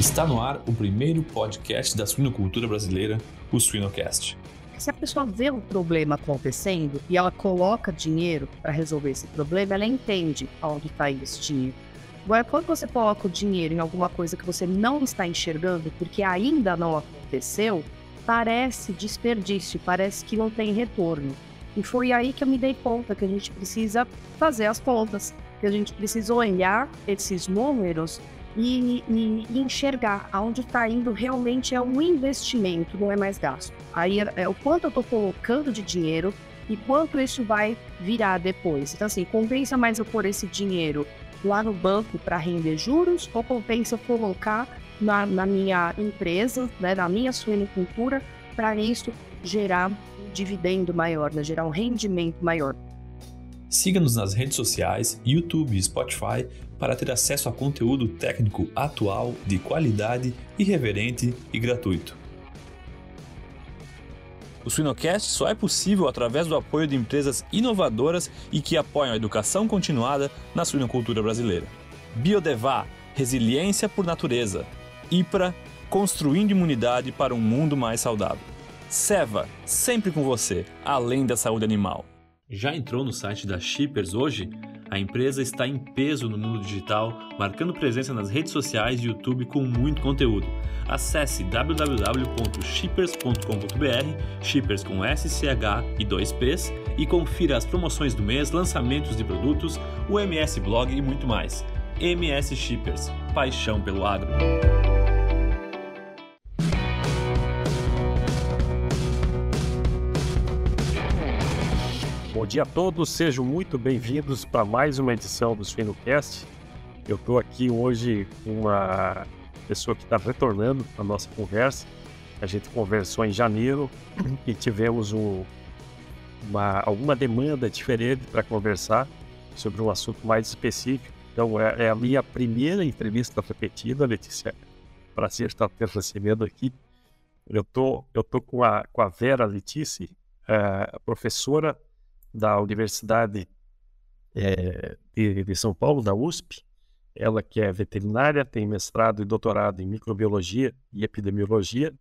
Está 0.00 0.26
no 0.26 0.40
ar 0.40 0.62
o 0.66 0.72
primeiro 0.72 1.22
podcast 1.22 1.94
da 1.94 2.06
suinocultura 2.06 2.66
brasileira, 2.66 3.18
o 3.52 3.60
Suinocast. 3.60 4.34
Se 4.78 4.88
a 4.88 4.94
pessoa 4.94 5.26
vê 5.26 5.50
um 5.50 5.60
problema 5.60 6.14
acontecendo 6.14 6.98
e 7.06 7.18
ela 7.18 7.30
coloca 7.30 7.92
dinheiro 7.92 8.48
para 8.62 8.72
resolver 8.72 9.10
esse 9.10 9.26
problema, 9.26 9.74
ela 9.74 9.84
entende 9.84 10.48
aonde 10.62 10.86
está 10.86 11.10
esse 11.10 11.42
dinheiro. 11.42 11.74
Agora, 12.24 12.42
quando 12.44 12.64
você 12.64 12.86
coloca 12.86 13.26
o 13.26 13.30
dinheiro 13.30 13.74
em 13.74 13.78
alguma 13.78 14.08
coisa 14.08 14.38
que 14.38 14.46
você 14.46 14.66
não 14.66 15.04
está 15.04 15.26
enxergando, 15.26 15.92
porque 15.98 16.22
ainda 16.22 16.78
não 16.78 16.96
aconteceu, 16.96 17.84
parece 18.24 18.94
desperdício, 18.94 19.78
parece 19.84 20.24
que 20.24 20.34
não 20.34 20.48
tem 20.48 20.72
retorno. 20.72 21.36
E 21.76 21.82
foi 21.82 22.10
aí 22.10 22.32
que 22.32 22.42
eu 22.42 22.48
me 22.48 22.56
dei 22.56 22.72
conta 22.72 23.14
que 23.14 23.26
a 23.26 23.28
gente 23.28 23.50
precisa 23.50 24.08
fazer 24.38 24.64
as 24.64 24.80
contas, 24.80 25.34
que 25.60 25.66
a 25.66 25.70
gente 25.70 25.92
precisa 25.92 26.32
olhar 26.32 26.88
esses 27.06 27.46
números 27.46 28.18
e, 28.56 29.04
e, 29.08 29.46
e 29.48 29.58
enxergar 29.58 30.28
aonde 30.32 30.60
está 30.60 30.88
indo 30.88 31.12
realmente 31.12 31.74
é 31.74 31.80
um 31.80 32.00
investimento, 32.02 32.98
não 32.98 33.10
é 33.10 33.16
mais 33.16 33.38
gasto. 33.38 33.72
Aí 33.92 34.20
é, 34.20 34.32
é 34.36 34.48
o 34.48 34.54
quanto 34.54 34.84
eu 34.84 34.88
estou 34.88 35.04
colocando 35.04 35.72
de 35.72 35.82
dinheiro 35.82 36.34
e 36.68 36.76
quanto 36.76 37.18
isso 37.18 37.42
vai 37.44 37.76
virar 38.00 38.38
depois. 38.38 38.94
Então, 38.94 39.06
assim, 39.06 39.24
compensa 39.24 39.76
mais 39.76 39.98
eu 39.98 40.04
pôr 40.04 40.24
esse 40.24 40.46
dinheiro 40.46 41.06
lá 41.44 41.62
no 41.62 41.72
banco 41.72 42.18
para 42.18 42.36
render 42.36 42.76
juros 42.76 43.30
ou 43.32 43.42
compensa 43.42 43.94
eu 43.94 43.98
colocar 43.98 44.68
na, 45.00 45.24
na 45.24 45.46
minha 45.46 45.94
empresa, 45.96 46.68
né, 46.78 46.94
na 46.94 47.08
minha 47.08 47.32
suinocultura, 47.32 48.22
para 48.54 48.76
isso 48.76 49.12
gerar 49.42 49.90
um 49.90 50.30
dividendo 50.32 50.92
maior, 50.92 51.32
né, 51.32 51.42
gerar 51.42 51.66
um 51.66 51.70
rendimento 51.70 52.44
maior. 52.44 52.74
Siga-nos 53.68 54.16
nas 54.16 54.34
redes 54.34 54.56
sociais, 54.56 55.20
YouTube 55.24 55.76
e 55.76 55.82
Spotify 55.82 56.46
para 56.80 56.96
ter 56.96 57.10
acesso 57.10 57.48
a 57.48 57.52
conteúdo 57.52 58.08
técnico 58.08 58.66
atual, 58.74 59.34
de 59.46 59.58
qualidade, 59.58 60.34
irreverente 60.58 61.34
e 61.52 61.60
gratuito. 61.60 62.16
O 64.64 64.70
Suinocast 64.70 65.30
só 65.30 65.48
é 65.48 65.54
possível 65.54 66.08
através 66.08 66.46
do 66.46 66.56
apoio 66.56 66.86
de 66.86 66.96
empresas 66.96 67.44
inovadoras 67.52 68.30
e 68.50 68.60
que 68.60 68.76
apoiam 68.76 69.12
a 69.12 69.16
educação 69.16 69.68
continuada 69.68 70.30
na 70.54 70.64
suinocultura 70.64 71.22
brasileira. 71.22 71.66
Biodevá, 72.16 72.86
resiliência 73.14 73.88
por 73.88 74.04
natureza. 74.04 74.66
IPRA, 75.10 75.54
construindo 75.88 76.50
imunidade 76.50 77.12
para 77.12 77.34
um 77.34 77.40
mundo 77.40 77.76
mais 77.76 78.00
saudável. 78.00 78.38
Seva, 78.88 79.48
sempre 79.64 80.10
com 80.10 80.24
você, 80.24 80.64
além 80.84 81.24
da 81.24 81.36
saúde 81.36 81.64
animal. 81.64 82.04
Já 82.48 82.74
entrou 82.74 83.04
no 83.04 83.12
site 83.12 83.46
da 83.46 83.60
Shippers 83.60 84.12
hoje? 84.14 84.50
A 84.90 84.98
empresa 84.98 85.40
está 85.40 85.68
em 85.68 85.78
peso 85.78 86.28
no 86.28 86.36
mundo 86.36 86.60
digital, 86.60 87.16
marcando 87.38 87.72
presença 87.72 88.12
nas 88.12 88.28
redes 88.28 88.50
sociais 88.50 89.00
e 89.00 89.06
YouTube 89.06 89.44
com 89.44 89.62
muito 89.62 90.02
conteúdo. 90.02 90.48
Acesse 90.88 91.44
www.shippers.com.br, 91.44 94.42
Shippers 94.42 94.82
com 94.82 95.04
SCH 95.04 95.84
e 95.96 96.04
2Ps, 96.04 96.72
e 96.98 97.06
confira 97.06 97.56
as 97.56 97.64
promoções 97.64 98.14
do 98.14 98.22
mês, 98.22 98.50
lançamentos 98.50 99.16
de 99.16 99.22
produtos, 99.22 99.78
o 100.08 100.18
MS 100.18 100.58
Blog 100.58 100.92
e 100.92 101.00
muito 101.00 101.24
mais. 101.24 101.64
MS 102.00 102.56
Shippers, 102.56 103.12
paixão 103.32 103.80
pelo 103.80 104.04
agro. 104.04 104.28
Dia 112.50 112.64
a 112.64 112.66
todos, 112.66 113.10
sejam 113.10 113.44
muito 113.44 113.78
bem-vindos 113.78 114.44
para 114.44 114.64
mais 114.64 114.98
uma 114.98 115.12
edição 115.12 115.54
do 115.54 115.64
Suinocast. 115.64 116.44
Eu 117.06 117.14
estou 117.14 117.38
aqui 117.38 117.70
hoje 117.70 118.26
com 118.42 118.62
uma 118.62 119.24
pessoa 119.68 119.94
que 119.94 120.02
está 120.02 120.16
retornando 120.16 120.84
à 120.98 121.04
nossa 121.04 121.28
conversa. 121.36 121.86
A 122.42 122.46
gente 122.46 122.68
conversou 122.70 123.24
em 123.24 123.30
janeiro 123.30 123.88
e 124.48 124.52
tivemos 124.52 125.12
um, 125.12 125.44
uma, 126.48 126.80
alguma 126.80 127.14
demanda 127.14 127.70
diferente 127.70 128.26
para 128.32 128.42
conversar 128.42 129.06
sobre 129.54 129.80
um 129.80 129.88
assunto 129.88 130.26
mais 130.26 130.48
específico. 130.48 131.14
Então, 131.32 131.60
é, 131.60 131.84
é 131.84 131.88
a 131.88 131.94
minha 131.94 132.20
primeira 132.20 132.84
entrevista 132.84 133.40
repetida, 133.40 134.04
Letícia. 134.06 134.52
Prazer 135.14 135.46
estar 135.46 135.68
te 135.68 135.84
recebendo 135.84 136.42
aqui. 136.42 136.72
Eu 137.48 137.62
tô, 137.62 138.04
eu 138.12 138.24
tô 138.24 138.40
com 138.40 138.64
a, 138.64 138.84
com 138.92 139.02
a 139.02 139.08
Vera 139.08 139.44
Letícia, 139.44 140.08
é, 140.48 140.98
professora 141.06 141.78
da 142.32 142.60
Universidade 142.60 143.48
é, 144.34 144.96
de, 145.14 145.44
de, 145.44 145.56
São 145.56 145.74
Paulo, 145.74 146.02
da 146.02 146.14
USP. 146.14 146.64
Ela 147.14 147.42
que 147.42 147.60
é 147.60 147.72
veterinária, 147.72 148.44
tem 148.44 148.66
mestrado 148.66 149.22
e 149.22 149.24
doutorado 149.24 149.80
em 149.80 149.86
microbiologia 149.86 150.74
e 150.92 151.04
epidemiologia. 151.04 151.92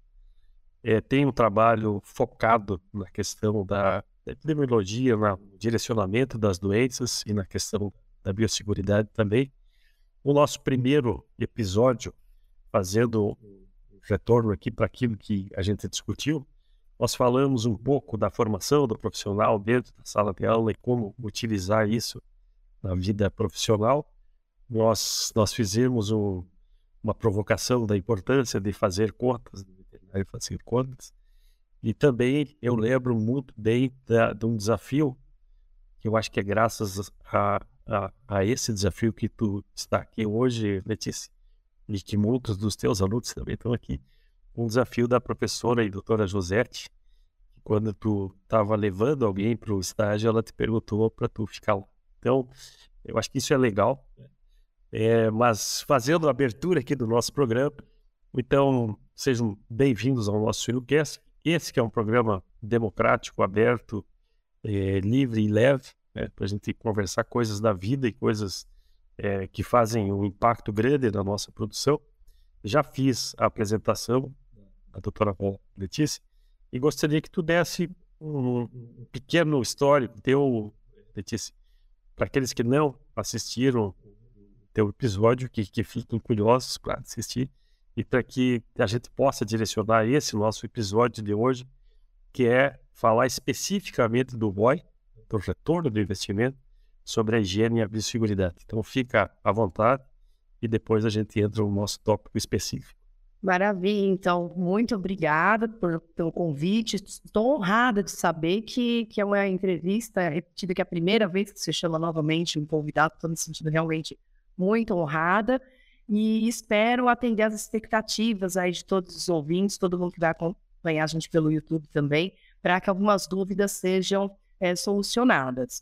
É, 0.83 1.01
tem 1.01 1.25
um 1.25 1.31
trabalho 1.31 1.99
focado 2.03 2.81
na 2.93 3.09
questão 3.09 3.65
da 3.65 4.03
epidemiologia, 4.25 5.17
no 5.17 5.57
direcionamento 5.57 6.37
das 6.37 6.59
doenças 6.59 7.23
e 7.25 7.33
na 7.33 7.45
questão 7.45 7.91
da 8.23 8.31
biosseguridade 8.31 9.09
também. 9.13 9.51
O 10.23 10.33
nosso 10.33 10.61
primeiro 10.61 11.25
episódio, 11.37 12.13
fazendo 12.71 13.37
retorno 14.03 14.51
aqui 14.51 14.69
para 14.69 14.85
aquilo 14.85 15.17
que 15.17 15.49
a 15.55 15.61
gente 15.61 15.87
discutiu, 15.87 16.45
nós 16.99 17.15
falamos 17.15 17.65
um 17.65 17.77
pouco 17.77 18.17
da 18.17 18.29
formação 18.29 18.85
do 18.85 18.97
profissional 18.97 19.57
dentro 19.57 19.93
da 19.95 20.03
sala 20.03 20.33
de 20.33 20.45
aula 20.45 20.71
e 20.71 20.75
como 20.75 21.15
utilizar 21.17 21.89
isso 21.89 22.21
na 22.83 22.93
vida 22.93 23.31
profissional. 23.31 24.11
Nós, 24.69 25.31
nós 25.33 25.53
fizemos 25.53 26.11
um, 26.11 26.43
uma 27.01 27.13
provocação 27.15 27.85
da 27.85 27.95
importância 27.95 28.59
de 28.59 28.73
fazer 28.73 29.13
contas, 29.13 29.63
de 29.63 30.25
fazer 30.25 30.61
contas. 30.63 31.13
E 31.81 31.93
também 31.93 32.57
eu 32.61 32.75
lembro 32.75 33.15
muito 33.15 33.53
bem 33.57 33.93
da, 34.05 34.33
de 34.33 34.45
um 34.45 34.57
desafio 34.57 35.17
que 36.01 36.07
eu 36.07 36.17
acho 36.17 36.31
que 36.31 36.39
é 36.39 36.43
graças 36.43 37.11
a, 37.31 37.61
a, 37.87 38.13
a, 38.27 38.45
esse 38.45 38.73
desafio 38.73 39.11
que 39.11 39.27
tu 39.27 39.63
está 39.73 39.97
aqui 39.97 40.25
hoje, 40.25 40.81
Letícia, 40.85 41.31
e 41.87 41.99
que 42.01 42.17
muitos 42.17 42.57
dos 42.57 42.75
teus 42.75 43.01
alunos 43.01 43.33
também 43.33 43.55
estão 43.55 43.73
aqui, 43.73 44.01
um 44.63 44.67
desafio 44.67 45.07
da 45.07 45.21
professora 45.21 45.83
e 45.83 45.89
doutora 45.89 46.27
Josete, 46.27 46.89
quando 47.63 47.93
tu 47.93 48.35
estava 48.43 48.75
levando 48.75 49.25
alguém 49.25 49.55
para 49.55 49.73
o 49.73 49.79
estágio, 49.79 50.27
ela 50.27 50.43
te 50.43 50.51
perguntou 50.51 51.09
para 51.09 51.29
tu 51.29 51.47
ficar 51.47 51.75
lá. 51.75 51.85
Então, 52.17 52.47
eu 53.05 53.17
acho 53.17 53.31
que 53.31 53.37
isso 53.37 53.53
é 53.53 53.57
legal. 53.57 54.05
É, 54.91 55.29
mas 55.29 55.81
fazendo 55.83 56.27
a 56.27 56.31
abertura 56.31 56.79
aqui 56.79 56.95
do 56.95 57.05
nosso 57.07 57.31
programa, 57.31 57.75
então 58.35 58.97
sejam 59.15 59.57
bem-vindos 59.69 60.27
ao 60.27 60.43
nosso 60.43 60.65
Filocast. 60.65 61.21
Esse 61.45 61.71
que 61.71 61.79
é 61.79 61.83
um 61.83 61.89
programa 61.89 62.43
democrático, 62.61 63.43
aberto, 63.43 64.03
é, 64.63 64.99
livre 64.99 65.41
e 65.41 65.47
leve, 65.47 65.91
né, 66.13 66.27
para 66.35 66.45
a 66.45 66.47
gente 66.47 66.73
conversar 66.73 67.23
coisas 67.23 67.61
da 67.61 67.71
vida 67.71 68.07
e 68.07 68.11
coisas 68.11 68.67
é, 69.17 69.47
que 69.47 69.63
fazem 69.63 70.11
um 70.11 70.25
impacto 70.25 70.73
grande 70.73 71.09
na 71.11 71.23
nossa 71.23 71.51
produção. 71.51 72.01
Já 72.63 72.83
fiz 72.83 73.33
a 73.37 73.45
apresentação 73.45 74.33
a 74.93 74.99
doutora 74.99 75.35
Letícia, 75.77 76.21
e 76.71 76.79
gostaria 76.79 77.21
que 77.21 77.29
tu 77.29 77.41
desse 77.41 77.89
um, 78.19 78.61
um 78.61 79.07
pequeno 79.11 79.61
histórico 79.61 80.21
teu, 80.21 80.73
Letícia, 81.15 81.53
para 82.15 82.25
aqueles 82.25 82.53
que 82.53 82.63
não 82.63 82.95
assistiram 83.15 83.93
teu 84.73 84.89
episódio, 84.89 85.49
que, 85.49 85.65
que 85.65 85.83
fiquem 85.83 86.19
curiosos 86.19 86.77
para 86.77 86.99
assistir, 86.99 87.49
e 87.95 88.03
para 88.03 88.23
que 88.23 88.63
a 88.77 88.85
gente 88.85 89.09
possa 89.09 89.45
direcionar 89.45 90.05
esse 90.05 90.35
nosso 90.35 90.65
episódio 90.65 91.23
de 91.23 91.33
hoje, 91.33 91.67
que 92.31 92.45
é 92.47 92.79
falar 92.91 93.25
especificamente 93.25 94.37
do 94.37 94.49
ROI, 94.49 94.83
do 95.27 95.37
retorno 95.37 95.89
do 95.89 95.99
investimento, 95.99 96.57
sobre 97.03 97.37
a 97.37 97.39
higiene 97.39 97.79
e 97.79 97.81
a 97.81 97.87
biosseguridade. 97.87 98.55
Então 98.63 98.83
fica 98.83 99.31
à 99.43 99.51
vontade 99.51 100.03
e 100.61 100.67
depois 100.67 101.05
a 101.05 101.09
gente 101.09 101.39
entra 101.39 101.63
no 101.63 101.71
nosso 101.71 101.99
tópico 102.01 102.37
específico. 102.37 102.98
Maravilha, 103.41 104.05
então, 104.07 104.53
muito 104.55 104.95
obrigada 104.95 105.67
por, 105.67 106.01
pelo 106.13 106.31
convite. 106.31 106.97
Estou 106.97 107.55
honrada 107.55 108.03
de 108.03 108.11
saber 108.11 108.63
que, 108.63 109.05
que 109.05 109.21
é 109.21 109.25
uma 109.25 109.47
entrevista 109.47 110.27
repetida, 110.27 110.73
que 110.73 110.81
é 110.81 110.83
a 110.83 110.85
primeira 110.85 111.25
vez 111.25 111.51
que 111.51 111.59
você 111.59 111.71
chama 111.71 111.97
novamente 111.97 112.59
um 112.59 112.65
convidado. 112.65 113.13
Estou 113.13 113.29
me 113.29 113.37
sentindo 113.37 113.69
realmente 113.69 114.19
muito 114.57 114.93
honrada 114.93 115.61
e 116.07 116.49
espero 116.49 117.07
atender 117.07 117.43
as 117.43 117.53
expectativas 117.53 118.57
aí 118.57 118.71
de 118.71 118.83
todos 118.83 119.15
os 119.15 119.29
ouvintes, 119.29 119.77
todo 119.77 119.97
mundo 119.97 120.11
que 120.11 120.19
vai 120.19 120.31
acompanhar 120.31 121.05
a 121.05 121.07
gente 121.07 121.29
pelo 121.29 121.49
YouTube 121.49 121.87
também, 121.87 122.33
para 122.61 122.81
que 122.81 122.89
algumas 122.89 123.25
dúvidas 123.25 123.71
sejam 123.71 124.35
é, 124.59 124.75
solucionadas. 124.75 125.81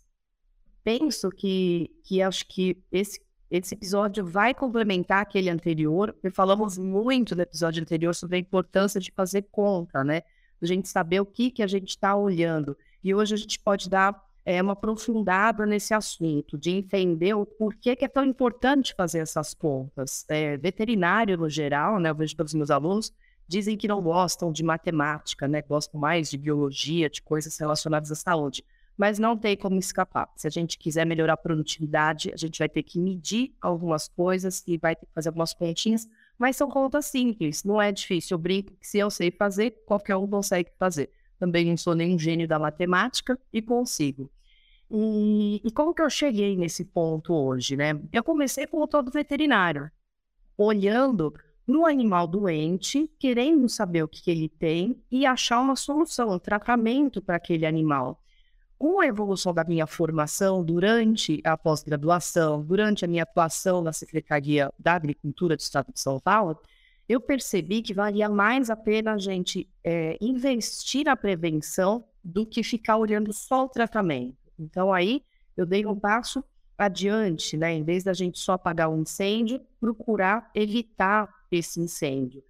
Penso 0.84 1.30
que, 1.32 1.90
que 2.04 2.22
acho 2.22 2.48
que 2.48 2.84
esse 2.92 3.20
esse 3.50 3.74
episódio 3.74 4.26
vai 4.26 4.54
complementar 4.54 5.22
aquele 5.22 5.50
anterior, 5.50 6.14
porque 6.14 6.30
falamos 6.30 6.78
muito 6.78 7.36
no 7.36 7.42
episódio 7.42 7.82
anterior 7.82 8.14
sobre 8.14 8.36
a 8.36 8.40
importância 8.40 9.00
de 9.00 9.12
fazer 9.12 9.48
conta, 9.52 10.04
né? 10.04 10.24
A 10.62 10.66
gente 10.66 10.90
saber 10.90 11.20
o 11.22 11.26
que, 11.26 11.52
que 11.52 11.64
a 11.64 11.68
gente 11.68 11.90
está 11.90 12.16
olhando. 12.16 12.76
E 13.04 13.14
hoje 13.14 13.36
a 13.36 13.38
gente 13.38 13.60
pode 13.60 13.90
dar 13.90 14.28
é, 14.44 14.62
uma 14.62 14.74
aprofundada 14.74 15.66
nesse 15.66 15.94
assunto, 15.94 16.58
de 16.58 16.72
entender 16.72 17.34
o 17.34 17.46
porquê 17.46 17.96
que 17.96 18.06
é 18.06 18.08
tão 18.08 18.26
importante 18.26 18.96
fazer 18.96 19.20
essas 19.20 19.54
contas. 19.54 20.26
É, 20.30 20.56
veterinário, 20.58 21.38
no 21.38 21.50
geral, 21.50 22.00
né, 22.00 22.10
eu 22.10 22.16
vejo 22.16 22.36
pelos 22.36 22.54
meus 22.54 22.72
alunos, 22.72 23.14
dizem 23.46 23.78
que 23.78 23.88
não 23.88 24.02
gostam 24.02 24.52
de 24.52 24.64
matemática, 24.64 25.48
né, 25.48 25.62
gostam 25.62 26.00
mais 26.00 26.30
de 26.30 26.38
biologia, 26.38 27.10
de 27.10 27.22
coisas 27.22 27.58
relacionadas 27.58 28.12
à 28.12 28.16
saúde. 28.16 28.64
Mas 28.98 29.20
não 29.20 29.38
tem 29.38 29.56
como 29.56 29.78
escapar. 29.78 30.32
Se 30.36 30.48
a 30.48 30.50
gente 30.50 30.78
quiser 30.78 31.06
melhorar 31.06 31.34
a 31.34 31.38
produtividade, 31.38 32.32
a 32.34 32.38
gente 32.38 32.58
vai 32.58 32.68
ter 32.68 32.82
que 32.82 33.00
medir 33.00 33.54
algumas 33.62 34.08
coisas 34.08 34.64
e 34.66 34.78
vai 34.78 34.96
ter 34.96 35.06
que 35.06 35.14
fazer 35.14 35.30
algumas 35.30 35.54
continhas, 35.54 36.08
mas 36.38 36.56
são 36.56 36.70
contas 36.70 37.06
simples, 37.06 37.64
não 37.64 37.82
é 37.82 37.92
difícil. 37.92 38.36
Eu 38.36 38.40
brinco 38.40 38.74
que 38.74 38.88
se 38.88 38.98
eu 38.98 39.10
sei 39.10 39.30
fazer, 39.32 39.72
qualquer 39.86 40.16
um 40.16 40.28
consegue 40.28 40.72
fazer. 40.80 41.12
Também 41.40 41.66
não 41.66 41.78
sou 41.78 41.94
nenhum 41.94 42.18
gênio 42.18 42.48
da 42.48 42.58
matemática 42.58 43.40
e 43.54 43.62
consigo. 43.62 44.32
E, 44.90 45.62
e, 45.64 45.72
como 45.72 45.94
que 45.94 46.02
eu 46.02 46.10
cheguei 46.10 46.56
nesse 46.56 46.86
ponto 46.86 47.34
hoje, 47.34 47.76
né? 47.76 48.00
Eu 48.12 48.24
comecei 48.24 48.66
com 48.66 48.82
o 48.82 48.88
todo 48.88 49.12
veterinário, 49.12 49.92
olhando 50.58 51.34
no 51.68 51.86
animal 51.86 52.26
doente, 52.26 53.12
querendo 53.20 53.68
saber 53.68 54.04
o 54.04 54.08
que, 54.08 54.24
que 54.24 54.32
ele 54.32 54.48
tem 54.48 55.04
e 55.12 55.26
achar 55.26 55.60
uma 55.60 55.76
solução, 55.76 56.30
um 56.30 56.40
tratamento 56.40 57.22
para 57.22 57.36
aquele 57.36 57.66
animal. 57.66 58.24
Com 58.78 59.00
a 59.00 59.08
evolução 59.08 59.54
da 59.54 59.64
minha 59.64 59.88
formação 59.88 60.64
durante 60.64 61.42
a 61.44 61.58
pós-graduação, 61.58 62.64
durante 62.64 63.04
a 63.04 63.08
minha 63.08 63.24
atuação 63.24 63.82
na 63.82 63.92
Secretaria 63.92 64.72
da 64.78 64.94
Agricultura 64.94 65.56
do 65.56 65.60
Estado 65.60 65.92
de 65.92 66.00
São 66.00 66.20
Paulo, 66.20 66.60
eu 67.10 67.20
percebi 67.20 67.82
que 67.82 67.94
valia 67.94 68.30
mais 68.30 68.70
a 68.70 68.76
pena 68.76 69.14
a 69.14 69.18
gente 69.18 69.68
é, 69.84 70.16
investir 70.22 71.06
na 71.06 71.16
prevenção 71.16 72.04
do 72.24 72.46
que 72.46 72.62
ficar 72.62 72.98
olhando 72.98 73.34
só 73.34 73.66
o 73.66 73.70
tratamento. 73.70 74.38
Então, 74.60 74.94
aí 74.94 75.24
eu 75.56 75.66
dei 75.66 75.84
um 75.86 76.00
passo 76.00 76.44
adiante, 76.78 77.58
né? 77.58 77.74
Em 77.74 77.84
vez 77.84 78.04
da 78.04 78.14
gente 78.14 78.38
só 78.38 78.54
apagar 78.54 78.90
um 78.90 79.02
incêndio, 79.02 79.60
procurar 79.80 80.52
evitar 80.54 81.28
esse 81.52 81.80
incêndio. 81.80 82.44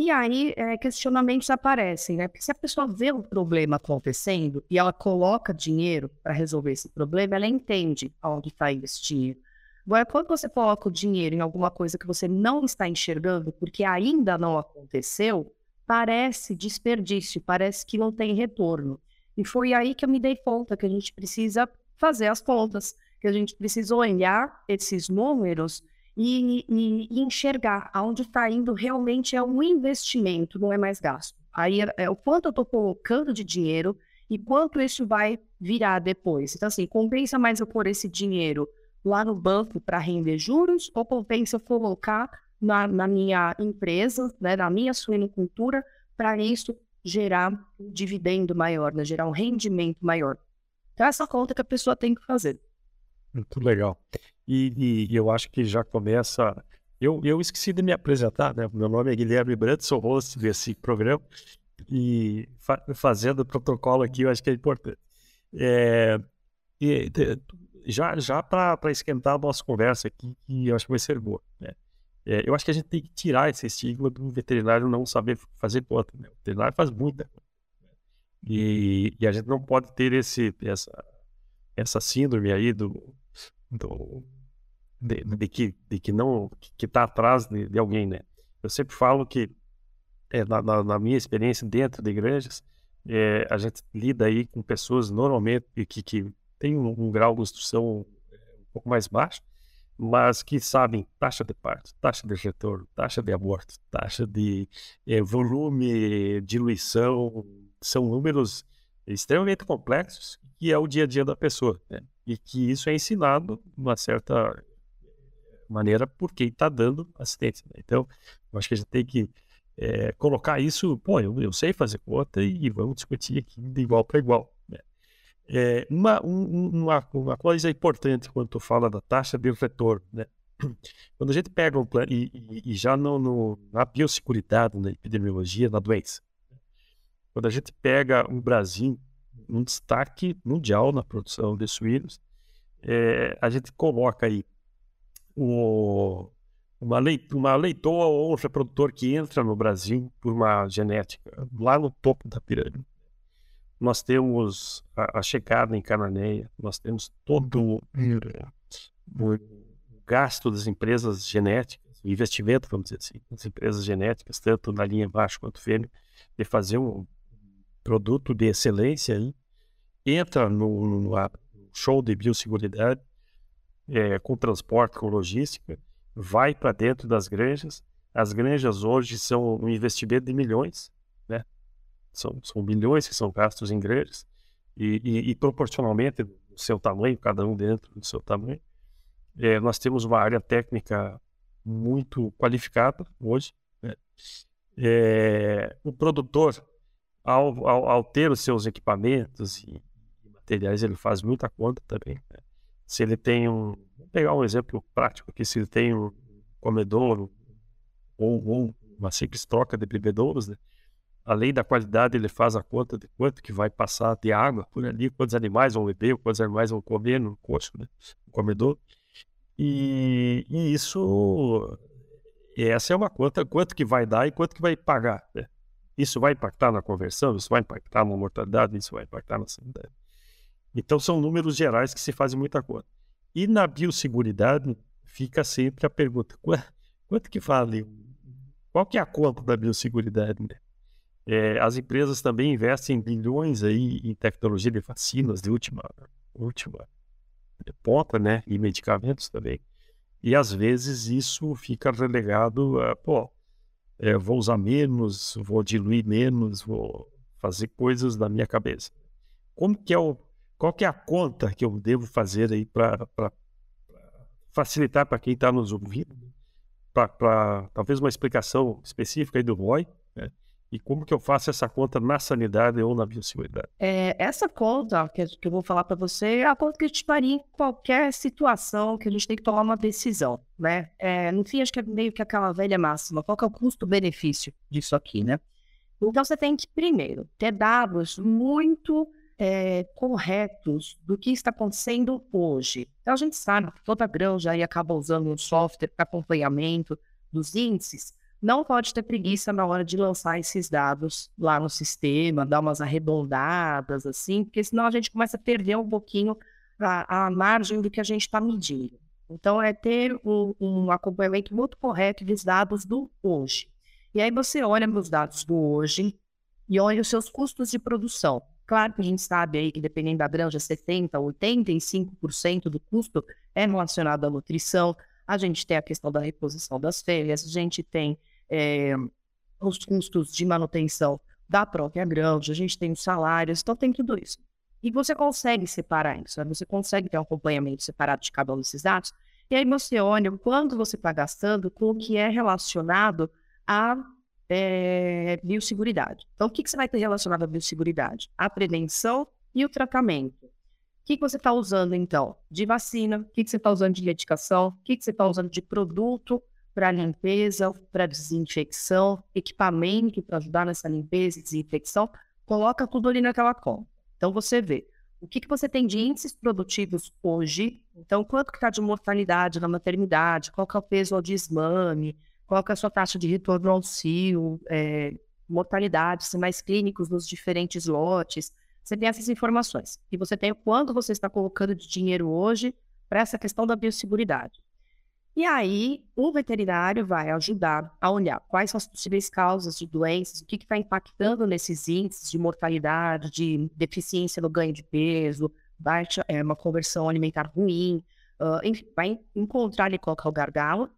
E 0.00 0.10
aí 0.10 0.54
é, 0.56 0.78
questionamentos 0.78 1.50
aparecem, 1.50 2.16
né? 2.16 2.26
Porque 2.26 2.40
se 2.40 2.50
a 2.50 2.54
pessoa 2.54 2.88
vê 2.88 3.12
um 3.12 3.20
problema 3.20 3.76
acontecendo 3.76 4.64
e 4.70 4.78
ela 4.78 4.94
coloca 4.94 5.52
dinheiro 5.52 6.10
para 6.22 6.32
resolver 6.32 6.72
esse 6.72 6.88
problema, 6.88 7.36
ela 7.36 7.46
entende 7.46 8.10
aonde 8.22 8.48
está 8.48 8.68
dinheiro. 8.72 9.38
Agora, 9.86 10.06
quando 10.06 10.28
você 10.28 10.48
coloca 10.48 10.88
o 10.88 10.90
dinheiro 10.90 11.34
em 11.34 11.40
alguma 11.40 11.70
coisa 11.70 11.98
que 11.98 12.06
você 12.06 12.26
não 12.26 12.64
está 12.64 12.88
enxergando, 12.88 13.52
porque 13.52 13.84
ainda 13.84 14.38
não 14.38 14.56
aconteceu, 14.56 15.54
parece 15.86 16.56
desperdício, 16.56 17.38
parece 17.38 17.84
que 17.84 17.98
não 17.98 18.10
tem 18.10 18.34
retorno. 18.34 18.98
E 19.36 19.44
foi 19.44 19.74
aí 19.74 19.94
que 19.94 20.06
eu 20.06 20.08
me 20.08 20.18
dei 20.18 20.34
conta 20.34 20.78
que 20.78 20.86
a 20.86 20.88
gente 20.90 21.12
precisa 21.12 21.68
fazer 21.98 22.28
as 22.28 22.40
contas, 22.40 22.96
que 23.20 23.28
a 23.28 23.32
gente 23.32 23.54
precisa 23.54 23.94
olhar 23.94 24.64
esses 24.66 25.10
números 25.10 25.82
e, 26.16 26.64
e, 26.68 27.08
e 27.10 27.20
enxergar 27.20 27.90
aonde 27.92 28.22
está 28.22 28.50
indo 28.50 28.72
realmente 28.72 29.36
é 29.36 29.42
um 29.42 29.62
investimento, 29.62 30.58
não 30.58 30.72
é 30.72 30.78
mais 30.78 31.00
gasto. 31.00 31.38
Aí 31.52 31.80
é, 31.80 31.94
é 31.96 32.10
o 32.10 32.16
quanto 32.16 32.46
eu 32.46 32.50
estou 32.50 32.64
colocando 32.64 33.32
de 33.32 33.44
dinheiro 33.44 33.96
e 34.28 34.38
quanto 34.38 34.80
isso 34.80 35.06
vai 35.06 35.38
virar 35.60 35.98
depois. 35.98 36.54
Então, 36.54 36.68
assim, 36.68 36.86
compensa 36.86 37.38
mais 37.38 37.60
eu 37.60 37.66
pôr 37.66 37.86
esse 37.86 38.08
dinheiro 38.08 38.68
lá 39.04 39.24
no 39.24 39.34
banco 39.34 39.80
para 39.80 39.98
render 39.98 40.38
juros 40.38 40.90
ou 40.94 41.04
compensa 41.04 41.56
eu 41.56 41.60
colocar 41.60 42.30
na, 42.60 42.86
na 42.86 43.08
minha 43.08 43.56
empresa, 43.58 44.32
né, 44.40 44.54
na 44.56 44.70
minha 44.70 44.92
suinocultura, 44.92 45.84
para 46.16 46.36
isso 46.36 46.76
gerar 47.02 47.52
um 47.78 47.90
dividendo 47.90 48.54
maior, 48.54 48.92
né, 48.92 49.04
gerar 49.04 49.26
um 49.26 49.32
rendimento 49.32 49.98
maior. 50.00 50.36
Então, 50.94 51.06
essa 51.06 51.26
conta 51.26 51.54
que 51.54 51.62
a 51.62 51.64
pessoa 51.64 51.96
tem 51.96 52.14
que 52.14 52.24
fazer. 52.24 52.60
Muito 53.32 53.58
legal. 53.60 53.98
E, 54.52 55.06
e 55.08 55.14
eu 55.14 55.30
acho 55.30 55.48
que 55.48 55.64
já 55.64 55.84
começa. 55.84 56.64
Eu, 57.00 57.20
eu 57.22 57.40
esqueci 57.40 57.72
de 57.72 57.82
me 57.82 57.92
apresentar, 57.92 58.52
né? 58.52 58.68
Meu 58.72 58.88
nome 58.88 59.12
é 59.12 59.14
Guilherme 59.14 59.54
Brandt, 59.54 59.84
sou 59.84 60.00
host 60.00 60.36
desse 60.40 60.74
programa. 60.74 61.22
E 61.88 62.48
fa 62.58 62.82
fazendo 62.94 63.46
protocolo 63.46 64.02
aqui, 64.02 64.22
eu 64.22 64.30
acho 64.30 64.42
que 64.42 64.50
é 64.50 64.52
importante. 64.52 64.98
É, 65.54 66.20
e, 66.80 67.12
já 67.86 68.18
já 68.18 68.42
para 68.42 68.90
esquentar 68.90 69.36
a 69.36 69.38
nossa 69.38 69.62
conversa 69.62 70.08
aqui, 70.08 70.36
que 70.44 70.66
eu 70.66 70.74
acho 70.74 70.84
que 70.86 70.90
vai 70.90 70.98
ser 70.98 71.20
boa. 71.20 71.40
Né? 71.60 71.70
É, 72.26 72.42
eu 72.44 72.52
acho 72.52 72.64
que 72.64 72.72
a 72.72 72.74
gente 72.74 72.88
tem 72.88 73.02
que 73.02 73.10
tirar 73.10 73.48
esse 73.48 73.66
estigma 73.66 74.10
do 74.10 74.30
veterinário 74.30 74.88
não 74.88 75.06
saber 75.06 75.38
fazer 75.58 75.82
conta. 75.84 76.12
Né? 76.18 76.28
O 76.28 76.34
veterinário 76.38 76.74
faz 76.74 76.90
muita. 76.90 77.22
Né? 77.22 77.88
E, 78.48 79.14
e, 79.20 79.26
a 79.28 79.32
gente 79.32 79.46
não 79.46 79.62
pode 79.62 79.92
ter 79.94 80.12
esse, 80.12 80.52
essa, 80.60 81.04
essa 81.76 82.00
síndrome 82.00 82.52
aí 82.52 82.72
do, 82.72 83.14
do 83.70 84.24
de, 85.00 85.24
de, 85.24 85.48
que, 85.48 85.74
de 85.88 85.98
que 85.98 86.12
não 86.12 86.50
que 86.76 86.86
está 86.86 87.04
atrás 87.04 87.46
de, 87.46 87.68
de, 87.68 87.78
alguém, 87.78 88.06
né? 88.06 88.20
Eu 88.62 88.68
sempre 88.68 88.94
falo 88.94 89.24
que 89.24 89.50
é, 90.30 90.44
na, 90.44 90.60
na, 90.62 90.84
na, 90.84 90.98
minha 90.98 91.16
experiência 91.16 91.66
dentro 91.66 92.02
de 92.02 92.10
igrejas, 92.10 92.62
é, 93.08 93.46
a 93.50 93.56
gente 93.56 93.82
lida 93.94 94.26
aí 94.26 94.46
com 94.46 94.62
pessoas 94.62 95.10
normalmente 95.10 95.66
que, 95.86 96.02
que 96.02 96.32
têm 96.58 96.76
um, 96.76 96.94
um 96.98 97.10
grau 97.10 97.34
de 97.34 97.42
instrução 97.42 98.04
é, 98.30 98.36
um 98.60 98.72
pouco 98.72 98.88
mais 98.88 99.08
baixo, 99.08 99.40
mas 99.96 100.42
que 100.42 100.60
sabem 100.60 101.06
taxa 101.18 101.44
de 101.44 101.54
parto, 101.54 101.94
taxa 102.00 102.26
de 102.26 102.34
retorno, 102.34 102.86
taxa 102.94 103.22
de 103.22 103.32
aborto, 103.32 103.74
taxa 103.90 104.26
de 104.26 104.68
é, 105.06 105.20
volume, 105.20 106.40
diluição, 106.42 107.44
são 107.80 108.06
números 108.06 108.64
extremamente 109.06 109.64
complexos 109.64 110.38
que 110.60 110.70
é 110.70 110.76
o 110.76 110.86
dia 110.86 111.04
a 111.04 111.06
dia 111.06 111.24
da 111.24 111.34
pessoa, 111.34 111.80
né? 111.88 112.02
e 112.26 112.36
que 112.36 112.70
isso 112.70 112.90
é 112.90 112.94
ensinado 112.94 113.58
uma 113.76 113.96
certa 113.96 114.62
maneira 115.72 116.06
por 116.06 116.32
quem 116.32 116.48
está 116.48 116.68
dando 116.68 117.08
assistência. 117.18 117.64
Né? 117.66 117.80
Então, 117.84 118.06
eu 118.52 118.58
acho 118.58 118.68
que 118.68 118.74
a 118.74 118.76
gente 118.76 118.86
tem 118.86 119.04
que 119.04 119.28
é, 119.76 120.12
colocar 120.12 120.60
isso, 120.60 120.98
pô, 120.98 121.20
eu, 121.20 121.40
eu, 121.40 121.52
sei 121.52 121.72
fazer 121.72 121.98
conta 121.98 122.42
e, 122.42 122.68
vamos 122.68 122.96
discutir 122.96 123.38
aqui 123.38 123.60
de 123.60 123.80
igual 123.80 124.04
para 124.04 124.18
igual. 124.18 124.52
Né? 124.68 124.78
É, 125.48 125.86
uma, 125.90 126.24
um, 126.24 126.68
uma, 126.82 127.08
uma, 127.14 127.36
coisa 127.36 127.70
importante 127.70 128.30
quando 128.30 128.48
tu 128.48 128.60
fala 128.60 128.90
da 128.90 129.00
taxa 129.00 129.38
de 129.38 129.50
retorno, 129.52 130.04
né? 130.12 130.26
Quando 131.16 131.30
a 131.30 131.32
gente 131.32 131.48
pega 131.48 131.78
um 131.78 131.86
plano, 131.86 132.12
e, 132.12 132.62
e, 132.66 132.74
já 132.74 132.94
no, 132.94 133.18
no, 133.18 133.58
na 133.72 133.82
biosseguridade, 133.82 134.78
na 134.78 134.90
epidemiologia, 134.90 135.70
na 135.70 135.78
doença, 135.78 136.20
quando 137.32 137.46
a 137.46 137.50
gente 137.50 137.72
pega 137.72 138.30
o 138.30 138.40
Brasil, 138.42 139.00
um 139.48 139.62
destaque 139.62 140.36
mundial 140.44 140.92
na 140.92 141.02
produção 141.02 141.56
de 141.56 141.66
suínos, 141.66 142.20
é, 142.82 143.38
a 143.40 143.48
gente 143.48 143.72
coloca 143.72 144.26
aí 144.26 144.44
o, 145.36 146.30
uma, 146.80 146.98
leit, 146.98 147.34
uma 147.34 147.54
leitoa 147.56 148.06
ou 148.06 148.32
um 148.32 148.36
reprodutor 148.36 148.92
que 148.92 149.14
entra 149.14 149.44
no 149.44 149.54
Brasil 149.54 150.12
por 150.20 150.32
uma 150.32 150.68
genética 150.68 151.48
lá 151.58 151.78
no 151.78 151.90
topo 151.90 152.28
da 152.28 152.40
pirâmide. 152.40 152.84
Nós 153.78 154.02
temos 154.02 154.84
a, 154.94 155.18
a 155.18 155.22
chegada 155.22 155.76
em 155.76 155.82
Cananéia, 155.82 156.50
nós 156.58 156.78
temos 156.78 157.10
todo 157.24 157.60
o, 157.62 157.80
gasto 160.06 160.50
das 160.50 160.66
empresas 160.66 161.26
genéticas, 161.26 162.00
o 162.04 162.08
investimento, 162.08 162.68
vamos 162.70 162.84
dizer 162.84 162.98
assim, 162.98 163.20
das 163.30 163.46
empresas 163.46 163.84
genéticas, 163.84 164.40
tanto 164.40 164.72
na 164.72 164.84
linha 164.84 165.08
baixo 165.08 165.38
quanto 165.38 165.60
fêmea, 165.60 165.90
de 166.36 166.44
fazer 166.44 166.78
um 166.78 167.06
produto 167.82 168.34
de 168.34 168.46
excelência 168.46 169.16
aí, 169.16 169.34
entra 170.04 170.48
no, 170.48 170.86
no, 170.86 171.00
no 171.00 171.30
show 171.72 172.02
de 172.02 172.14
biosseguridade 172.14 173.00
é, 173.90 174.18
com 174.18 174.36
transporte, 174.36 174.98
com 174.98 175.08
logística, 175.08 175.78
vai 176.14 176.54
para 176.54 176.72
dentro 176.72 177.08
das 177.08 177.28
granjas. 177.28 177.82
As 178.14 178.32
granjas 178.32 178.84
hoje 178.84 179.18
são 179.18 179.56
um 179.56 179.68
investimento 179.68 180.26
de 180.26 180.32
milhões, 180.32 180.90
né? 181.28 181.44
São, 182.12 182.40
são 182.42 182.62
milhões 182.62 183.06
que 183.06 183.14
são 183.14 183.30
gastos 183.30 183.70
em 183.70 183.78
granjas 183.78 184.26
e, 184.76 185.00
e, 185.04 185.30
e 185.30 185.34
proporcionalmente 185.34 186.24
do 186.24 186.34
seu 186.56 186.78
tamanho, 186.78 187.16
cada 187.18 187.46
um 187.46 187.56
dentro 187.56 187.92
do 187.94 188.04
seu 188.04 188.20
tamanho. 188.20 188.60
É, 189.38 189.60
nós 189.60 189.78
temos 189.78 190.04
uma 190.04 190.18
área 190.18 190.40
técnica 190.40 191.20
muito 191.64 192.32
qualificada 192.32 193.06
hoje. 193.20 193.52
Né? 193.80 193.94
É, 194.76 195.76
o 195.84 195.92
produtor, 195.92 196.64
ao, 197.22 197.66
ao, 197.66 197.88
ao, 197.88 198.04
ter 198.04 198.30
os 198.30 198.40
seus 198.40 198.66
equipamentos 198.66 199.62
e 199.62 199.82
materiais, 200.24 200.82
ele 200.82 200.96
faz 200.96 201.22
muita 201.22 201.48
conta 201.48 201.82
também. 201.86 202.20
Né? 202.30 202.39
Se 202.90 203.04
ele 203.04 203.16
tem 203.16 203.48
um. 203.48 203.76
Vou 203.96 204.08
pegar 204.10 204.34
um 204.34 204.42
exemplo 204.42 204.84
prático 204.92 205.30
aqui, 205.30 205.44
se 205.44 205.60
ele 205.60 205.66
tem 205.68 205.94
um 205.94 206.12
comedouro 206.60 207.30
ou, 208.18 208.44
ou 208.44 208.74
uma 208.98 209.12
simples 209.12 209.46
troca 209.46 209.78
de 209.78 209.86
bebedouros, 209.86 210.48
né? 210.48 210.56
além 211.24 211.54
da 211.54 211.62
qualidade, 211.62 212.16
ele 212.16 212.28
faz 212.28 212.56
a 212.56 212.64
conta 212.64 212.98
de 212.98 213.06
quanto 213.16 213.40
que 213.44 213.52
vai 213.52 213.70
passar 213.70 214.16
de 214.20 214.32
água 214.32 214.66
por 214.72 214.84
ali, 214.84 215.08
quantos 215.08 215.36
animais 215.36 215.74
vão 215.74 215.84
beber, 215.84 216.16
quantos 216.16 216.40
animais 216.40 216.70
vão 216.70 216.82
comer 216.82 217.20
no 217.20 217.36
coxo, 217.36 217.70
né? 217.78 217.86
no 218.26 218.32
comedouro. 218.32 218.76
E, 219.56 220.44
e, 220.50 220.72
isso, 220.74 221.78
essa 222.56 222.92
é 222.92 222.96
uma 222.96 223.08
conta, 223.08 223.46
quanto 223.46 223.76
que 223.76 223.84
vai 223.84 224.04
dar 224.04 224.26
e 224.26 224.32
quanto 224.32 224.52
que 224.52 224.60
vai 224.60 224.76
pagar. 224.76 225.22
Né? 225.32 225.46
Isso 225.96 226.18
vai 226.18 226.32
impactar 226.32 226.72
na 226.72 226.82
conversão, 226.82 227.36
isso 227.36 227.48
vai 227.48 227.60
impactar 227.60 228.04
na 228.04 228.16
mortalidade, 228.16 228.76
isso 228.76 228.96
vai 228.96 229.04
impactar 229.04 229.38
na 229.38 229.46
sanidade. 229.46 229.99
Então 230.74 230.98
são 230.98 231.20
números 231.20 231.56
gerais 231.56 231.92
que 231.92 232.00
se 232.00 232.12
fazem 232.12 232.38
muita 232.38 232.62
coisa. 232.62 232.86
E 233.34 233.46
na 233.46 233.66
biosseguridade 233.66 234.76
fica 235.04 235.44
sempre 235.44 235.86
a 235.86 235.90
pergunta: 235.90 236.36
quanto 237.08 237.30
que 237.30 237.40
vale? 237.40 237.86
Qual 238.72 238.86
que 238.86 238.98
é 238.98 239.00
a 239.00 239.06
conta 239.06 239.42
da 239.42 239.56
biosseguridade? 239.56 240.46
É, 241.26 241.58
as 241.60 241.76
empresas 241.76 242.22
também 242.22 242.54
investem 242.54 243.00
bilhões 243.00 243.62
aí 243.62 244.00
em 244.02 244.14
tecnologia 244.14 244.70
de 244.70 244.80
vacinas 244.80 245.40
de 245.40 245.50
última, 245.50 245.82
última 246.34 246.88
ponta, 247.82 248.18
né? 248.18 248.42
E 248.46 248.58
medicamentos 248.58 249.28
também. 249.28 249.60
E 250.22 250.34
às 250.34 250.52
vezes 250.52 251.06
isso 251.06 251.54
fica 251.54 251.90
relegado 251.90 252.80
a, 252.80 252.94
pô, 252.96 253.30
é, 253.98 254.16
vou 254.16 254.38
usar 254.38 254.58
menos, 254.58 255.36
vou 255.42 255.62
diluir 255.62 256.06
menos, 256.06 256.62
vou 256.62 257.10
fazer 257.38 257.68
coisas 257.68 258.16
da 258.16 258.28
minha 258.28 258.46
cabeça. 258.46 258.90
Como 259.54 259.76
que 259.76 259.92
é 259.92 259.98
o, 259.98 260.16
qual 260.60 260.74
que 260.74 260.84
é 260.84 260.88
a 260.88 260.92
conta 260.92 261.50
que 261.54 261.64
eu 261.64 261.80
devo 261.80 262.06
fazer 262.06 262.52
aí 262.52 262.66
para 262.66 263.08
facilitar 264.52 265.06
para 265.06 265.18
quem 265.18 265.32
está 265.32 265.50
nos 265.50 265.72
ouvindo, 265.72 266.14
para 266.92 267.66
talvez 267.72 267.98
uma 267.98 268.10
explicação 268.10 268.78
específica 268.84 269.38
aí 269.38 269.42
do 269.42 269.54
ROI, 269.54 269.86
né? 270.14 270.30
E 270.70 270.78
como 270.78 271.06
que 271.06 271.14
eu 271.14 271.18
faço 271.18 271.48
essa 271.48 271.66
conta 271.66 271.98
na 271.98 272.18
sanidade 272.18 272.80
ou 272.82 272.94
na 272.94 273.06
biosseguridade? 273.06 273.68
É, 273.78 274.14
essa 274.22 274.50
conta 274.50 275.08
que, 275.08 275.22
eu 275.22 275.50
vou 275.50 275.62
falar 275.62 275.82
para 275.82 275.96
você 275.96 276.40
é 276.40 276.46
a 276.46 276.54
conta 276.54 276.76
que 276.76 276.84
a 276.84 276.88
gente 276.88 277.04
faria 277.06 277.36
em 277.36 277.42
qualquer 277.52 278.12
situação 278.12 278.98
que 278.98 279.08
a 279.08 279.10
gente 279.10 279.26
tem 279.26 279.38
que 279.38 279.42
tomar 279.42 279.62
uma 279.62 279.78
decisão, 279.78 280.40
né? 280.58 280.90
É, 280.98 281.32
no 281.32 281.42
fim, 281.42 281.62
acho 281.62 281.72
que 281.72 281.80
é 281.80 281.82
meio 281.82 282.12
que 282.12 282.20
aquela 282.20 282.52
velha 282.52 282.78
máxima. 282.78 283.22
Qual 283.22 283.34
que 283.34 283.44
é 283.44 283.48
o 283.48 283.50
custo-benefício 283.50 284.52
disso 284.68 284.94
aqui, 284.94 285.24
né? 285.24 285.40
Então, 286.02 286.22
você 286.22 286.36
tem 286.36 286.54
que, 286.54 286.68
primeiro, 286.68 287.26
ter 287.38 287.50
dados 287.50 288.18
muito 288.18 289.10
é, 289.42 289.84
corretos 289.94 290.98
do 291.02 291.16
que 291.16 291.32
está 291.32 291.48
acontecendo 291.48 292.22
hoje. 292.30 292.86
Então, 293.00 293.14
a 293.14 293.16
gente 293.16 293.34
sabe 293.34 293.72
que 293.72 293.82
toda 293.82 294.06
granja 294.06 294.50
aí 294.50 294.62
acaba 294.62 294.92
usando 294.92 295.30
um 295.30 295.38
software 295.38 295.88
para 295.88 296.02
acompanhamento 296.02 296.98
dos 297.32 297.54
índices, 297.54 298.12
não 298.42 298.62
pode 298.62 298.92
ter 298.92 299.02
preguiça 299.02 299.50
na 299.50 299.64
hora 299.64 299.82
de 299.82 299.96
lançar 299.96 300.38
esses 300.38 300.68
dados 300.68 301.30
lá 301.38 301.58
no 301.58 301.70
sistema, 301.70 302.44
dar 302.44 302.60
umas 302.60 302.82
arredondadas, 302.82 304.04
assim, 304.04 304.44
porque 304.44 304.62
senão 304.62 304.84
a 304.84 304.90
gente 304.90 305.10
começa 305.10 305.38
a 305.38 305.40
perder 305.40 305.76
um 305.76 305.88
pouquinho 305.88 306.36
a, 306.78 307.26
a 307.26 307.30
margem 307.30 307.80
do 307.80 307.90
que 307.90 308.00
a 308.00 308.04
gente 308.04 308.22
está 308.22 308.42
medindo. 308.42 309.00
Então, 309.30 309.62
é 309.62 309.72
ter 309.72 310.20
um, 310.22 310.54
um, 310.60 310.90
acompanhamento 310.90 311.54
muito 311.54 311.78
correto 311.78 312.26
dos 312.26 312.44
dados 312.44 312.84
do 312.84 313.10
hoje. 313.22 313.68
E 314.14 314.20
aí 314.20 314.30
você 314.30 314.62
olha 314.62 314.86
para 314.86 314.98
os 314.98 315.08
dados 315.08 315.44
do 315.44 315.56
hoje 315.56 316.14
e 316.68 316.78
olha 316.78 317.00
os 317.00 317.08
seus 317.08 317.30
custos 317.30 317.70
de 317.70 317.78
produção. 317.78 318.42
Claro 318.70 318.92
que 318.92 319.00
a 319.00 319.04
gente 319.04 319.20
sabe 319.20 319.58
aí 319.58 319.72
que 319.72 319.80
dependendo 319.80 320.18
da 320.18 320.28
granja, 320.28 320.56
70%, 320.56 321.10
85% 321.10 322.68
do 322.68 322.78
custo 322.78 323.24
é 323.52 323.66
relacionado 323.66 324.26
à 324.26 324.30
nutrição. 324.30 324.96
A 325.26 325.36
gente 325.36 325.66
tem 325.66 325.76
a 325.76 325.82
questão 325.82 326.12
da 326.12 326.20
reposição 326.20 326.78
das 326.78 327.02
férias, 327.02 327.44
a 327.44 327.48
gente 327.48 327.82
tem 327.82 328.16
é, 328.48 328.94
os 329.60 329.76
custos 329.84 330.32
de 330.32 330.46
manutenção 330.46 331.20
da 331.48 331.66
própria 331.66 332.04
granja, 332.04 332.52
a 332.52 332.54
gente 332.54 332.78
tem 332.78 332.92
os 332.92 333.02
salários, 333.02 333.60
então 333.60 333.74
tem 333.74 333.92
tudo 333.92 334.16
isso. 334.16 334.38
E 334.80 334.92
você 334.92 335.16
consegue 335.16 335.66
separar 335.66 336.22
isso, 336.24 336.38
né? 336.38 336.46
você 336.46 336.64
consegue 336.64 337.08
ter 337.08 337.18
um 337.18 337.22
acompanhamento 337.22 337.82
separado 337.82 338.22
de 338.22 338.30
cada 338.30 338.54
um 338.54 338.58
desses 338.58 338.82
dados, 338.82 339.12
e 339.50 339.56
aí 339.56 339.64
você 339.64 339.98
olha 339.98 340.30
quanto 340.30 340.76
você 340.76 340.94
está 340.94 341.12
gastando 341.12 341.72
com 341.72 341.90
o 341.90 341.96
que 341.96 342.16
é 342.16 342.28
relacionado 342.28 343.28
à 343.66 343.96
é, 344.50 345.40
biosseguridade. 345.44 346.26
Então, 346.34 346.48
o 346.48 346.50
que, 346.50 346.62
que 346.64 346.70
você 346.70 346.76
vai 346.76 346.88
ter 346.88 346.98
relacionado 346.98 347.44
à 347.44 347.46
biosseguridade? 347.46 348.28
A 348.36 348.50
prevenção 348.50 349.28
e 349.54 349.64
o 349.64 349.68
tratamento. 349.68 350.44
O 350.44 350.50
que, 351.04 351.16
que 351.16 351.20
você 351.20 351.36
está 351.36 351.52
usando, 351.52 351.94
então? 351.94 352.36
De 352.50 352.66
vacina, 352.66 353.18
o 353.18 353.24
que, 353.32 353.44
que 353.44 353.50
você 353.50 353.56
está 353.56 353.70
usando 353.70 353.94
de 353.94 354.04
medicação, 354.04 354.68
o 354.68 354.84
que, 354.84 354.96
que 354.96 355.04
você 355.04 355.12
está 355.12 355.26
usando 355.26 355.50
de 355.50 355.62
produto 355.62 356.42
para 356.74 356.90
limpeza, 356.90 357.72
para 357.92 358.06
desinfecção, 358.06 359.22
equipamento 359.34 360.22
para 360.22 360.38
ajudar 360.38 360.66
nessa 360.66 360.88
limpeza 360.88 361.38
e 361.38 361.42
desinfecção, 361.42 362.10
coloca 362.44 362.86
tudo 362.86 363.08
ali 363.08 363.20
naquela 363.20 363.54
conta. 363.54 363.88
Então 364.16 364.32
você 364.32 364.60
vê 364.60 364.86
o 365.20 365.26
que, 365.26 365.40
que 365.40 365.48
você 365.48 365.68
tem 365.68 365.86
de 365.86 365.98
índices 365.98 366.32
produtivos 366.32 367.12
hoje, 367.22 367.82
então 367.94 368.24
quanto 368.24 368.50
que 368.50 368.56
está 368.56 368.70
de 368.70 368.80
mortalidade 368.80 369.60
na 369.60 369.68
maternidade, 369.68 370.50
qual 370.52 370.66
que 370.66 370.76
é 370.76 370.78
o 370.78 370.82
peso 370.82 371.14
ao 371.14 371.20
desmame, 371.20 372.16
qual 372.50 372.64
que 372.64 372.72
é 372.72 372.74
a 372.74 372.76
sua 372.76 372.90
taxa 372.90 373.16
de 373.16 373.28
retorno 373.28 373.70
ao 373.70 373.80
cio, 373.80 374.60
é, 374.68 375.14
mortalidade, 375.48 376.24
sinais 376.24 376.60
clínicos 376.60 377.08
nos 377.08 377.24
diferentes 377.24 377.86
lotes. 377.86 378.52
Você 378.82 378.96
tem 378.96 379.08
essas 379.08 379.28
informações. 379.28 380.00
E 380.10 380.16
você 380.16 380.36
tem 380.36 380.50
o 380.50 380.56
quanto 380.56 380.92
você 380.92 381.12
está 381.12 381.30
colocando 381.30 381.76
de 381.76 381.88
dinheiro 381.88 382.28
hoje 382.28 382.74
para 383.08 383.20
essa 383.20 383.38
questão 383.38 383.64
da 383.64 383.76
biosseguridade. 383.76 384.60
E 385.36 385.44
aí, 385.44 386.04
o 386.16 386.32
veterinário 386.32 387.06
vai 387.06 387.30
ajudar 387.30 387.96
a 388.00 388.10
olhar 388.10 388.40
quais 388.48 388.72
são 388.72 388.78
as 388.78 388.88
possíveis 388.88 389.30
causas 389.30 389.78
de 389.78 389.86
doenças, 389.86 390.40
o 390.40 390.44
que 390.44 390.56
está 390.56 390.76
impactando 390.76 391.46
nesses 391.46 391.86
índices 391.86 392.28
de 392.28 392.36
mortalidade, 392.36 393.30
de 393.30 393.70
deficiência 393.76 394.42
no 394.42 394.50
ganho 394.50 394.72
de 394.72 394.82
peso, 394.82 395.52
baixa, 395.78 396.24
é, 396.26 396.42
uma 396.42 396.56
conversão 396.56 397.08
alimentar 397.08 397.48
ruim, 397.54 398.02
uh, 398.40 398.66
enfim, 398.66 398.86
vai 398.96 399.20
encontrar 399.36 399.84
ali 399.84 400.00
qual 400.00 400.16
é 400.20 400.28
o 400.28 400.32
gargalo 400.32 400.90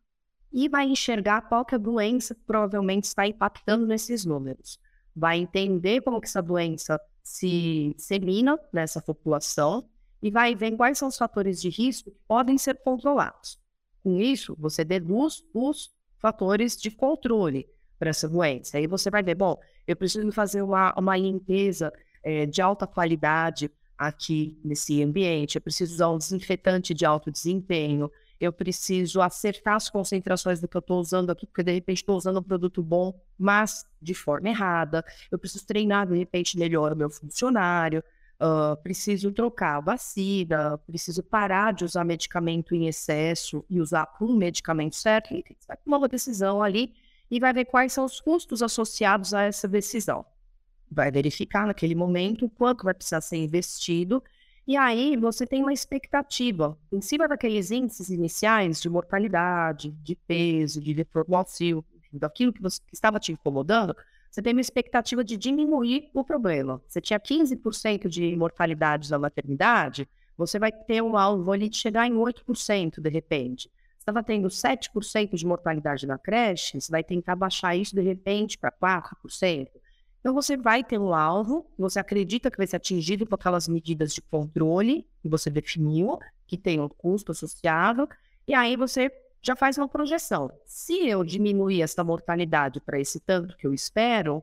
e 0.52 0.68
vai 0.68 0.86
enxergar 0.86 1.42
qual 1.42 1.64
que 1.64 1.74
é 1.74 1.76
a 1.76 1.80
doença 1.80 2.36
provavelmente 2.46 3.04
está 3.04 3.26
impactando 3.26 3.86
nesses 3.86 4.24
números. 4.24 4.78
Vai 5.14 5.38
entender 5.38 6.02
como 6.02 6.20
que 6.20 6.26
essa 6.26 6.42
doença 6.42 7.00
se 7.22 7.94
dissemina 7.96 8.58
nessa 8.72 9.00
população 9.00 9.88
e 10.20 10.30
vai 10.30 10.54
ver 10.54 10.76
quais 10.76 10.98
são 10.98 11.08
os 11.08 11.16
fatores 11.16 11.60
de 11.60 11.68
risco 11.68 12.10
que 12.10 12.18
podem 12.28 12.58
ser 12.58 12.78
controlados. 12.82 13.58
Com 14.02 14.18
isso, 14.18 14.56
você 14.58 14.84
deduz 14.84 15.42
os 15.54 15.90
fatores 16.18 16.76
de 16.76 16.90
controle 16.90 17.68
para 17.98 18.10
essa 18.10 18.28
doença. 18.28 18.78
Aí 18.78 18.86
você 18.86 19.10
vai 19.10 19.22
ver, 19.22 19.34
bom, 19.34 19.58
eu 19.86 19.96
preciso 19.96 20.30
fazer 20.32 20.62
uma, 20.62 20.92
uma 20.96 21.16
limpeza 21.16 21.92
é, 22.22 22.46
de 22.46 22.60
alta 22.60 22.86
qualidade 22.86 23.70
aqui 23.96 24.58
nesse 24.64 25.02
ambiente, 25.02 25.56
eu 25.56 25.62
preciso 25.62 25.94
usar 25.94 26.10
um 26.10 26.18
desinfetante 26.18 26.92
de 26.92 27.04
alto 27.04 27.30
desempenho, 27.30 28.10
eu 28.42 28.52
preciso 28.52 29.20
acertar 29.20 29.76
as 29.76 29.88
concentrações 29.88 30.60
do 30.60 30.66
que 30.66 30.76
eu 30.76 30.80
estou 30.80 30.98
usando 30.98 31.30
aqui, 31.30 31.46
porque 31.46 31.62
de 31.62 31.72
repente 31.72 31.98
estou 31.98 32.16
usando 32.16 32.40
um 32.40 32.42
produto 32.42 32.82
bom, 32.82 33.14
mas 33.38 33.86
de 34.00 34.14
forma 34.14 34.48
errada, 34.48 35.04
eu 35.30 35.38
preciso 35.38 35.64
treinar 35.64 36.08
de 36.08 36.18
repente 36.18 36.58
melhor 36.58 36.92
o 36.92 36.96
meu 36.96 37.08
funcionário, 37.08 38.02
uh, 38.40 38.76
preciso 38.82 39.30
trocar 39.30 39.76
a 39.76 39.80
vacina, 39.80 40.76
preciso 40.78 41.22
parar 41.22 41.72
de 41.72 41.84
usar 41.84 42.04
medicamento 42.04 42.74
em 42.74 42.88
excesso 42.88 43.64
e 43.70 43.80
usar 43.80 44.08
um 44.20 44.34
medicamento 44.34 44.96
certo. 44.96 45.28
Você 45.28 45.44
vai 45.68 45.76
tomar 45.76 45.98
uma 45.98 46.08
decisão 46.08 46.60
ali 46.60 46.92
e 47.30 47.38
vai 47.38 47.52
ver 47.52 47.66
quais 47.66 47.92
são 47.92 48.04
os 48.04 48.20
custos 48.20 48.60
associados 48.60 49.32
a 49.32 49.42
essa 49.42 49.68
decisão. 49.68 50.26
Vai 50.90 51.12
verificar 51.12 51.64
naquele 51.64 51.94
momento 51.94 52.50
quanto 52.50 52.82
vai 52.82 52.92
precisar 52.92 53.20
ser 53.20 53.36
investido 53.36 54.20
e 54.66 54.76
aí 54.76 55.16
você 55.16 55.46
tem 55.46 55.62
uma 55.62 55.72
expectativa 55.72 56.78
em 56.92 57.00
cima 57.00 57.26
daqueles 57.26 57.70
índices 57.70 58.10
iniciais 58.10 58.80
de 58.80 58.88
mortalidade, 58.88 59.90
de 59.90 60.14
peso, 60.14 60.80
de 60.80 61.06
ao 61.14 61.84
daquilo 62.12 62.52
que, 62.52 62.60
você, 62.60 62.80
que 62.86 62.94
estava 62.94 63.18
te 63.18 63.32
incomodando, 63.32 63.96
você 64.30 64.40
tem 64.40 64.52
uma 64.52 64.60
expectativa 64.60 65.24
de 65.24 65.36
diminuir 65.36 66.10
o 66.14 66.24
problema. 66.24 66.80
Você 66.86 67.00
tinha 67.00 67.18
15% 67.18 68.08
de 68.08 68.36
mortalidade 68.36 69.10
na 69.10 69.18
maternidade, 69.18 70.08
você 70.36 70.58
vai 70.58 70.72
ter 70.72 71.02
um 71.02 71.16
alvo 71.16 71.52
ali 71.52 71.68
de 71.68 71.76
chegar 71.76 72.06
em 72.06 72.14
8% 72.14 73.00
de 73.00 73.10
repente. 73.10 73.68
Você 73.68 74.10
estava 74.10 74.22
tendo 74.22 74.48
7% 74.48 75.36
de 75.36 75.46
mortalidade 75.46 76.06
na 76.06 76.18
creche, 76.18 76.80
você 76.80 76.90
vai 76.90 77.04
tentar 77.04 77.36
baixar 77.36 77.76
isso 77.76 77.94
de 77.94 78.02
repente 78.02 78.58
para 78.58 78.72
4%. 78.72 79.68
Então, 80.22 80.32
você 80.32 80.56
vai 80.56 80.84
ter 80.84 81.00
um 81.00 81.12
alvo, 81.12 81.66
você 81.76 81.98
acredita 81.98 82.48
que 82.48 82.56
vai 82.56 82.66
ser 82.66 82.76
atingido 82.76 83.26
por 83.26 83.34
aquelas 83.34 83.66
medidas 83.66 84.14
de 84.14 84.22
controle 84.22 85.04
que 85.20 85.28
você 85.28 85.50
definiu, 85.50 86.16
que 86.46 86.56
tem 86.56 86.78
um 86.78 86.88
custo 86.88 87.32
associado, 87.32 88.08
e 88.46 88.54
aí 88.54 88.76
você 88.76 89.10
já 89.42 89.56
faz 89.56 89.76
uma 89.76 89.88
projeção. 89.88 90.48
Se 90.64 91.08
eu 91.08 91.24
diminuir 91.24 91.82
essa 91.82 92.04
mortalidade 92.04 92.80
para 92.80 93.00
esse 93.00 93.18
tanto 93.18 93.56
que 93.56 93.66
eu 93.66 93.74
espero, 93.74 94.40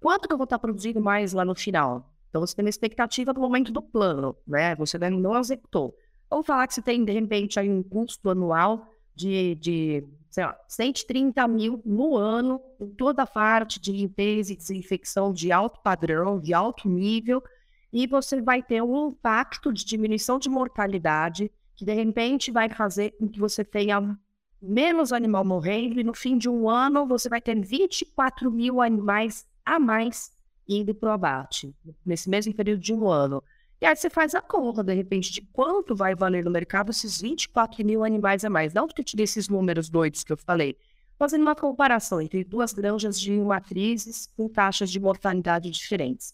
quanto 0.00 0.26
que 0.26 0.34
eu 0.34 0.36
vou 0.36 0.42
estar 0.42 0.58
produzindo 0.58 1.00
mais 1.00 1.32
lá 1.32 1.44
no 1.44 1.54
final? 1.54 2.12
Então, 2.28 2.40
você 2.40 2.56
tem 2.56 2.64
uma 2.64 2.70
expectativa 2.70 3.32
do 3.32 3.40
momento 3.40 3.70
do 3.70 3.80
plano, 3.80 4.34
né? 4.44 4.74
Você 4.74 4.98
não 4.98 5.38
executou. 5.38 5.96
Vamos 6.28 6.46
falar 6.46 6.66
que 6.66 6.74
você 6.74 6.82
tem, 6.82 7.04
de 7.04 7.12
repente, 7.12 7.60
aí 7.60 7.70
um 7.70 7.82
custo 7.82 8.28
anual 8.28 8.88
de, 9.14 9.54
de 9.54 10.04
sei 10.32 10.46
lá, 10.46 10.58
130 10.66 11.46
mil 11.46 11.82
no 11.84 12.16
ano 12.16 12.58
em 12.80 12.88
toda 12.88 13.22
a 13.22 13.26
parte 13.26 13.78
de 13.78 13.92
limpeza 13.92 14.50
e 14.50 14.56
desinfecção 14.56 15.30
de 15.30 15.52
alto 15.52 15.78
padrão, 15.80 16.40
de 16.40 16.54
alto 16.54 16.88
nível, 16.88 17.44
e 17.92 18.06
você 18.06 18.40
vai 18.40 18.62
ter 18.62 18.82
um 18.82 19.08
impacto 19.08 19.70
de 19.70 19.84
diminuição 19.84 20.38
de 20.38 20.48
mortalidade 20.48 21.52
que, 21.76 21.84
de 21.84 21.92
repente, 21.92 22.50
vai 22.50 22.70
fazer 22.70 23.10
com 23.18 23.28
que 23.28 23.38
você 23.38 23.62
tenha 23.62 24.18
menos 24.60 25.12
animal 25.12 25.44
morrendo, 25.44 26.00
e 26.00 26.04
no 26.04 26.14
fim 26.14 26.38
de 26.38 26.48
um 26.48 26.66
ano 26.66 27.06
você 27.06 27.28
vai 27.28 27.40
ter 27.40 27.54
24 27.60 28.50
mil 28.50 28.80
animais 28.80 29.46
a 29.66 29.78
mais 29.78 30.32
indo 30.66 30.94
para 30.94 31.10
o 31.10 31.12
abate, 31.12 31.74
nesse 32.06 32.30
mesmo 32.30 32.54
período 32.54 32.80
de 32.80 32.94
um 32.94 33.06
ano. 33.06 33.44
E 33.82 33.84
aí 33.84 33.96
você 33.96 34.08
faz 34.08 34.32
a 34.32 34.40
conta, 34.40 34.84
de 34.84 34.94
repente, 34.94 35.32
de 35.32 35.42
quanto 35.42 35.92
vai 35.92 36.14
valer 36.14 36.44
no 36.44 36.52
mercado 36.52 36.92
esses 36.92 37.20
24 37.20 37.84
mil 37.84 38.04
animais 38.04 38.44
a 38.44 38.48
mais. 38.48 38.72
Não 38.72 38.86
porque 38.86 39.00
eu 39.00 39.04
te 39.04 39.16
dei 39.16 39.24
esses 39.24 39.48
números 39.48 39.88
doidos 39.90 40.22
que 40.22 40.32
eu 40.32 40.36
falei, 40.36 40.76
fazendo 41.18 41.42
uma 41.42 41.56
comparação 41.56 42.20
entre 42.20 42.44
duas 42.44 42.72
granjas 42.72 43.20
de 43.20 43.32
matrizes 43.32 44.28
com 44.36 44.48
taxas 44.48 44.88
de 44.88 45.00
mortalidade 45.00 45.68
diferentes. 45.68 46.32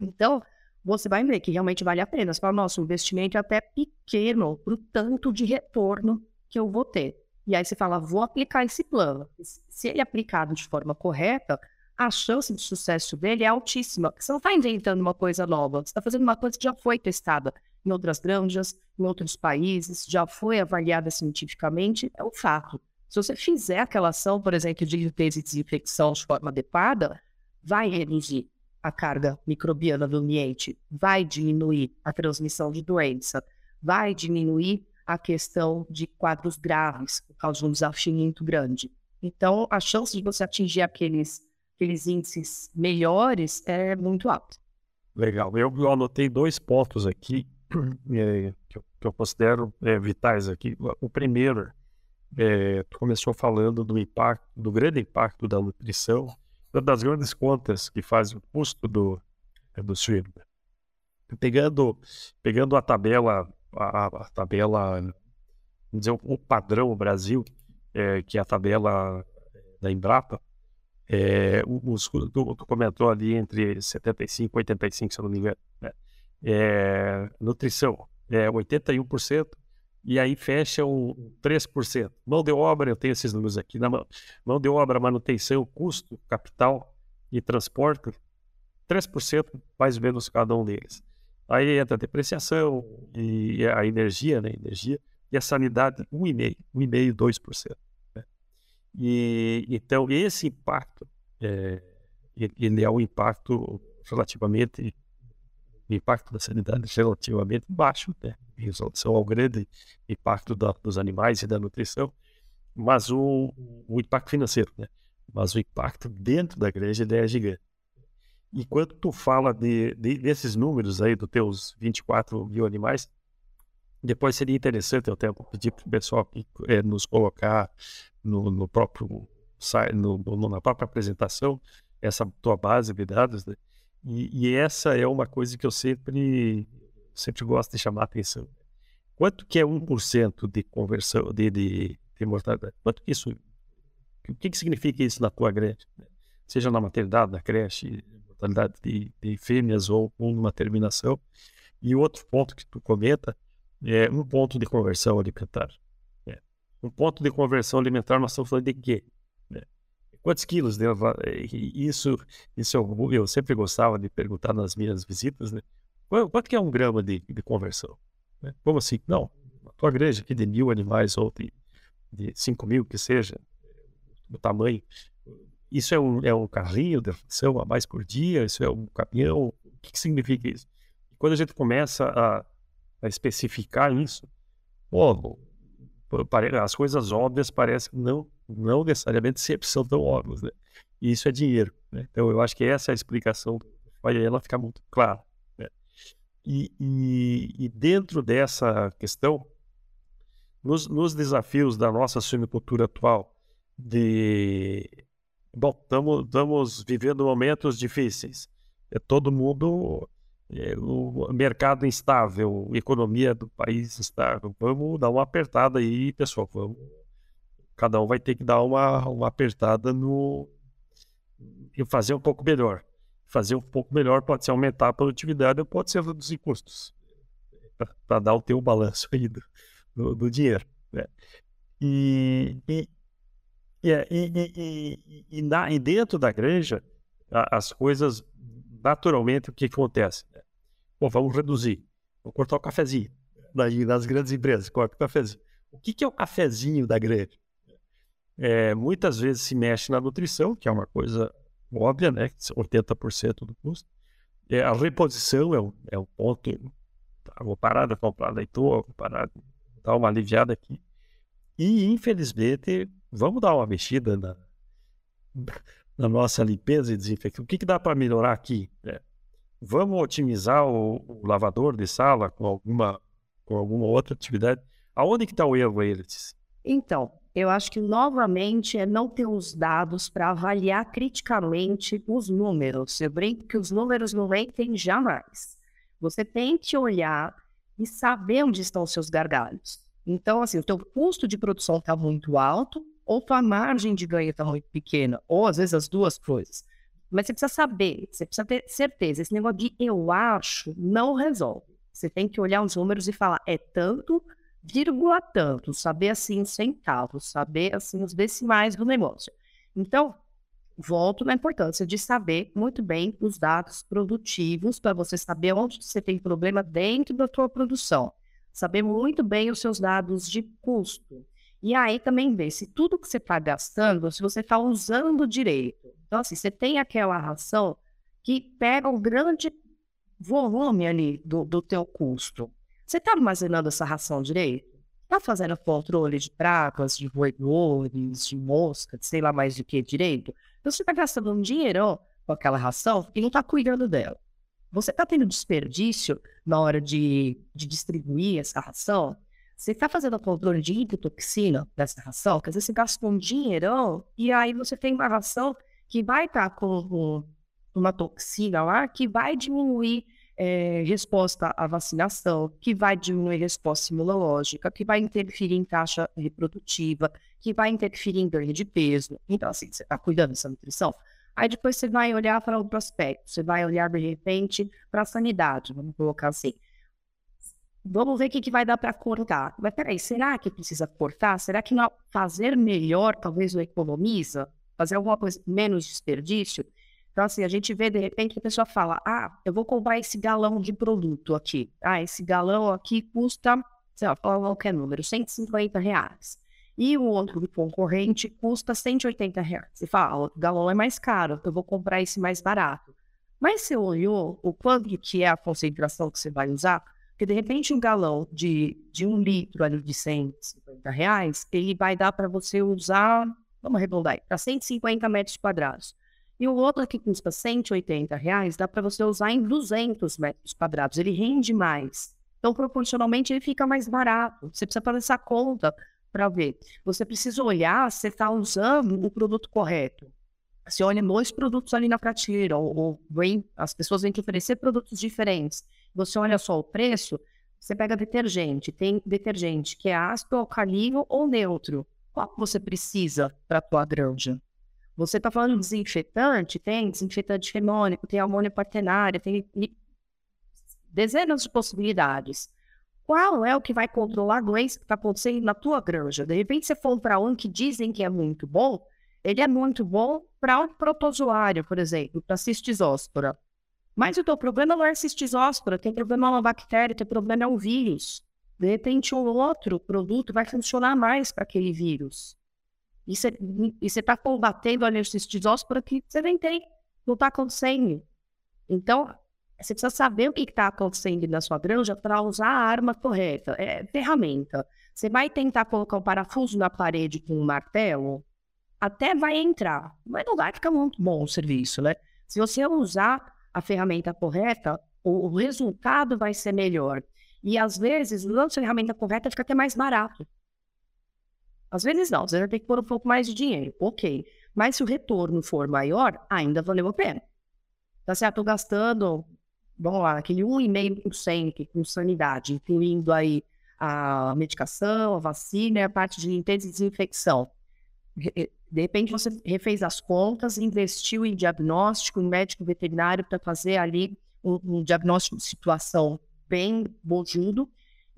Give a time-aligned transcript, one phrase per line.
[0.00, 0.42] Então,
[0.82, 2.32] você vai ver que realmente vale a pena.
[2.32, 6.86] Você fala, nosso investimento é até pequeno para o tanto de retorno que eu vou
[6.86, 7.22] ter.
[7.46, 9.28] E aí você fala, vou aplicar esse plano.
[9.68, 11.60] Se ele é aplicado de forma correta,
[11.98, 14.14] a chance de sucesso dele é altíssima.
[14.16, 16.96] Você não está inventando uma coisa nova, você está fazendo uma coisa que já foi
[16.96, 17.52] testada
[17.84, 22.80] em outras granjas, em outros países, já foi avaliada cientificamente, é um fato.
[23.08, 27.20] Se você fizer aquela ação, por exemplo, de limpeza e desinfecção de forma adequada,
[27.62, 28.48] vai reduzir
[28.80, 33.42] a carga microbiana do ambiente, vai diminuir a transmissão de doença,
[33.82, 38.92] vai diminuir a questão de quadros graves, por causa de um desafio muito grande.
[39.22, 41.42] Então, a chance de você atingir aqueles,
[41.78, 44.58] aqueles índices melhores é muito alta.
[45.14, 45.56] Legal.
[45.56, 47.46] Eu, eu anotei dois pontos aqui
[48.10, 50.76] é, que, eu, que, eu, considero é, vitais aqui.
[51.00, 51.72] O primeiro,
[52.36, 56.28] é, tu começou falando do impacto, do grande impacto da nutrição
[56.82, 59.20] das grandes contas que faz o custo do,
[59.74, 60.28] é, do suíno.
[61.40, 61.98] Pegando,
[62.42, 65.14] pegando a tabela, a, a tabela, vamos
[65.92, 67.44] dizer, o padrão Brasil,
[67.92, 69.24] é, que é a tabela
[69.80, 70.40] da Embrapa,
[71.08, 75.56] é, os, tu, tu, comentou ali entre 75 e 85, se eu não me engano.
[75.80, 75.90] Né?
[76.42, 79.48] É, nutrição, é 81%,
[80.04, 82.10] e aí fecha um 3%.
[82.26, 84.06] Mão de obra, eu tenho esses números aqui na mão.
[84.44, 86.94] Mão de obra, manutenção, custo, capital
[87.32, 88.10] e transporte,
[88.88, 89.44] 3%
[89.78, 91.02] mais ou menos cada um deles.
[91.48, 92.84] Aí entra a depreciação
[93.14, 94.52] e a energia, né?
[94.54, 95.00] Energia,
[95.32, 97.76] e a sanidade, 1,5%, 1,5%, 2%.
[98.94, 101.06] E, então, esse impacto,
[101.40, 101.82] é,
[102.36, 104.94] ele é um impacto relativamente
[105.88, 109.66] o impacto da sanidade é relativamente baixo, né, em relação ao grande
[110.08, 112.12] impacto da, dos animais e da nutrição,
[112.74, 113.52] mas o,
[113.88, 114.86] o impacto financeiro, né?
[115.32, 117.60] Mas o impacto dentro da igreja é gigante.
[118.52, 123.10] E quando tu fala de, de, desses números aí, dos teus 24 mil animais,
[124.02, 126.30] depois seria interessante eu até pedir para o pessoal
[126.68, 127.70] é, nos colocar
[128.28, 129.28] no, no próprio
[129.94, 131.60] no, no, na própria apresentação
[132.00, 133.54] essa tua base de dados, né?
[134.04, 136.66] E, e, essa é uma coisa que eu sempre,
[137.12, 138.48] sempre gosto de chamar a atenção.
[139.16, 142.74] Quanto que é 1% de conversão, de, de, de mortalidade?
[142.82, 143.30] Quanto que isso,
[144.28, 145.84] o que, que significa isso na tua grande?
[146.46, 151.18] Seja na maternidade, na creche, mortalidade de, de fêmeas ou, ou numa terminação.
[151.82, 153.36] E outro ponto que tu comenta
[153.84, 155.68] é um ponto de conversão alimentar.
[156.82, 156.86] É.
[156.86, 159.04] Um ponto de conversão alimentar, nós estamos falando de quê?
[160.22, 160.94] Quantos quilos deu?
[161.50, 162.18] Isso,
[162.56, 165.62] isso eu, eu, sempre gostava de perguntar nas minhas visitas, né?
[166.08, 167.96] Quanto que é um grama de, de conversão?
[168.42, 168.54] Né?
[168.64, 168.98] Como assim?
[169.06, 169.30] Não,
[169.66, 171.52] a tua igreja aqui de mil animais ou de,
[172.12, 173.40] de cinco mil, que seja,
[174.30, 174.82] o tamanho.
[175.70, 178.44] Isso é um, é um carrinho de refeição a mais por dia?
[178.44, 179.48] Isso é um caminhão?
[179.64, 180.66] O que, que significa isso?
[181.12, 182.44] E quando a gente começa a,
[183.02, 184.26] a especificar isso,
[184.90, 185.38] pô,
[186.62, 190.50] as coisas óbvias parecem não não necessariamente sempre são tão óbvios, né?
[191.00, 192.08] E isso é dinheiro, né?
[192.10, 193.60] Então eu acho que essa é a explicação,
[194.02, 195.22] aí ela fica muito clara.
[195.56, 195.68] Né?
[196.44, 199.46] E, e, e, dentro dessa questão,
[200.64, 203.36] nos, nos desafios da nossa suinicultura atual,
[203.76, 204.88] de
[205.54, 208.48] bom, estamos vivendo momentos difíceis.
[208.90, 210.17] É todo mundo é,
[210.78, 214.54] o mercado instável, economia do país instável.
[214.58, 216.48] Vamos dar uma apertada aí, pessoal.
[216.52, 216.76] Vamos
[217.78, 220.48] cada um vai ter que dar uma, uma apertada no
[221.76, 222.84] e fazer um pouco melhor.
[223.28, 226.92] Fazer um pouco melhor pode ser aumentar a produtividade ou pode ser reduzir custos
[228.06, 229.40] para dar o teu balanço aí do,
[229.94, 230.66] do, do dinheiro.
[230.92, 231.06] Né?
[231.80, 236.82] E, e, é, e, e, na, e, dentro da granja,
[237.30, 238.24] as coisas,
[238.82, 240.24] naturalmente, o que acontece?
[241.00, 241.84] Bom, vamos reduzir,
[242.22, 243.10] vamos cortar o cafezinho.
[243.54, 245.40] Daí, nas grandes empresas, corta o cafezinho.
[245.70, 247.38] O que, que é o cafezinho da granja?
[248.36, 251.32] É, muitas vezes se mexe na nutrição, que é uma coisa
[251.74, 252.30] óbvia, né?
[252.56, 253.88] 80% do custo.
[254.48, 256.72] É, a reposição é um, é ponto.
[257.24, 259.42] Tá, vou parar de comprar leitoa, vou parar de
[259.82, 260.80] dar uma aliviada aqui.
[261.58, 264.36] E, infelizmente, vamos dar uma mexida na,
[265.96, 267.44] na nossa limpeza e desinfecção.
[267.44, 268.70] O que, que dá para melhorar aqui?
[268.84, 269.02] É,
[269.60, 273.00] vamos otimizar o, o, lavador de sala com alguma,
[273.44, 274.60] com alguma outra atividade.
[274.94, 276.34] Aonde que está o erro, eles?
[276.64, 283.00] Então, eu acho que novamente é não ter os dados para avaliar criticamente os números.
[283.00, 285.56] Eu brinco que os números não mentem jamais.
[286.00, 287.34] Você tem que olhar
[287.78, 289.78] e saber onde estão os seus gargalhos.
[290.06, 294.30] Então, assim, o teu custo de produção está muito alto ou tua margem de ganho
[294.30, 296.62] está muito pequena, ou às vezes as duas coisas.
[297.10, 299.22] Mas você precisa saber, você precisa ter certeza.
[299.22, 301.66] Esse negócio de eu acho não resolve.
[301.92, 304.22] Você tem que olhar os números e falar, é tanto,
[304.62, 309.32] vírgula tanto, saber assim os centavos, saber assim os decimais do negócio.
[309.74, 310.14] Então,
[310.76, 316.00] volto na importância de saber muito bem os dados produtivos para você saber onde você
[316.00, 318.12] tem problema dentro da sua produção.
[318.52, 321.26] Saber muito bem os seus dados de custo.
[321.60, 325.87] E aí também ver se tudo que você está gastando, se você está usando direito.
[326.08, 327.76] Então, assim, você tem aquela ração
[328.22, 329.52] que pega um grande
[330.18, 332.50] volume ali do, do teu custo.
[332.84, 334.76] Você está armazenando essa ração direito?
[335.04, 339.80] Está fazendo controle de pragas, de roedores, de mosca, de sei lá mais de que
[339.80, 340.34] direito?
[340.60, 344.18] Então você está gastando um dinheirão com aquela ração e não está cuidando dela.
[344.70, 349.16] Você está tendo desperdício na hora de, de distribuir essa ração?
[349.56, 352.40] Você está fazendo controle de hipotoxina dessa ração?
[352.40, 355.56] Quer dizer, você gasta um dinheirão e aí você tem uma ração
[355.88, 357.24] que vai estar tá com
[357.74, 360.04] uma toxina lá que vai diminuir
[360.36, 367.10] é, resposta à vacinação, que vai diminuir resposta imunológica, que vai interferir em taxa reprodutiva,
[367.40, 369.18] que vai interferir em ganho de peso.
[369.28, 370.94] Então, assim, você está cuidando dessa nutrição.
[371.34, 375.04] Aí depois você vai olhar para outro aspecto, você vai olhar de repente para a
[375.04, 376.52] sanidade, vamos colocar assim.
[377.84, 379.54] Vamos ver o que, que vai dar para cortar.
[379.58, 381.38] Mas peraí, será que precisa cortar?
[381.38, 384.52] Será que não fazer melhor talvez não economiza?
[384.78, 386.64] Fazer alguma coisa menos desperdício?
[387.12, 390.16] Então, assim, a gente vê, de repente, a pessoa fala, ah, eu vou comprar esse
[390.16, 391.68] galão de produto aqui.
[391.82, 393.60] Ah, esse galão aqui custa,
[393.96, 396.38] sei lá, qualquer número, 150 reais.
[396.76, 399.66] E o outro concorrente custa 180 reais.
[399.74, 402.94] Você fala, ah, o galão é mais caro, eu vou comprar esse mais barato.
[403.40, 406.84] Mas você olhou o quanto que é a concentração que você vai usar?
[407.10, 411.96] Porque, de repente, um galão de, de um litro ali de 150 reais, ele vai
[411.96, 413.26] dar para você usar,
[413.62, 415.94] vamos arredondar aí, para 150 metros quadrados.
[416.40, 420.96] E o outro que custa 180 reais, dá para você usar em 200 metros quadrados.
[420.96, 422.14] Ele rende mais.
[422.38, 424.48] Então, proporcionalmente, ele fica mais barato.
[424.52, 425.74] Você precisa fazer essa conta
[426.12, 426.56] para ver.
[426.84, 430.10] Você precisa olhar se está usando o produto correto.
[430.66, 434.56] Você olha dois produtos ali na prateleira, ou, ou vem, as pessoas vêm te oferecer
[434.56, 435.64] produtos diferentes.
[435.94, 437.18] Você olha só o preço,
[437.58, 438.70] você pega detergente.
[438.70, 441.86] Tem detergente que é ácido, alcalino ou neutro.
[442.12, 444.40] Qual você precisa para a tua granja?
[444.96, 446.58] Você está falando de desinfetante?
[446.58, 449.48] Tem desinfetante femônico, tem amônia partenária, tem
[450.90, 452.48] dezenas de possibilidades.
[453.06, 456.26] Qual é o que vai controlar a doença que está acontecendo na tua granja?
[456.26, 458.84] De repente, você for para um que dizem que é muito bom,
[459.24, 463.38] ele é muito bom para um protozoário, por exemplo, para cistisóspora.
[463.94, 467.46] Mas o teu problema não é cistisóspora, tem problema é uma bactéria, tem problema é
[467.46, 468.22] um vírus.
[468.58, 472.36] De repente, um outro produto vai funcionar mais para aquele vírus.
[473.06, 473.38] E você
[473.82, 474.90] está combatendo a
[475.66, 476.62] por aqui você nem tem,
[477.06, 478.02] não está acontecendo.
[478.68, 479.14] Então,
[479.60, 483.56] você precisa saber o que está acontecendo na sua granja para usar a arma correta.
[483.58, 484.66] É ferramenta.
[484.94, 488.24] Você vai tentar colocar um parafuso na parede com um martelo,
[488.80, 491.96] até vai entrar, mas não vai ficar muito bom o serviço, né?
[492.26, 497.02] Se você usar a ferramenta correta, o, o resultado vai ser melhor.
[497.42, 500.26] E às vezes, usando a ferramenta correta, fica até mais barato.
[501.70, 504.24] Às vezes não, você vai ter que pôr um pouco mais de dinheiro, ok.
[504.54, 507.22] Mas se o retorno for maior, ainda valeu a pena.
[508.04, 508.32] Tá certo?
[508.32, 509.24] Estou gastando,
[509.78, 513.44] vamos lá, aquele 1,5% com sanidade, incluindo aí
[513.78, 517.50] a medicação, a vacina a parte de limpeza e desinfecção.
[518.16, 524.18] De repente você refez as contas, investiu em diagnóstico, em médico veterinário para fazer ali
[524.42, 527.68] um, um, diagnóstico de situação bem bojudo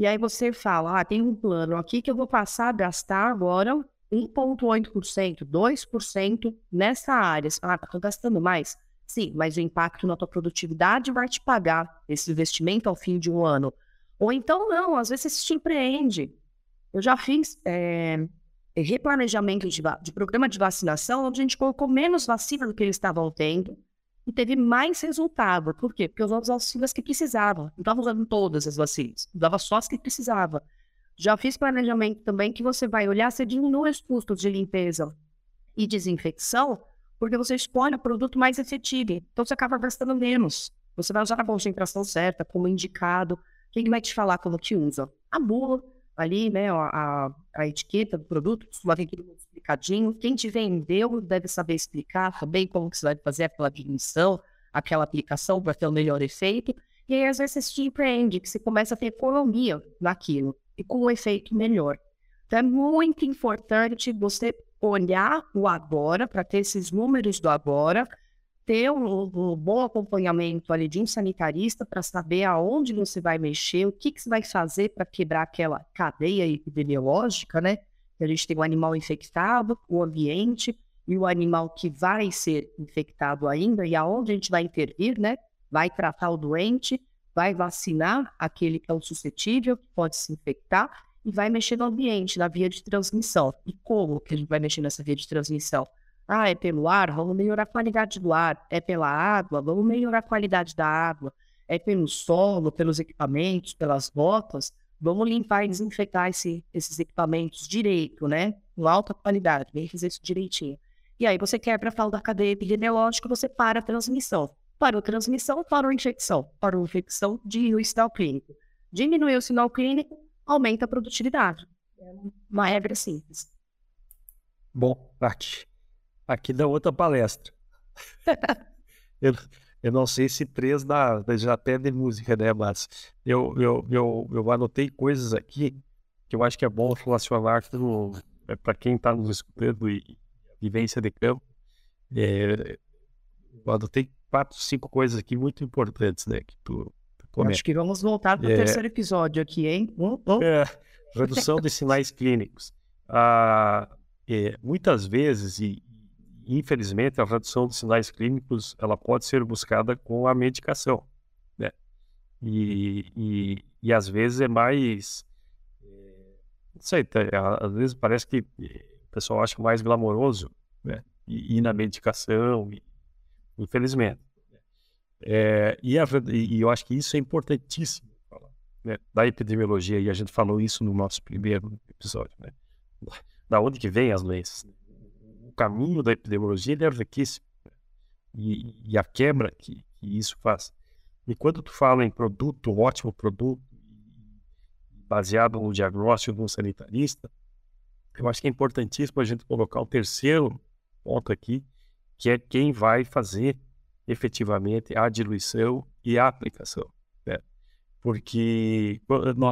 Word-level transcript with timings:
e 0.00 0.06
aí 0.06 0.16
você 0.16 0.50
fala, 0.50 0.98
ah, 0.98 1.04
tem 1.04 1.20
um 1.20 1.34
plano 1.34 1.76
aqui 1.76 2.00
que 2.00 2.10
eu 2.10 2.16
vou 2.16 2.26
passar 2.26 2.70
a 2.70 2.72
gastar 2.72 3.30
agora 3.30 3.76
1,8%, 4.10 5.44
2% 5.44 6.56
nessa 6.72 7.12
área. 7.12 7.50
Ah, 7.60 7.74
estou 7.74 8.00
gastando 8.00 8.40
mais. 8.40 8.78
Sim, 9.06 9.34
mas 9.36 9.58
o 9.58 9.60
impacto 9.60 10.06
na 10.06 10.16
tua 10.16 10.26
produtividade 10.26 11.12
vai 11.12 11.28
te 11.28 11.38
pagar 11.38 12.02
esse 12.08 12.30
investimento 12.30 12.88
ao 12.88 12.96
fim 12.96 13.18
de 13.18 13.30
um 13.30 13.44
ano. 13.44 13.74
Ou 14.18 14.32
então 14.32 14.70
não, 14.70 14.96
às 14.96 15.10
vezes 15.10 15.34
se 15.34 15.42
surpreende. 15.42 16.34
Eu 16.94 17.02
já 17.02 17.14
fiz 17.14 17.60
é, 17.62 18.26
replanejamento 18.74 19.68
de, 19.68 19.82
de 20.00 20.12
programa 20.12 20.48
de 20.48 20.58
vacinação, 20.58 21.26
onde 21.26 21.42
a 21.42 21.44
gente 21.44 21.58
colocou 21.58 21.86
menos 21.86 22.24
vacina 22.24 22.66
do 22.66 22.72
que 22.72 22.82
eles 22.82 22.96
estavam 22.96 23.30
tendo 23.30 23.76
e 24.26 24.32
teve 24.32 24.56
mais 24.56 25.00
resultado. 25.00 25.74
Por 25.74 25.94
quê? 25.94 26.08
Porque 26.08 26.22
usamos 26.22 26.48
as 26.48 26.64
vacinas 26.64 26.92
que 26.92 27.02
precisavam. 27.02 27.64
Não 27.76 27.80
estava 27.80 28.00
usando 28.00 28.26
todas 28.26 28.66
as 28.66 28.76
vacinas, 28.76 29.28
usava 29.34 29.58
só 29.58 29.76
as 29.76 29.88
que 29.88 29.98
precisava. 29.98 30.62
Já 31.16 31.36
fiz 31.36 31.56
planejamento 31.56 32.22
também 32.22 32.52
que 32.52 32.62
você 32.62 32.88
vai 32.88 33.08
olhar 33.08 33.30
se 33.30 33.44
diminui 33.44 33.90
os 33.90 34.00
custos 34.00 34.40
de 34.40 34.48
limpeza 34.48 35.14
e 35.76 35.86
desinfecção, 35.86 36.80
porque 37.18 37.36
você 37.36 37.54
escolhe 37.54 37.94
o 37.94 37.98
produto 37.98 38.38
mais 38.38 38.58
efetivo. 38.58 39.12
Então 39.12 39.44
você 39.44 39.54
acaba 39.54 39.76
gastando 39.76 40.14
menos. 40.14 40.72
Você 40.96 41.12
vai 41.12 41.22
usar 41.22 41.40
a 41.40 41.44
concentração 41.44 42.04
certa, 42.04 42.44
como 42.44 42.68
indicado. 42.68 43.38
Quem 43.70 43.88
vai 43.88 44.00
te 44.00 44.14
falar 44.14 44.38
como 44.38 44.58
que 44.58 44.74
usa? 44.76 45.10
A 45.30 45.38
bula, 45.38 45.82
ali, 46.20 46.50
né, 46.50 46.70
a, 46.70 47.34
a 47.56 47.66
etiqueta 47.66 48.18
do 48.18 48.24
produto, 48.24 48.66
costuma 48.66 48.94
ter 48.94 49.06
tudo 49.06 49.32
explicadinho. 49.32 50.14
Quem 50.14 50.34
te 50.34 50.50
vendeu 50.50 51.20
deve 51.20 51.48
saber 51.48 51.74
explicar 51.74 52.38
também 52.38 52.66
como 52.66 52.90
que 52.90 52.96
você 52.98 53.06
vai 53.06 53.16
fazer 53.16 53.44
aquela 53.44 53.70
definição, 53.70 54.40
aquela 54.72 55.04
aplicação 55.04 55.62
para 55.62 55.74
ter 55.74 55.86
o 55.86 55.92
melhor 55.92 56.20
efeito. 56.22 56.74
E 57.08 57.14
aí, 57.14 57.26
às 57.26 57.38
vezes, 57.38 57.54
você 57.54 57.62
se 57.62 57.90
que 58.40 58.48
você 58.48 58.58
começa 58.58 58.94
a 58.94 58.96
ter 58.96 59.06
economia 59.06 59.82
naquilo 60.00 60.56
e 60.76 60.84
com 60.84 61.04
um 61.04 61.10
efeito 61.10 61.54
melhor. 61.54 61.98
Então, 62.46 62.58
é 62.58 62.62
muito 62.62 63.24
importante 63.24 64.12
você 64.12 64.54
olhar 64.80 65.44
o 65.54 65.66
agora, 65.66 66.26
para 66.26 66.44
ter 66.44 66.58
esses 66.58 66.90
números 66.90 67.40
do 67.40 67.48
agora, 67.48 68.08
ter 68.70 68.88
um, 68.88 69.22
um, 69.34 69.56
bom 69.56 69.80
acompanhamento 69.80 70.72
ali 70.72 70.86
de 70.86 71.00
um 71.00 71.06
sanitarista 71.06 71.84
para 71.84 72.04
saber 72.04 72.44
aonde 72.44 72.92
você 72.92 73.20
vai 73.20 73.36
mexer, 73.36 73.84
o 73.84 73.90
que, 73.90 74.12
que 74.12 74.22
você 74.22 74.30
vai 74.30 74.44
fazer 74.44 74.90
para 74.90 75.04
quebrar 75.04 75.42
aquela 75.42 75.84
cadeia 75.92 76.46
epidemiológica, 76.46 77.60
né? 77.60 77.78
A 78.20 78.26
gente 78.28 78.46
tem 78.46 78.56
o 78.56 78.62
animal 78.62 78.94
infectado, 78.94 79.76
o 79.88 80.00
ambiente 80.00 80.78
e 81.04 81.18
o 81.18 81.26
animal 81.26 81.70
que 81.70 81.90
vai 81.90 82.30
ser 82.30 82.72
infectado 82.78 83.48
ainda, 83.48 83.84
e 83.84 83.96
aonde 83.96 84.30
a 84.30 84.34
gente 84.36 84.52
vai 84.52 84.62
intervir, 84.62 85.18
né? 85.18 85.36
Vai 85.68 85.90
tratar 85.90 86.30
o 86.30 86.36
doente, 86.36 87.00
vai 87.34 87.52
vacinar 87.52 88.32
aquele 88.38 88.78
que 88.78 88.88
é 88.88 88.94
o 88.94 89.02
suscetível, 89.02 89.76
que 89.76 89.86
pode 89.96 90.14
se 90.14 90.32
infectar, 90.32 90.88
e 91.24 91.32
vai 91.32 91.50
mexer 91.50 91.76
no 91.76 91.86
ambiente, 91.86 92.38
na 92.38 92.46
via 92.46 92.68
de 92.68 92.84
transmissão. 92.84 93.52
E 93.66 93.72
como 93.82 94.20
que 94.20 94.32
a 94.32 94.36
gente 94.36 94.48
vai 94.48 94.60
mexer 94.60 94.80
nessa 94.80 95.02
via 95.02 95.16
de 95.16 95.26
transmissão? 95.26 95.88
Ah, 96.32 96.48
é 96.48 96.54
pelo 96.54 96.86
ar? 96.86 97.10
Vamos 97.10 97.36
melhorar 97.36 97.64
a 97.64 97.66
qualidade 97.66 98.20
do 98.20 98.32
ar. 98.32 98.64
É 98.70 98.80
pela 98.80 99.08
água? 99.08 99.60
Vamos 99.60 99.84
melhorar 99.84 100.18
a 100.18 100.22
qualidade 100.22 100.76
da 100.76 100.86
água. 100.86 101.34
É 101.66 101.76
pelo 101.76 102.06
solo, 102.06 102.70
pelos 102.70 103.00
equipamentos, 103.00 103.74
pelas 103.74 104.08
botas? 104.08 104.72
Vamos 105.00 105.28
limpar 105.28 105.64
e 105.64 105.68
desinfetar 105.68 106.28
esse, 106.28 106.64
esses 106.72 107.00
equipamentos 107.00 107.66
direito, 107.66 108.28
né? 108.28 108.54
Com 108.76 108.86
alta 108.86 109.12
qualidade. 109.12 109.72
Vem 109.74 109.88
fazer 109.88 110.06
isso 110.06 110.20
direitinho. 110.22 110.78
E 111.18 111.26
aí 111.26 111.36
você 111.36 111.58
quebra 111.58 111.88
a 111.88 111.92
falda 111.92 112.16
da 112.16 112.22
cadeia 112.22 112.52
epidemiológica, 112.52 113.28
você 113.28 113.48
para 113.48 113.80
a 113.80 113.82
transmissão. 113.82 114.54
Parou 114.78 115.00
a 115.00 115.02
transmissão, 115.02 115.64
parou 115.64 115.90
a 115.90 115.94
infecção. 115.94 116.48
Parou 116.60 116.82
a 116.82 116.84
infecção, 116.84 117.40
diminui 117.44 117.82
o 117.82 117.84
sinal 117.84 118.08
clínico. 118.08 118.54
Diminuiu 118.92 119.38
o 119.38 119.42
sinal 119.42 119.68
clínico, 119.68 120.16
aumenta 120.46 120.84
a 120.84 120.88
produtividade. 120.88 121.66
É 121.98 122.04
uma 122.48 122.66
regra 122.66 122.94
simples. 122.94 123.52
Bom, 124.72 125.12
aqui, 125.20 125.66
aqui 126.32 126.52
dá 126.52 126.66
outra 126.66 126.92
palestra. 126.92 127.52
eu, 129.20 129.34
eu 129.82 129.92
não 129.92 130.06
sei 130.06 130.28
se 130.28 130.46
três 130.46 130.84
da, 130.84 131.22
já 131.36 131.58
pede 131.58 131.90
música, 131.90 132.36
né, 132.36 132.52
mas 132.52 132.88
eu, 133.26 133.54
eu, 133.58 133.86
eu, 133.90 134.30
eu 134.32 134.50
anotei 134.52 134.88
coisas 134.88 135.34
aqui 135.34 135.76
que 136.28 136.36
eu 136.36 136.44
acho 136.44 136.56
que 136.56 136.64
é 136.64 136.68
bom 136.68 136.92
relacionar 136.92 137.62
é, 138.46 138.54
para 138.54 138.74
quem 138.74 138.94
está 138.94 139.14
nos 139.14 139.28
escutando 139.28 139.90
e 139.90 140.16
vivência 140.62 141.02
de 141.02 141.10
campo. 141.10 141.42
É, 142.14 142.78
eu 143.66 143.72
anotei 143.72 144.08
quatro, 144.30 144.56
cinco 144.56 144.88
coisas 144.88 145.18
aqui 145.18 145.36
muito 145.36 145.64
importantes, 145.64 146.26
né, 146.26 146.40
que 146.40 146.56
tu, 146.62 146.92
Acho 147.46 147.62
que 147.62 147.74
vamos 147.74 148.02
voltar 148.02 148.36
para 148.36 148.48
o 148.48 148.50
é, 148.50 148.56
terceiro 148.56 148.88
episódio 148.88 149.40
aqui, 149.40 149.66
hein? 149.66 149.92
Hum, 149.96 150.18
hum. 150.26 150.42
É, 150.42 150.64
redução 151.14 151.56
de 151.56 151.70
sinais 151.70 152.10
clínicos. 152.10 152.72
Ah, 153.08 153.88
é, 154.28 154.56
muitas 154.62 155.06
vezes, 155.06 155.60
e 155.60 155.82
infelizmente, 156.58 157.20
a 157.20 157.24
redução 157.24 157.66
de 157.66 157.76
sinais 157.76 158.10
clínicos 158.10 158.76
ela 158.78 158.96
pode 158.96 159.24
ser 159.24 159.44
buscada 159.44 159.96
com 159.96 160.26
a 160.26 160.34
medicação. 160.34 161.04
Né? 161.56 161.70
E, 162.42 163.12
e, 163.16 163.64
e 163.82 163.92
às 163.92 164.08
vezes 164.08 164.40
é 164.40 164.48
mais. 164.48 165.24
É, 165.82 165.86
não 166.74 166.82
sei, 166.82 167.04
tá, 167.04 167.20
às 167.60 167.72
vezes 167.72 167.94
parece 167.94 168.26
que 168.26 168.38
o 168.38 169.10
pessoal 169.12 169.42
acha 169.42 169.60
mais 169.62 169.82
glamouroso 169.82 170.50
né? 170.82 171.04
na 171.62 171.72
medicação, 171.72 172.70
infelizmente. 173.58 174.20
É, 175.22 175.78
e, 175.82 175.98
a, 175.98 176.04
e, 176.32 176.60
eu 176.60 176.70
acho 176.70 176.84
que 176.86 176.94
isso 176.94 177.14
é 177.16 177.18
importantíssimo 177.18 178.10
né, 178.82 178.96
da 179.12 179.26
epidemiologia, 179.26 180.00
e 180.00 180.08
a 180.08 180.12
gente 180.12 180.32
falou 180.32 180.60
isso 180.60 180.82
no 180.82 180.94
nosso 180.94 181.22
primeiro 181.22 181.78
episódio. 181.88 182.34
Né? 182.38 182.50
Da 183.48 183.60
onde 183.60 183.78
que 183.78 183.90
vem 183.90 184.12
as 184.12 184.22
leis? 184.22 184.64
O 184.64 184.79
caminho 185.60 186.02
da 186.02 186.12
epidemiologia 186.12 186.72
ele 186.72 186.86
é 186.86 186.88
riquíssimo. 186.88 187.44
E, 188.34 188.92
e, 188.92 188.96
a 188.96 189.04
quebra 189.04 189.52
que, 189.58 189.84
que, 189.98 190.18
isso 190.18 190.38
faz. 190.40 190.72
E 191.26 191.34
quando 191.34 191.62
tu 191.62 191.70
fala 191.70 192.02
em 192.02 192.10
produto, 192.10 192.78
ótimo 192.78 193.12
produto, 193.12 193.60
baseado 195.06 195.60
no 195.60 195.72
diagnóstico 195.72 196.36
de 196.36 196.42
um 196.42 196.48
sanitarista, 196.48 197.30
eu 198.16 198.28
acho 198.28 198.40
que 198.40 198.46
é 198.46 198.50
importantíssimo 198.50 199.20
a 199.20 199.24
gente 199.24 199.44
colocar 199.44 199.82
um 199.82 199.86
terceiro 199.86 200.58
ponto 201.04 201.30
aqui, 201.30 201.62
que 202.16 202.30
é 202.30 202.38
quem 202.38 202.72
vai 202.72 203.04
fazer 203.04 203.58
efetivamente 204.06 204.96
a 204.96 205.08
diluição 205.08 205.86
e 206.04 206.18
a 206.18 206.26
aplicação. 206.26 206.88
Né? 207.26 207.38
Porque 208.00 209.00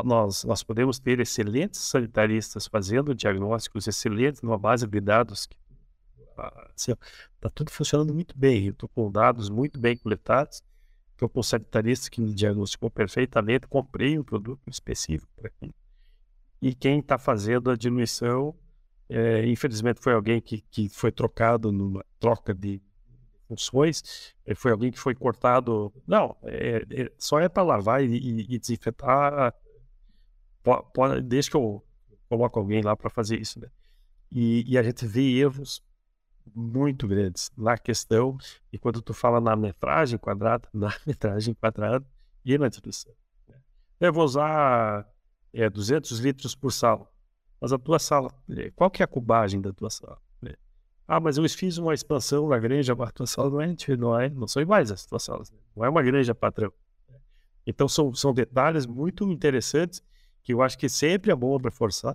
nós, 0.05 0.45
nós 0.45 0.63
podemos 0.63 0.99
ter 0.99 1.21
excelentes 1.21 1.81
sanitaristas 1.81 2.67
fazendo 2.67 3.15
diagnósticos 3.15 3.87
excelentes 3.87 4.41
numa 4.41 4.57
base 4.57 4.87
de 4.87 5.01
dados 5.01 5.47
que 5.47 5.59
está 6.47 6.71
assim, 6.75 6.95
tá 7.41 7.51
tudo 7.51 7.71
funcionando 7.71 8.15
muito 8.15 8.37
bem. 8.39 8.67
Eu 8.67 8.73
estou 8.73 8.89
com 8.89 9.11
dados 9.11 9.49
muito 9.51 9.79
bem 9.79 9.97
coletados, 9.97 10.63
estou 11.13 11.29
com 11.29 11.43
sanitaristas 11.43 12.09
que 12.09 12.21
me 12.21 12.33
diagnosticou 12.33 12.91
perfeitamente, 12.91 13.67
comprei 13.67 14.19
um 14.19 14.25
produto 14.25 14.61
específico 14.69 15.31
para 15.37 15.49
aquilo. 15.49 15.75
E 16.61 16.75
quem 16.75 17.01
está 17.01 17.19
fazendo 17.19 17.71
a 17.71 17.77
diluição, 17.77 18.55
é, 19.09 19.47
infelizmente 19.47 20.01
foi 20.01 20.13
alguém 20.13 20.41
que, 20.41 20.61
que 20.71 20.89
foi 20.89 21.13
trocado 21.13 21.73
numa 21.73 22.05
troca 22.19 22.55
de 22.55 22.81
funções, 23.49 24.35
eh, 24.45 24.55
foi 24.55 24.73
alguém 24.73 24.91
que 24.91 24.99
foi 24.99 25.15
cortado. 25.15 25.93
Não, 26.07 26.37
é, 26.43 26.85
é 26.91 27.13
só 27.19 27.41
é 27.41 27.49
para 27.49 27.63
lavar 27.63 28.05
e, 28.05 28.07
e, 28.07 28.55
e 28.55 28.59
desinfetar. 28.59 29.55
Pode, 30.63 30.87
pode, 30.93 31.23
desde 31.23 31.51
que 31.53 31.57
eu 31.57 31.83
coloco 32.29 32.59
alguém 32.59 32.83
lá 32.83 32.95
para 32.95 33.09
fazer 33.09 33.41
isso, 33.41 33.59
né? 33.59 33.69
E, 34.31 34.71
e, 34.71 34.77
a 34.77 34.83
gente 34.83 35.07
vê 35.07 35.39
erros 35.39 35.83
muito 36.55 37.07
grandes 37.07 37.51
na 37.57 37.77
questão, 37.77 38.37
e 38.73 38.79
quando 38.79 39.01
tu 39.01 39.15
fala 39.15 39.41
na 39.41 39.55
metragem 39.57 40.19
quadrada, 40.19 40.69
na 40.75 40.95
metragem 41.07 41.55
quadrada 41.55 42.07
e 42.45 42.57
na 42.59 42.69
distribuição. 42.69 43.13
Né? 43.49 43.57
Eu 44.01 44.13
vou 44.13 44.25
usar 44.25 45.07
é, 45.53 45.69
200 45.69 46.19
litros 46.19 46.55
por 46.55 46.73
sala, 46.73 47.11
mas 47.61 47.73
a 47.73 47.79
tua 47.79 47.99
sala, 47.99 48.31
eh, 48.51 48.71
qual 48.75 48.91
que 48.91 49.03
é 49.03 49.05
a 49.05 49.09
cubagem 49.09 49.61
da 49.61 49.73
tua 49.73 49.91
sala? 49.91 50.19
Ah, 51.11 51.19
mas 51.19 51.39
eu 51.39 51.49
fiz 51.49 51.79
uma 51.79 51.95
expansão 51.95 52.47
na 52.47 52.59
granja, 52.59 52.93
a 52.93 53.11
tua 53.11 53.27
sala 53.27 53.49
não 53.49 53.63
é, 53.63 53.75
não 53.97 54.21
é, 54.21 54.29
não 54.29 54.47
são 54.47 54.61
iguais 54.61 54.93
as 54.93 55.07
tuas 55.07 55.23
salas, 55.23 55.51
né? 55.51 55.57
não 55.75 55.83
é 55.83 55.89
uma 55.89 56.03
granja 56.03 56.35
padrão. 56.35 56.71
Então 57.67 57.89
são, 57.89 58.13
são 58.15 58.35
detalhes 58.35 58.85
muito 58.85 59.25
interessantes 59.25 60.03
que 60.43 60.53
eu 60.53 60.61
acho 60.61 60.77
que 60.77 60.87
sempre 60.87 61.31
é 61.31 61.35
bom 61.35 61.57
reforçar. 61.57 62.15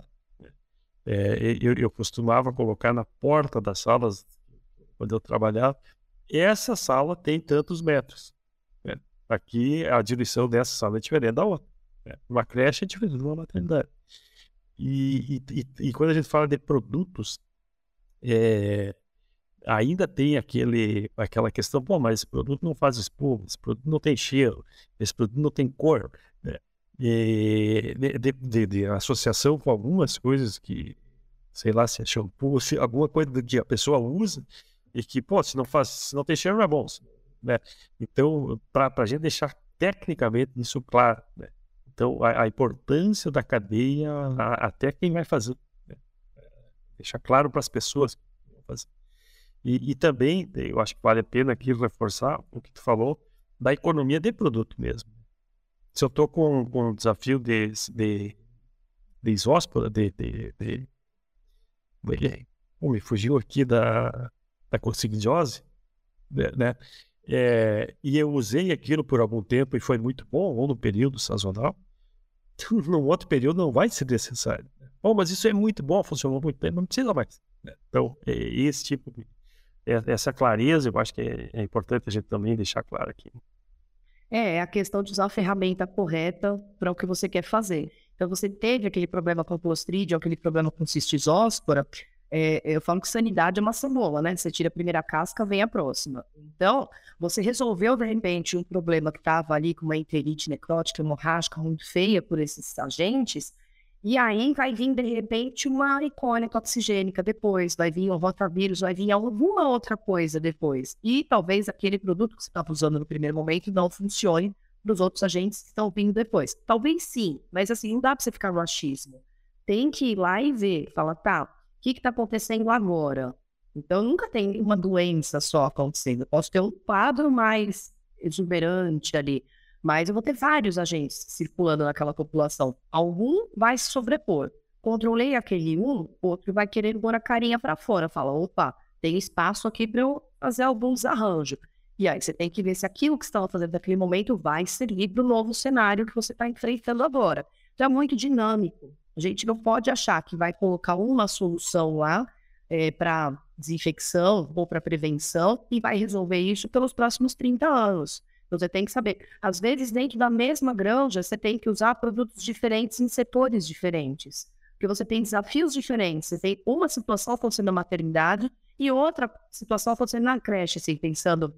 É, 1.06 1.56
eu, 1.60 1.74
eu 1.74 1.90
costumava 1.90 2.52
colocar 2.52 2.92
na 2.92 3.04
porta 3.04 3.60
das 3.60 3.80
salas 3.80 4.26
quando 4.96 5.14
eu 5.14 5.20
trabalhava, 5.20 5.76
essa 6.30 6.74
sala 6.76 7.14
tem 7.14 7.38
tantos 7.38 7.82
metros. 7.82 8.32
Né? 8.82 8.96
Aqui 9.28 9.84
a 9.86 10.00
direção 10.00 10.48
dessa 10.48 10.74
sala 10.74 10.96
é 10.96 11.00
diferente 11.00 11.34
da 11.34 11.44
outra. 11.44 11.66
Né? 12.04 12.14
Uma 12.28 12.44
creche 12.44 12.84
é 12.84 12.86
diferente 12.86 13.16
de 13.16 13.22
uma 13.22 13.36
maternidade. 13.36 13.88
E, 14.78 15.42
e, 15.50 15.66
e 15.80 15.92
quando 15.92 16.10
a 16.10 16.14
gente 16.14 16.28
fala 16.28 16.48
de 16.48 16.58
produtos, 16.58 17.38
é, 18.22 18.94
ainda 19.66 20.08
tem 20.08 20.36
aquele, 20.36 21.10
aquela 21.16 21.50
questão, 21.50 21.82
pô, 21.82 21.98
mas 21.98 22.20
esse 22.20 22.26
produto 22.26 22.62
não 22.62 22.74
faz 22.74 22.96
espuma, 22.96 23.44
esse 23.46 23.58
produto 23.58 23.88
não 23.88 24.00
tem 24.00 24.16
cheiro, 24.16 24.64
esse 24.98 25.14
produto 25.14 25.38
não 25.38 25.50
tem 25.50 25.68
cor. 25.68 26.10
Né? 26.98 27.06
E, 27.06 27.94
de, 28.18 28.32
de, 28.32 28.66
de, 28.66 28.86
associação 28.86 29.58
com 29.58 29.70
algumas 29.70 30.18
coisas 30.18 30.58
que, 30.58 30.96
sei 31.52 31.72
lá, 31.72 31.86
se 31.86 32.02
é 32.02 32.04
shampoo, 32.04 32.60
se 32.60 32.78
alguma 32.78 33.08
coisa 33.08 33.42
que 33.42 33.58
a 33.58 33.64
pessoa 33.64 33.98
usa 33.98 34.44
e 34.94 35.02
que, 35.02 35.20
pô, 35.20 35.42
se 35.42 35.56
não 35.56 35.64
faz, 35.64 35.88
se 35.88 36.14
não 36.14 36.24
tem 36.24 36.36
cheiro, 36.36 36.56
não 36.56 36.64
é 36.64 36.68
bom. 36.68 36.86
Né? 37.42 37.58
Então, 38.00 38.60
para 38.72 38.92
a 38.96 39.06
gente 39.06 39.20
deixar 39.20 39.54
tecnicamente 39.78 40.52
isso 40.56 40.80
claro, 40.80 41.22
né? 41.36 41.48
Então, 41.92 42.24
a, 42.24 42.42
a, 42.42 42.48
importância 42.48 43.30
da 43.30 43.42
cadeia, 43.42 44.10
a, 44.10 44.66
até 44.66 44.90
quem 44.90 45.12
vai 45.12 45.24
fazer 45.24 45.56
deixar 46.96 47.18
claro 47.18 47.50
para 47.50 47.60
as 47.60 47.68
pessoas. 47.68 48.18
E, 49.64 49.90
e, 49.90 49.94
também, 49.94 50.50
eu 50.54 50.80
acho 50.80 50.94
que 50.94 51.02
vale 51.02 51.20
a 51.20 51.24
pena 51.24 51.52
aqui 51.52 51.72
reforçar 51.72 52.42
o 52.50 52.60
que 52.60 52.70
tu 52.70 52.80
falou 52.80 53.20
da 53.60 53.72
economia 53.72 54.20
de 54.20 54.32
produto 54.32 54.76
mesmo. 54.78 55.10
Se 55.94 56.04
eu 56.04 56.08
estou 56.08 56.26
com, 56.26 56.66
com 56.66 56.90
um 56.90 56.94
desafio 56.94 57.38
de, 57.38 57.68
de, 57.92 58.36
de 59.22 59.34
de, 59.34 60.10
de, 60.10 60.54
de, 60.58 60.88
de 62.02 62.46
oh, 62.80 62.90
me 62.90 63.00
fugiu 63.00 63.36
aqui 63.36 63.64
da, 63.64 64.30
da 64.70 64.78
coccidiose, 64.78 65.62
né? 66.30 66.50
né? 66.56 66.76
É, 67.26 67.94
e 68.02 68.18
eu 68.18 68.30
usei 68.30 68.70
aquilo 68.70 69.02
por 69.02 69.20
algum 69.20 69.42
tempo 69.42 69.76
e 69.76 69.80
foi 69.80 69.96
muito 69.96 70.26
bom, 70.30 70.54
ou 70.54 70.68
no 70.68 70.76
período 70.76 71.18
sazonal, 71.18 71.74
no 72.70 73.02
outro 73.04 73.26
período 73.26 73.56
não 73.56 73.72
vai 73.72 73.88
ser 73.88 74.06
necessário. 74.06 74.68
Oh, 75.02 75.14
mas 75.14 75.30
isso 75.30 75.46
é 75.48 75.52
muito 75.52 75.82
bom, 75.82 76.02
funcionou 76.02 76.40
muito 76.40 76.58
bem, 76.58 76.70
não 76.70 76.84
precisa 76.84 77.14
mais. 77.14 77.40
Né? 77.62 77.74
Então, 77.88 78.16
é 78.26 78.32
esse 78.32 78.84
tipo 78.84 79.10
de. 79.10 79.26
É, 79.86 80.02
essa 80.06 80.32
clareza, 80.32 80.88
eu 80.88 80.98
acho 80.98 81.14
que 81.14 81.20
é, 81.20 81.50
é 81.52 81.62
importante 81.62 82.04
a 82.06 82.10
gente 82.10 82.24
também 82.24 82.56
deixar 82.56 82.82
claro 82.82 83.10
aqui. 83.10 83.30
É, 84.34 84.56
é 84.56 84.60
a 84.60 84.66
questão 84.66 85.00
de 85.00 85.12
usar 85.12 85.26
a 85.26 85.28
ferramenta 85.28 85.86
correta 85.86 86.60
para 86.78 86.90
o 86.90 86.94
que 86.94 87.06
você 87.06 87.28
quer 87.28 87.44
fazer. 87.44 87.92
Então, 88.16 88.28
você 88.28 88.48
teve 88.48 88.86
aquele 88.86 89.06
problema 89.06 89.44
com 89.44 89.58
Clostridium, 89.58 90.16
aquele 90.16 90.36
problema 90.36 90.70
com 90.70 90.84
cistisóspora, 90.84 91.86
é, 92.36 92.60
eu 92.64 92.80
falo 92.80 93.00
que 93.00 93.06
sanidade 93.06 93.60
é 93.60 93.62
uma 93.62 93.72
cebola, 93.72 94.20
né? 94.20 94.34
Você 94.34 94.50
tira 94.50 94.66
a 94.66 94.70
primeira 94.72 95.00
casca, 95.04 95.46
vem 95.46 95.62
a 95.62 95.68
próxima. 95.68 96.24
Então, 96.36 96.88
você 97.16 97.40
resolveu, 97.40 97.96
de 97.96 98.04
repente, 98.04 98.56
um 98.56 98.64
problema 98.64 99.12
que 99.12 99.18
estava 99.18 99.54
ali 99.54 99.72
com 99.72 99.84
uma 99.84 99.96
enterite 99.96 100.50
necrótica 100.50 101.00
hemorrágica 101.00 101.60
muito 101.60 101.88
feia 101.88 102.20
por 102.20 102.40
esses 102.40 102.76
agentes, 102.76 103.54
e 104.04 104.18
aí 104.18 104.52
vai 104.52 104.74
vir, 104.74 104.94
de 104.94 105.02
repente, 105.02 105.66
uma 105.66 106.04
icônia 106.04 106.46
toxigênica 106.46 107.22
depois, 107.22 107.74
vai 107.74 107.90
vir 107.90 108.10
um 108.10 108.18
rotavírus, 108.18 108.80
vai 108.80 108.92
vir 108.92 109.10
alguma 109.10 109.66
outra 109.66 109.96
coisa 109.96 110.38
depois. 110.38 110.94
E 111.02 111.24
talvez 111.24 111.70
aquele 111.70 111.98
produto 111.98 112.36
que 112.36 112.42
você 112.42 112.50
estava 112.50 112.70
usando 112.70 112.98
no 112.98 113.06
primeiro 113.06 113.34
momento 113.34 113.72
não 113.72 113.88
funcione 113.88 114.54
para 114.82 114.92
os 114.92 115.00
outros 115.00 115.22
agentes 115.22 115.62
que 115.62 115.68
estão 115.68 115.90
vindo 115.90 116.12
depois. 116.12 116.54
Talvez 116.66 117.04
sim, 117.04 117.40
mas 117.50 117.70
assim, 117.70 117.94
não 117.94 118.00
dá 118.02 118.14
para 118.14 118.22
você 118.22 118.30
ficar 118.30 118.52
no 118.52 118.60
achismo. 118.60 119.22
Tem 119.64 119.90
que 119.90 120.12
ir 120.12 120.18
lá 120.18 120.42
e 120.42 120.52
ver, 120.52 120.92
falar, 120.92 121.14
tá, 121.14 121.44
o 121.44 121.48
que 121.80 121.92
está 121.92 122.10
acontecendo 122.10 122.68
agora? 122.68 123.34
Então, 123.74 124.02
nunca 124.02 124.28
tem 124.28 124.60
uma 124.60 124.76
doença 124.76 125.40
só 125.40 125.64
acontecendo. 125.64 126.20
Eu 126.20 126.26
posso 126.26 126.50
ter 126.50 126.60
um 126.60 126.70
quadro 126.70 127.30
mais 127.30 127.90
exuberante 128.18 129.16
ali, 129.16 129.42
mas 129.84 130.08
eu 130.08 130.14
vou 130.14 130.22
ter 130.22 130.32
vários 130.32 130.78
agentes 130.78 131.26
circulando 131.28 131.84
naquela 131.84 132.14
população. 132.14 132.74
Algum 132.90 133.48
vai 133.54 133.76
se 133.76 133.90
sobrepor. 133.90 134.50
Controlei 134.80 135.34
aquele 135.34 135.76
um, 135.76 136.08
outro 136.22 136.54
vai 136.54 136.66
querer 136.66 136.98
pôr 136.98 137.14
a 137.14 137.20
carinha 137.20 137.58
para 137.58 137.76
fora. 137.76 138.08
Fala, 138.08 138.32
opa, 138.32 138.74
tem 138.98 139.18
espaço 139.18 139.68
aqui 139.68 139.86
para 139.86 140.00
eu 140.00 140.22
fazer 140.40 140.62
alguns 140.62 141.04
arranjos. 141.04 141.58
E 141.98 142.08
aí 142.08 142.18
você 142.18 142.32
tem 142.32 142.48
que 142.48 142.62
ver 142.62 142.74
se 142.74 142.86
aquilo 142.86 143.18
que 143.18 143.26
você 143.26 143.28
estava 143.28 143.46
fazendo 143.46 143.72
naquele 143.72 143.96
momento 143.96 144.38
vai 144.38 144.66
servir 144.66 145.08
para 145.08 145.22
o 145.22 145.28
novo 145.28 145.52
cenário 145.52 146.06
que 146.06 146.14
você 146.14 146.32
está 146.32 146.48
enfrentando 146.48 147.04
agora. 147.04 147.46
Então 147.74 147.84
é 147.84 147.88
muito 147.88 148.16
dinâmico. 148.16 148.90
A 149.14 149.20
gente 149.20 149.46
não 149.46 149.56
pode 149.56 149.90
achar 149.90 150.22
que 150.22 150.34
vai 150.34 150.54
colocar 150.54 150.94
uma 150.96 151.28
solução 151.28 151.98
lá 151.98 152.26
é, 152.70 152.90
para 152.90 153.38
desinfecção 153.58 154.50
ou 154.54 154.66
para 154.66 154.80
prevenção 154.80 155.62
e 155.70 155.78
vai 155.78 155.98
resolver 155.98 156.38
isso 156.38 156.70
pelos 156.70 156.94
próximos 156.94 157.34
30 157.34 157.66
anos. 157.66 158.22
Então, 158.46 158.58
você 158.58 158.68
tem 158.68 158.84
que 158.84 158.92
saber. 158.92 159.18
Às 159.40 159.60
vezes, 159.60 159.90
dentro 159.90 160.18
da 160.18 160.30
mesma 160.30 160.72
granja, 160.72 161.22
você 161.22 161.36
tem 161.36 161.58
que 161.58 161.68
usar 161.68 161.94
produtos 161.96 162.42
diferentes 162.42 163.00
em 163.00 163.08
setores 163.08 163.66
diferentes. 163.66 164.50
Porque 164.72 164.86
você 164.86 165.04
tem 165.04 165.22
desafios 165.22 165.72
diferentes. 165.72 166.28
Você 166.28 166.38
tem 166.38 166.62
uma 166.66 166.88
situação 166.88 167.34
acontecendo 167.34 167.66
na 167.66 167.72
maternidade 167.72 168.50
e 168.78 168.90
outra 168.90 169.30
situação 169.50 169.92
acontecendo 169.92 170.24
na 170.24 170.40
creche, 170.40 170.78
assim, 170.78 170.96
pensando 170.96 171.54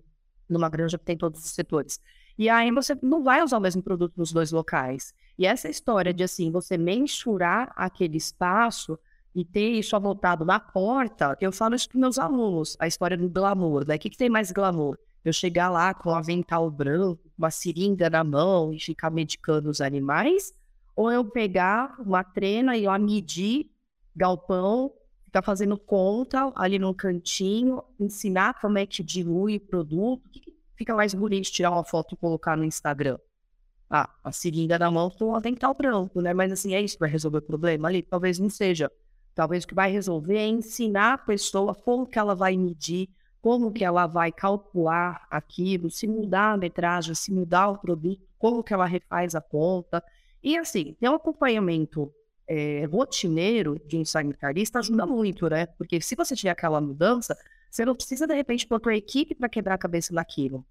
numa 0.48 0.68
granja 0.68 0.98
que 0.98 1.04
tem 1.04 1.16
todos 1.16 1.44
os 1.44 1.50
setores. 1.50 2.00
E 2.38 2.48
aí 2.48 2.70
você 2.70 2.96
não 3.02 3.22
vai 3.22 3.42
usar 3.42 3.56
o 3.58 3.60
mesmo 3.60 3.82
produto 3.82 4.14
nos 4.16 4.32
dois 4.32 4.52
locais. 4.52 5.14
E 5.38 5.46
essa 5.46 5.68
história 5.68 6.12
de 6.12 6.22
assim, 6.22 6.50
você 6.50 6.76
mensurar 6.76 7.72
aquele 7.74 8.16
espaço 8.16 8.98
e 9.34 9.44
ter 9.44 9.70
isso 9.70 9.96
avultado 9.96 10.44
na 10.44 10.60
porta, 10.60 11.36
eu 11.40 11.52
falo 11.52 11.74
isso 11.74 11.88
para 11.88 12.00
meus 12.00 12.18
alunos, 12.18 12.76
a 12.78 12.86
história 12.86 13.16
do 13.16 13.28
glamour, 13.28 13.86
né? 13.86 13.96
O 13.96 13.98
que, 13.98 14.10
que 14.10 14.16
tem 14.16 14.30
mais 14.30 14.50
glamour? 14.50 14.98
Eu 15.28 15.32
chegar 15.32 15.70
lá 15.70 15.92
com 15.92 16.10
um 16.10 16.14
avental 16.14 16.70
branco, 16.70 17.20
uma 17.36 17.50
seringa 17.50 18.08
na 18.08 18.22
mão 18.22 18.72
e 18.72 18.80
ficar 18.80 19.10
medicando 19.10 19.68
os 19.68 19.80
animais, 19.80 20.52
ou 20.94 21.10
eu 21.10 21.24
pegar 21.24 21.94
uma 21.98 22.24
trena 22.24 22.76
e 22.76 22.86
lá 22.86 22.98
medir 22.98 23.70
galpão, 24.14 24.92
ficar 25.26 25.42
fazendo 25.42 25.76
conta 25.76 26.50
ali 26.56 26.78
no 26.78 26.94
cantinho, 26.94 27.82
ensinar 28.00 28.58
como 28.60 28.78
é 28.78 28.86
que 28.86 29.02
dilui 29.02 29.56
o 29.56 29.60
produto, 29.60 30.28
que 30.30 30.56
fica 30.76 30.94
mais 30.94 31.12
bonito 31.12 31.50
tirar 31.50 31.70
uma 31.70 31.84
foto 31.84 32.14
e 32.14 32.16
colocar 32.16 32.56
no 32.56 32.64
Instagram. 32.64 33.18
Ah, 33.88 34.08
a 34.24 34.32
seringa 34.32 34.78
na 34.78 34.90
mão 34.90 35.10
com 35.10 35.26
um 35.26 35.34
avental 35.34 35.74
branco, 35.74 36.20
né? 36.20 36.32
Mas 36.32 36.50
assim, 36.50 36.74
é 36.74 36.80
isso 36.80 36.94
que 36.94 37.00
vai 37.00 37.10
resolver 37.10 37.38
o 37.38 37.42
problema 37.42 37.88
ali? 37.88 38.02
Talvez 38.02 38.38
não 38.38 38.48
seja. 38.48 38.90
Talvez 39.34 39.64
o 39.64 39.68
que 39.68 39.74
vai 39.74 39.92
resolver 39.92 40.36
é 40.36 40.46
ensinar 40.46 41.12
a 41.12 41.18
pessoa 41.18 41.74
como 41.74 42.06
que 42.06 42.18
ela 42.18 42.34
vai 42.34 42.56
medir, 42.56 43.08
como 43.46 43.70
que 43.70 43.84
ela 43.84 44.08
vai 44.08 44.32
calcular 44.32 45.24
aquilo, 45.30 45.88
se 45.88 46.08
mudar 46.08 46.54
a 46.54 46.56
metragem, 46.56 47.14
se 47.14 47.32
mudar 47.32 47.68
o 47.68 47.78
produto, 47.78 48.20
como 48.36 48.60
que 48.60 48.74
ela 48.74 48.86
refaz 48.86 49.36
a 49.36 49.40
conta. 49.40 50.02
E 50.42 50.58
assim, 50.58 50.96
ter 50.98 51.08
um 51.08 51.14
acompanhamento 51.14 52.12
é, 52.48 52.84
rotineiro 52.86 53.80
de 53.86 53.98
um 53.98 54.04
sanitarista 54.04 54.80
ajuda 54.80 55.06
muito, 55.06 55.48
né? 55.48 55.66
Porque 55.66 56.00
se 56.00 56.16
você 56.16 56.34
tiver 56.34 56.50
aquela 56.50 56.80
mudança, 56.80 57.38
você 57.70 57.84
não 57.84 57.94
precisa, 57.94 58.26
de 58.26 58.34
repente, 58.34 58.66
pôr 58.66 58.88
a 58.88 58.96
equipe 58.96 59.32
para 59.32 59.48
quebrar 59.48 59.74
a 59.74 59.78
cabeça 59.78 60.12
naquilo. 60.12 60.66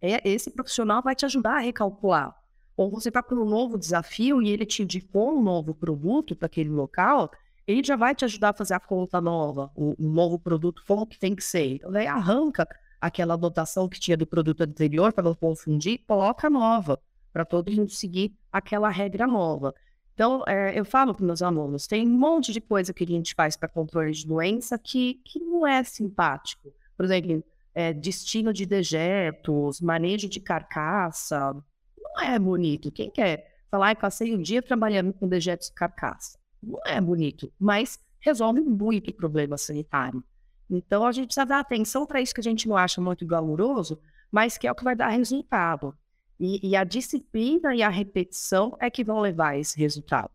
É, 0.00 0.20
esse 0.30 0.48
profissional 0.48 1.02
vai 1.02 1.16
te 1.16 1.24
ajudar 1.24 1.56
a 1.56 1.58
recalcular. 1.58 2.40
Ou 2.76 2.88
você 2.88 3.08
está 3.08 3.20
com 3.20 3.34
um 3.34 3.44
novo 3.44 3.76
desafio 3.76 4.40
e 4.40 4.48
ele 4.48 4.64
te 4.64 4.84
indicou 4.84 5.36
um 5.36 5.42
novo 5.42 5.74
produto 5.74 6.36
para 6.36 6.46
aquele 6.46 6.70
local, 6.70 7.32
ele 7.66 7.82
já 7.82 7.96
vai 7.96 8.14
te 8.14 8.24
ajudar 8.24 8.50
a 8.50 8.54
fazer 8.54 8.74
a 8.74 8.80
conta 8.80 9.20
nova, 9.20 9.70
o, 9.74 9.94
novo 9.98 10.38
produto 10.38 10.82
como 10.86 11.06
que 11.06 11.18
tem 11.18 11.34
que 11.34 11.44
ser. 11.44 11.76
Então, 11.76 11.90
daí 11.90 12.06
arranca 12.06 12.66
aquela 13.00 13.34
anotação 13.34 13.88
que 13.88 14.00
tinha 14.00 14.16
do 14.16 14.26
produto 14.26 14.62
anterior 14.62 15.12
para 15.12 15.24
não 15.24 15.34
confundir, 15.34 16.04
coloca 16.06 16.48
nova, 16.48 17.00
para 17.32 17.44
todo 17.44 17.72
mundo 17.72 17.90
seguir 17.90 18.34
aquela 18.50 18.88
regra 18.88 19.26
nova. 19.26 19.74
Então, 20.14 20.44
é, 20.46 20.78
eu 20.78 20.84
falo 20.84 21.14
para 21.14 21.24
meus 21.24 21.42
alunos, 21.42 21.86
tem 21.86 22.06
um 22.06 22.18
monte 22.18 22.52
de 22.52 22.60
coisa 22.60 22.92
que 22.92 23.04
a 23.04 23.06
gente 23.06 23.34
faz 23.34 23.56
para 23.56 23.68
controle 23.68 24.12
de 24.12 24.26
doença 24.26 24.78
que, 24.78 25.14
que 25.24 25.40
não 25.40 25.66
é 25.66 25.82
simpático. 25.82 26.72
Por 26.96 27.04
exemplo, 27.04 27.42
é, 27.74 27.92
destino 27.92 28.52
de 28.52 28.66
dejetos, 28.66 29.80
manejo 29.80 30.28
de 30.28 30.38
carcaça, 30.38 31.54
não 31.96 32.20
é 32.20 32.38
bonito. 32.38 32.92
Quem 32.92 33.10
quer 33.10 33.46
falar, 33.70 33.94
que 33.94 34.02
passei 34.02 34.34
um 34.34 34.42
dia 34.42 34.62
trabalhando 34.62 35.12
com 35.14 35.26
dejetos 35.26 35.68
de 35.68 35.74
carcaça? 35.74 36.41
Não 36.62 36.78
é 36.86 37.00
bonito, 37.00 37.52
mas 37.58 37.98
resolve 38.20 38.60
muito 38.60 39.12
problema 39.12 39.58
sanitário. 39.58 40.22
Então, 40.70 41.04
a 41.04 41.12
gente 41.12 41.26
precisa 41.26 41.44
dar 41.44 41.60
atenção 41.60 42.06
para 42.06 42.20
isso 42.20 42.34
que 42.34 42.40
a 42.40 42.44
gente 42.44 42.68
não 42.68 42.76
acha 42.76 43.00
muito 43.00 43.26
glamouroso, 43.26 44.00
mas 44.30 44.56
que 44.56 44.66
é 44.66 44.72
o 44.72 44.74
que 44.74 44.84
vai 44.84 44.96
dar 44.96 45.08
resultado. 45.08 45.94
E, 46.40 46.70
e 46.70 46.76
a 46.76 46.84
disciplina 46.84 47.74
e 47.74 47.82
a 47.82 47.88
repetição 47.88 48.76
é 48.80 48.88
que 48.88 49.04
vão 49.04 49.20
levar 49.20 49.50
a 49.50 49.58
esse 49.58 49.78
resultado. 49.78 50.30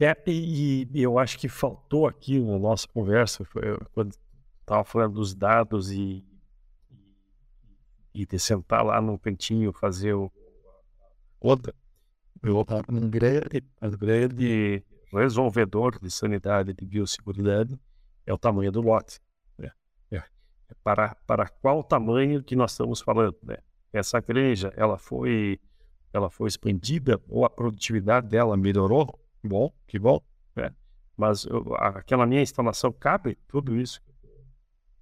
É, 0.00 0.16
e, 0.26 0.88
e 0.92 1.02
eu 1.02 1.18
acho 1.18 1.38
que 1.38 1.48
faltou 1.48 2.06
aqui 2.06 2.38
na 2.38 2.58
nossa 2.58 2.86
conversa, 2.86 3.44
foi, 3.44 3.62
quando 3.92 4.14
estava 4.60 4.84
falando 4.84 5.14
dos 5.14 5.34
dados 5.34 5.90
e, 5.90 6.24
e, 8.14 8.26
de 8.26 8.38
sentar 8.38 8.84
lá 8.84 9.00
no 9.00 9.18
cantinho 9.18 9.72
fazer 9.72 10.12
o 10.12 10.30
outra, 11.40 11.74
um 12.44 13.08
grande, 13.08 13.64
um 13.82 13.90
grande 13.90 14.84
resolvedor 15.12 15.98
de 16.00 16.10
sanidade 16.10 16.70
e 16.70 16.74
de 16.74 16.84
biosseguridade 16.84 17.78
é 18.26 18.32
o 18.32 18.38
tamanho 18.38 18.70
do 18.70 18.80
lote. 18.80 19.20
Né? 19.56 19.70
É, 20.10 20.16
é 20.16 20.74
para, 20.82 21.16
para 21.26 21.48
qual 21.48 21.82
tamanho 21.82 22.42
que 22.42 22.54
nós 22.54 22.72
estamos 22.72 23.00
falando? 23.00 23.36
Né? 23.42 23.56
Essa 23.92 24.20
granja, 24.20 24.72
ela 24.76 24.98
foi, 24.98 25.58
ela 26.12 26.30
foi 26.30 26.48
expandida 26.48 27.20
ou 27.28 27.44
a 27.44 27.50
produtividade 27.50 28.28
dela 28.28 28.56
melhorou? 28.56 29.18
Bom, 29.42 29.72
que 29.86 29.98
bom. 29.98 30.20
Né? 30.54 30.72
Mas 31.16 31.44
eu, 31.44 31.74
aquela 31.76 32.26
minha 32.26 32.42
instalação 32.42 32.92
cabe 32.92 33.38
tudo 33.48 33.76
isso 33.76 34.00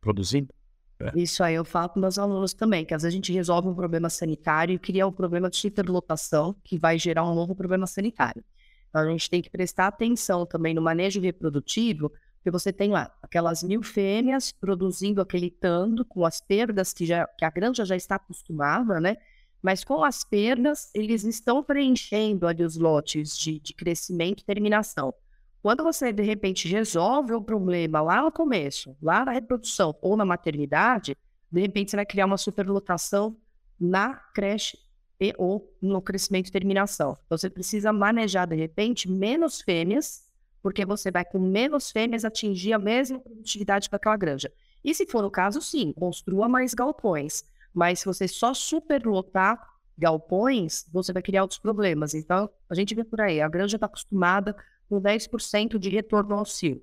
produzindo? 0.01 0.55
É. 0.99 1.13
Isso 1.15 1.43
aí 1.43 1.55
eu 1.55 1.65
falo 1.65 1.91
com 1.91 2.01
meus 2.01 2.19
alunos 2.19 2.55
também, 2.55 2.85
que 2.85 2.95
às 2.95 3.03
vezes 3.03 3.15
a 3.15 3.17
gente 3.17 3.33
resolve 3.33 3.69
um 3.69 3.75
problema 3.75 4.09
sanitário 4.09 4.75
e 4.75 4.79
cria 4.79 5.07
um 5.07 5.13
problema 5.13 5.51
de 5.51 5.57
superlotação 5.57 6.57
que 6.65 6.79
vai 6.79 6.99
gerar 6.99 7.25
um 7.25 7.35
novo 7.35 7.55
problema 7.55 7.87
sanitário. 7.87 8.43
Então, 8.89 9.03
a 9.03 9.11
gente 9.11 9.29
tem 9.29 9.43
que 9.43 9.51
prestar 9.51 9.87
atenção 9.87 10.47
também 10.47 10.75
no 10.75 10.83
manejo 10.83 11.21
reprodutivo, 11.21 12.11
porque 12.37 12.51
você 12.51 12.73
tem 12.73 12.91
lá 12.91 13.13
aquelas 13.23 13.63
mil 13.63 13.83
fêmeas 13.83 14.53
produzindo 14.53 15.21
aquele 15.21 15.51
tanto 15.51 16.05
com 16.05 16.25
as 16.25 16.41
perdas 16.41 16.93
que, 16.93 17.05
já, 17.05 17.27
que 17.27 17.45
a 17.45 17.51
granja 17.51 17.85
já 17.85 17.97
está 17.97 18.15
acostumada, 18.15 19.01
né? 19.01 19.17
Mas 19.61 19.83
com 19.83 20.05
as 20.05 20.23
perdas, 20.23 20.91
eles 20.95 21.25
estão 21.25 21.63
preenchendo 21.63 22.47
ali 22.47 22.63
os 22.63 22.77
lotes 22.77 23.37
de, 23.37 23.59
de 23.59 23.75
crescimento 23.75 24.43
e 24.43 24.45
terminação. 24.45 25.13
Quando 25.61 25.83
você, 25.83 26.13
de 26.13 26.23
repente, 26.23 26.69
resolve 26.69 27.33
o 27.33 27.43
problema 27.43 28.01
lá 28.01 28.23
no 28.23 28.31
começo, 28.31 28.97
lá 29.03 29.25
na 29.25 29.33
reprodução 29.33 29.97
ou 30.01 30.17
na 30.17 30.25
maternidade, 30.25 31.17
de 31.51 31.61
repente 31.61 31.91
você 31.91 31.97
vai 31.97 32.07
criar 32.07 32.27
uma 32.27 32.39
superlotação 32.39 33.37
na 33.79 34.15
creche 34.15 34.79
e 35.21 35.33
ou 35.39 35.75
no 35.81 36.01
crescimento 36.03 36.49
e 36.49 36.53
terminação. 36.53 37.17
Então, 37.25 37.39
você 37.39 37.49
precisa 37.49 37.93
manejar, 37.93 38.47
de 38.47 38.57
repente, 38.57 39.11
menos 39.11 39.61
fêmeas, 39.61 40.25
porque 40.63 40.85
você 40.85 41.11
vai 41.11 41.25
com 41.25 41.39
menos 41.39 41.91
fêmeas 41.91 42.25
atingir 42.25 42.73
a 42.73 42.79
mesma 42.79 43.19
produtividade 43.19 43.89
para 43.89 43.97
aquela 43.97 44.17
granja. 44.17 44.53
E 44.85 44.95
se 44.95 45.07
for 45.07 45.25
o 45.25 45.31
caso, 45.31 45.61
sim, 45.61 45.93
construa 45.93 46.49
mais 46.49 46.75
galpões. 46.75 47.45
Mas 47.73 48.01
se 48.01 48.07
você 48.07 48.29
só 48.29 48.55
superlotar 48.55 49.61
galpões, 49.99 50.85
você 50.93 51.13
vai 51.13 51.23
criar 51.23 51.43
outros 51.43 51.59
problemas. 51.59 52.15
Então, 52.15 52.51
a 52.69 52.75
gente 52.75 52.95
vê 52.95 53.05
por 53.05 53.21
aí, 53.21 53.41
a 53.41 53.49
granja 53.49 53.77
está 53.77 53.87
acostumada 53.87 54.55
com 54.89 55.01
10% 55.01 55.79
de 55.79 55.89
retorno 55.89 56.35
ao 56.35 56.45
cio. 56.45 56.83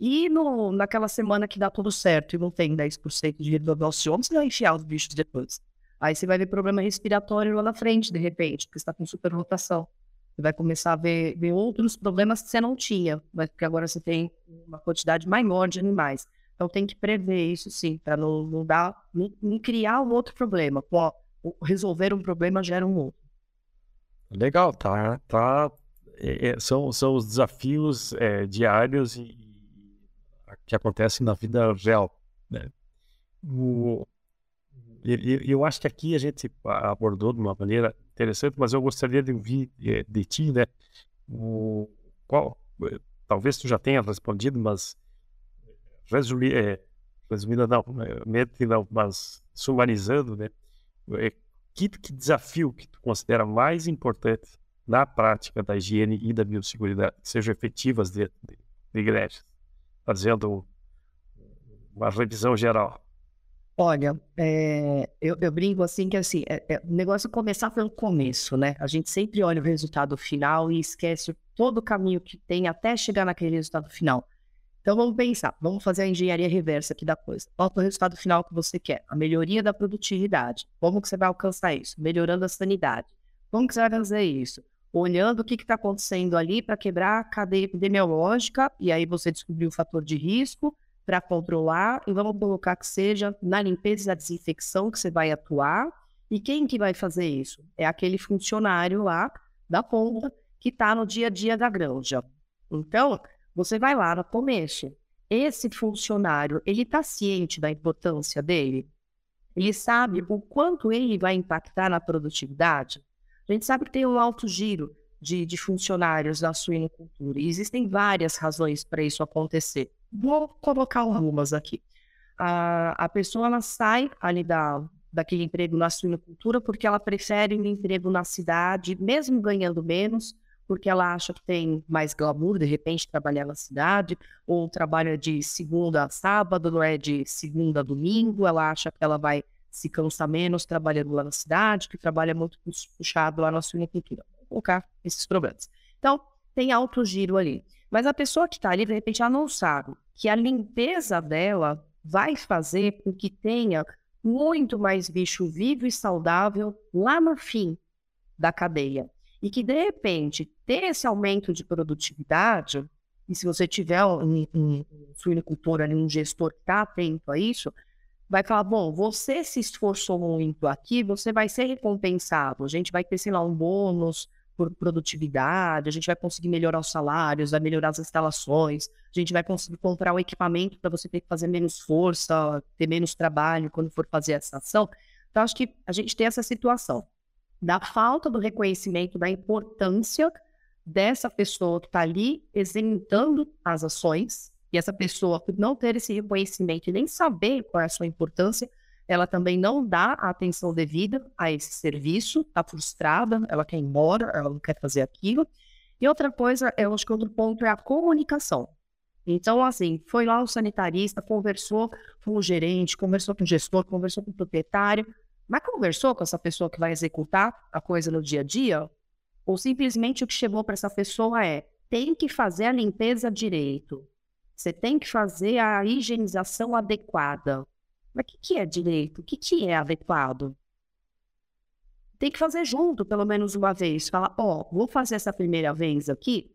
E 0.00 0.28
no, 0.28 0.70
naquela 0.70 1.08
semana 1.08 1.48
que 1.48 1.58
dá 1.58 1.70
tudo 1.70 1.90
certo 1.90 2.36
e 2.36 2.38
não 2.38 2.50
tem 2.50 2.76
10% 2.76 3.36
de 3.38 3.50
retorno 3.50 3.84
ao 3.84 3.92
cio, 3.92 4.16
você 4.16 4.32
vai 4.32 4.46
enfiar 4.46 4.74
os 4.74 4.84
bichos 4.84 5.14
depois. 5.14 5.60
Aí 6.00 6.14
você 6.14 6.26
vai 6.26 6.38
ver 6.38 6.46
problema 6.46 6.80
respiratório 6.80 7.54
lá 7.54 7.62
na 7.62 7.74
frente, 7.74 8.12
de 8.12 8.18
repente, 8.18 8.66
porque 8.66 8.78
está 8.78 8.92
com 8.92 9.04
superlotação. 9.04 9.86
Você 10.34 10.42
vai 10.42 10.52
começar 10.52 10.92
a 10.92 10.96
ver, 10.96 11.36
ver 11.36 11.52
outros 11.52 11.96
problemas 11.96 12.40
que 12.40 12.48
você 12.48 12.60
não 12.60 12.76
tinha, 12.76 13.20
mas 13.34 13.48
porque 13.48 13.64
agora 13.64 13.88
você 13.88 14.00
tem 14.00 14.30
uma 14.66 14.78
quantidade 14.78 15.28
maior 15.28 15.66
de 15.68 15.80
animais. 15.80 16.26
Então 16.54 16.68
tem 16.68 16.86
que 16.86 16.94
prever 16.94 17.52
isso 17.52 17.70
sim, 17.70 17.98
para 17.98 18.16
não, 18.16 18.44
não 18.44 18.64
dar, 18.64 18.94
não, 19.12 19.32
não, 19.42 19.58
criar 19.58 20.00
um 20.00 20.12
outro 20.12 20.34
problema. 20.34 20.80
Pô, 20.82 21.12
resolver 21.62 22.14
um 22.14 22.22
problema 22.22 22.62
gera 22.62 22.86
um 22.86 22.96
outro. 22.96 23.20
Legal, 24.30 24.72
tá, 24.72 25.20
tá. 25.26 25.70
É, 26.16 26.50
é 26.50 26.60
são, 26.60 26.92
são 26.92 27.14
os 27.14 27.26
desafios 27.26 28.12
é, 28.14 28.46
diários 28.46 29.16
e, 29.16 29.36
que 30.66 30.74
acontecem 30.76 31.24
na 31.24 31.34
vida 31.34 31.72
real. 31.72 32.16
Né? 32.50 32.70
O, 33.42 34.06
eu, 35.04 35.40
eu 35.42 35.64
acho 35.64 35.80
que 35.80 35.86
aqui 35.86 36.14
a 36.14 36.18
gente 36.18 36.50
abordou 36.64 37.32
de 37.32 37.40
uma 37.40 37.56
maneira 37.58 37.94
interessante, 38.12 38.54
mas 38.56 38.72
eu 38.72 38.82
gostaria 38.82 39.22
de 39.22 39.32
ouvir 39.32 39.70
de, 39.78 40.04
de 40.08 40.24
ti, 40.24 40.52
né? 40.52 40.66
O, 41.28 41.88
qual, 42.26 42.58
talvez 43.26 43.58
tu 43.58 43.68
já 43.68 43.78
tenha 43.78 44.00
respondido, 44.00 44.58
mas 44.58 44.96
resumir, 46.06 46.54
é, 46.54 46.82
resumindo 47.30 47.66
não, 47.66 47.84
não, 47.86 48.88
mas 48.90 49.42
sumarizando, 49.54 50.36
né? 50.36 50.48
Que, 51.74 51.88
que 51.88 52.12
desafio 52.12 52.72
que 52.72 52.88
tu 52.88 53.00
considera 53.00 53.46
mais 53.46 53.86
importante 53.86 54.58
na 54.86 55.06
prática 55.06 55.62
da 55.62 55.76
higiene 55.76 56.18
e 56.20 56.32
da 56.32 56.44
biosseguridade, 56.44 57.14
sejam 57.22 57.52
efetivas 57.52 58.10
dentro 58.10 58.34
de, 58.42 58.58
de 58.92 59.00
igrejas, 59.00 59.44
fazendo 60.04 60.66
uma 61.94 62.10
revisão 62.10 62.56
geral? 62.56 63.00
Olha, 63.80 64.20
é, 64.36 65.08
eu, 65.20 65.36
eu, 65.40 65.52
brinco 65.52 65.84
assim 65.84 66.08
que 66.08 66.16
assim, 66.16 66.42
é, 66.48 66.64
é, 66.68 66.82
o 66.84 66.92
negócio 66.92 67.28
é 67.28 67.30
começar 67.30 67.70
pelo 67.70 67.88
começo, 67.88 68.56
né? 68.56 68.74
A 68.80 68.88
gente 68.88 69.08
sempre 69.08 69.40
olha 69.40 69.60
o 69.60 69.64
resultado 69.64 70.16
final 70.16 70.72
e 70.72 70.80
esquece 70.80 71.32
todo 71.54 71.78
o 71.78 71.82
caminho 71.82 72.20
que 72.20 72.36
tem 72.36 72.66
até 72.66 72.96
chegar 72.96 73.24
naquele 73.24 73.54
resultado 73.54 73.88
final. 73.88 74.28
Então 74.80 74.96
vamos 74.96 75.14
pensar, 75.14 75.56
vamos 75.60 75.84
fazer 75.84 76.02
a 76.02 76.06
engenharia 76.08 76.48
reversa 76.48 76.92
aqui 76.92 77.04
da 77.04 77.14
coisa. 77.14 77.46
Qual 77.56 77.72
é 77.76 77.78
o 77.78 77.82
resultado 77.82 78.16
final 78.16 78.42
que 78.42 78.52
você 78.52 78.80
quer? 78.80 79.04
A 79.08 79.14
melhoria 79.14 79.62
da 79.62 79.72
produtividade. 79.72 80.66
Como 80.80 81.00
que 81.00 81.08
você 81.08 81.16
vai 81.16 81.28
alcançar 81.28 81.72
isso? 81.72 81.94
Melhorando 82.02 82.44
a 82.44 82.48
sanidade. 82.48 83.06
Como 83.48 83.68
que 83.68 83.74
você 83.74 83.80
vai 83.80 83.90
fazer 83.90 84.22
isso? 84.22 84.60
Olhando 84.92 85.40
o 85.40 85.44
que 85.44 85.54
está 85.54 85.74
acontecendo 85.74 86.36
ali 86.36 86.60
para 86.60 86.76
quebrar 86.76 87.20
a 87.20 87.24
cadeia 87.24 87.66
epidemiológica 87.66 88.72
e 88.80 88.90
aí 88.90 89.06
você 89.06 89.30
descobrir 89.30 89.68
o 89.68 89.70
fator 89.70 90.02
de 90.02 90.16
risco 90.16 90.76
para 91.08 91.22
controlar 91.22 92.02
e 92.06 92.12
vamos 92.12 92.38
colocar 92.38 92.76
que 92.76 92.86
seja 92.86 93.34
na 93.42 93.62
limpeza 93.62 94.04
e 94.04 94.06
na 94.08 94.14
desinfecção 94.14 94.90
que 94.90 94.98
você 94.98 95.10
vai 95.10 95.32
atuar. 95.32 95.90
E 96.30 96.38
quem 96.38 96.66
que 96.66 96.78
vai 96.78 96.92
fazer 96.92 97.26
isso? 97.26 97.64
É 97.78 97.86
aquele 97.86 98.18
funcionário 98.18 99.04
lá 99.04 99.32
da 99.70 99.82
ponta 99.82 100.30
que 100.60 100.68
está 100.68 100.94
no 100.94 101.06
dia 101.06 101.28
a 101.28 101.30
dia 101.30 101.56
da 101.56 101.70
granja. 101.70 102.22
Então, 102.70 103.18
você 103.54 103.78
vai 103.78 103.94
lá 103.94 104.16
no 104.16 104.22
começo. 104.22 104.94
Esse 105.30 105.70
funcionário, 105.70 106.60
ele 106.66 106.82
está 106.82 107.02
ciente 107.02 107.58
da 107.58 107.70
importância 107.70 108.42
dele? 108.42 108.86
Ele 109.56 109.72
sabe 109.72 110.22
o 110.28 110.38
quanto 110.38 110.92
ele 110.92 111.16
vai 111.16 111.32
impactar 111.32 111.88
na 111.88 111.98
produtividade? 111.98 113.02
A 113.48 113.52
gente 113.54 113.64
sabe 113.64 113.86
que 113.86 113.92
tem 113.92 114.04
um 114.04 114.18
alto 114.18 114.46
giro 114.46 114.94
de, 115.18 115.46
de 115.46 115.56
funcionários 115.56 116.40
da 116.40 116.52
suinocultura 116.52 117.40
e 117.40 117.48
existem 117.48 117.88
várias 117.88 118.36
razões 118.36 118.84
para 118.84 119.02
isso 119.02 119.22
acontecer. 119.22 119.90
Vou 120.12 120.48
colocar 120.60 121.00
algumas 121.00 121.52
aqui. 121.52 121.82
A, 122.38 123.04
a 123.04 123.08
pessoa 123.08 123.46
ela 123.46 123.60
sai 123.60 124.10
ali 124.20 124.44
da, 124.44 124.82
daquele 125.12 125.44
emprego 125.44 125.76
na 125.76 125.90
suinocultura 125.90 126.60
porque 126.60 126.86
ela 126.86 127.00
prefere 127.00 127.58
um 127.58 127.64
emprego 127.64 128.10
na 128.10 128.24
cidade, 128.24 128.96
mesmo 129.00 129.40
ganhando 129.40 129.82
menos, 129.82 130.34
porque 130.66 130.88
ela 130.88 131.14
acha 131.14 131.32
que 131.32 131.42
tem 131.42 131.82
mais 131.88 132.12
glamour, 132.12 132.58
de 132.58 132.66
repente, 132.66 133.08
trabalhar 133.08 133.46
na 133.46 133.54
cidade, 133.54 134.18
ou 134.46 134.68
trabalha 134.68 135.16
de 135.16 135.42
segunda 135.42 136.04
a 136.04 136.10
sábado, 136.10 136.70
não 136.70 136.82
é 136.82 136.98
de 136.98 137.24
segunda 137.26 137.80
a 137.80 137.82
domingo, 137.82 138.46
ela 138.46 138.70
acha 138.70 138.92
que 138.92 138.98
ela 139.00 139.16
vai 139.16 139.42
se 139.70 139.88
cansar 139.88 140.28
menos 140.28 140.66
trabalhando 140.66 141.12
lá 141.12 141.24
na 141.24 141.32
cidade, 141.32 141.88
que 141.88 141.96
trabalha 141.96 142.34
muito 142.34 142.58
puxado 142.98 143.40
lá 143.40 143.50
na 143.50 143.62
suinocultura. 143.62 144.24
Vou 144.36 144.46
colocar 144.48 144.84
esses 145.02 145.24
problemas. 145.24 145.70
Então, 145.98 146.20
tem 146.54 146.70
alto 146.70 147.04
giro 147.04 147.36
ali. 147.36 147.64
Mas 147.90 148.06
a 148.06 148.14
pessoa 148.14 148.48
que 148.48 148.56
está 148.56 148.70
ali, 148.70 148.84
de 148.84 148.92
repente, 148.92 149.22
ela 149.22 149.30
não 149.30 149.48
sabe 149.48 149.94
que 150.14 150.28
a 150.28 150.34
limpeza 150.34 151.20
dela 151.20 151.84
vai 152.04 152.36
fazer 152.36 153.02
com 153.02 153.12
que 153.12 153.30
tenha 153.30 153.84
muito 154.22 154.78
mais 154.78 155.08
bicho 155.08 155.48
vivo 155.48 155.86
e 155.86 155.92
saudável 155.92 156.74
lá 156.92 157.20
no 157.20 157.36
fim 157.36 157.78
da 158.38 158.52
cadeia. 158.52 159.08
E 159.40 159.48
que, 159.48 159.62
de 159.62 159.84
repente, 159.84 160.50
ter 160.66 160.84
esse 160.84 161.06
aumento 161.06 161.52
de 161.52 161.64
produtividade, 161.64 162.84
e 163.28 163.34
se 163.34 163.46
você 163.46 163.66
tiver 163.66 164.04
um, 164.04 164.46
um, 164.54 164.84
um 164.90 165.14
suinicultor 165.14 165.80
ali, 165.80 165.94
um 165.94 166.08
gestor 166.08 166.52
que 166.52 166.60
está 166.60 166.82
atento 166.82 167.30
a 167.30 167.38
isso, 167.38 167.72
vai 168.28 168.42
falar, 168.42 168.64
bom, 168.64 168.92
você 168.92 169.44
se 169.44 169.60
esforçou 169.60 170.18
muito 170.18 170.66
aqui, 170.66 171.02
você 171.02 171.32
vai 171.32 171.48
ser 171.48 171.64
recompensado. 171.64 172.64
A 172.64 172.68
gente 172.68 172.92
vai 172.92 173.04
ter, 173.04 173.16
sei 173.18 173.32
lá, 173.32 173.42
um 173.42 173.54
bônus, 173.54 174.28
por 174.58 174.74
produtividade, 174.74 175.88
a 175.88 175.92
gente 175.92 176.06
vai 176.06 176.16
conseguir 176.16 176.48
melhorar 176.48 176.80
os 176.80 176.90
salários, 176.90 177.52
vai 177.52 177.60
melhorar 177.60 177.90
as 177.90 178.00
instalações, 178.00 178.88
a 178.88 179.20
gente 179.20 179.32
vai 179.32 179.44
conseguir 179.44 179.76
comprar 179.76 180.12
o 180.12 180.18
equipamento 180.18 180.76
para 180.80 180.90
você 180.90 181.08
ter 181.08 181.20
que 181.20 181.28
fazer 181.28 181.46
menos 181.46 181.78
força, 181.78 182.60
ter 182.76 182.88
menos 182.88 183.14
trabalho 183.14 183.70
quando 183.70 183.88
for 183.88 184.04
fazer 184.10 184.32
essa 184.32 184.56
ação. 184.58 184.88
Então, 185.30 185.44
acho 185.44 185.54
que 185.54 185.72
a 185.86 185.92
gente 185.92 186.16
tem 186.16 186.26
essa 186.26 186.42
situação 186.42 187.06
da 187.62 187.78
falta 187.78 188.28
do 188.28 188.40
reconhecimento 188.40 189.16
da 189.16 189.30
importância 189.30 190.32
dessa 190.84 191.30
pessoa 191.30 191.80
que 191.80 191.86
está 191.86 192.00
ali 192.00 192.42
executando 192.52 193.48
as 193.64 193.84
ações, 193.84 194.52
e 194.72 194.76
essa 194.76 194.92
pessoa, 194.92 195.38
por 195.38 195.56
não 195.56 195.76
ter 195.76 195.94
esse 195.96 196.12
reconhecimento 196.12 196.90
e 196.90 196.92
nem 196.92 197.06
saber 197.06 197.62
qual 197.70 197.80
é 197.80 197.86
a 197.86 197.88
sua 197.88 198.06
importância, 198.06 198.68
ela 199.08 199.26
também 199.26 199.58
não 199.58 199.84
dá 199.84 200.14
a 200.18 200.28
atenção 200.28 200.74
devida 200.74 201.26
a 201.36 201.50
esse 201.50 201.72
serviço, 201.72 202.42
está 202.42 202.62
frustrada, 202.62 203.40
ela 203.48 203.64
quer 203.64 203.78
ir 203.78 203.80
embora, 203.80 204.30
ela 204.34 204.50
não 204.50 204.58
quer 204.60 204.78
fazer 204.78 205.00
aquilo. 205.00 205.48
E 205.98 206.06
outra 206.06 206.30
coisa, 206.30 206.72
eu 206.76 206.92
acho 206.92 207.06
que 207.06 207.12
outro 207.12 207.30
ponto 207.30 207.64
é 207.64 207.70
a 207.70 207.76
comunicação. 207.76 208.68
Então, 209.26 209.64
assim, 209.64 210.02
foi 210.06 210.26
lá 210.26 210.42
o 210.42 210.46
sanitarista, 210.46 211.20
conversou 211.22 211.90
com 212.24 212.36
o 212.36 212.42
gerente, 212.42 212.96
conversou 212.96 213.34
com 213.34 213.44
o 213.44 213.46
gestor, 213.46 213.84
conversou 213.84 214.22
com 214.22 214.30
o 214.30 214.34
proprietário, 214.34 215.06
mas 215.48 215.62
conversou 215.62 216.14
com 216.14 216.22
essa 216.22 216.38
pessoa 216.38 216.68
que 216.70 216.78
vai 216.78 216.92
executar 216.92 217.54
a 217.72 217.80
coisa 217.80 218.10
no 218.10 218.22
dia 218.22 218.40
a 218.40 218.44
dia? 218.44 218.90
Ou 219.44 219.56
simplesmente 219.56 220.22
o 220.22 220.26
que 220.26 220.34
chegou 220.34 220.62
para 220.62 220.74
essa 220.74 220.90
pessoa 220.90 221.44
é: 221.44 221.66
tem 221.88 222.14
que 222.14 222.28
fazer 222.28 222.66
a 222.66 222.72
limpeza 222.72 223.30
direito, 223.30 224.06
você 224.54 224.72
tem 224.72 224.98
que 224.98 225.08
fazer 225.08 225.58
a 225.58 225.84
higienização 225.84 226.76
adequada. 226.76 227.66
Mas 228.18 228.24
o 228.24 228.26
que, 228.26 228.38
que 228.38 228.58
é 228.58 228.66
direito? 228.66 229.20
O 229.20 229.22
que, 229.22 229.36
que 229.36 229.68
é 229.68 229.76
adequado? 229.76 230.56
Tem 232.18 232.32
que 232.32 232.38
fazer 232.38 232.64
junto, 232.64 233.04
pelo 233.04 233.24
menos 233.24 233.54
uma 233.54 233.72
vez. 233.72 234.08
Falar, 234.08 234.34
ó, 234.36 234.60
oh, 234.60 234.76
vou 234.76 234.88
fazer 234.88 235.14
essa 235.14 235.32
primeira 235.32 235.72
vez 235.72 236.08
aqui. 236.08 236.52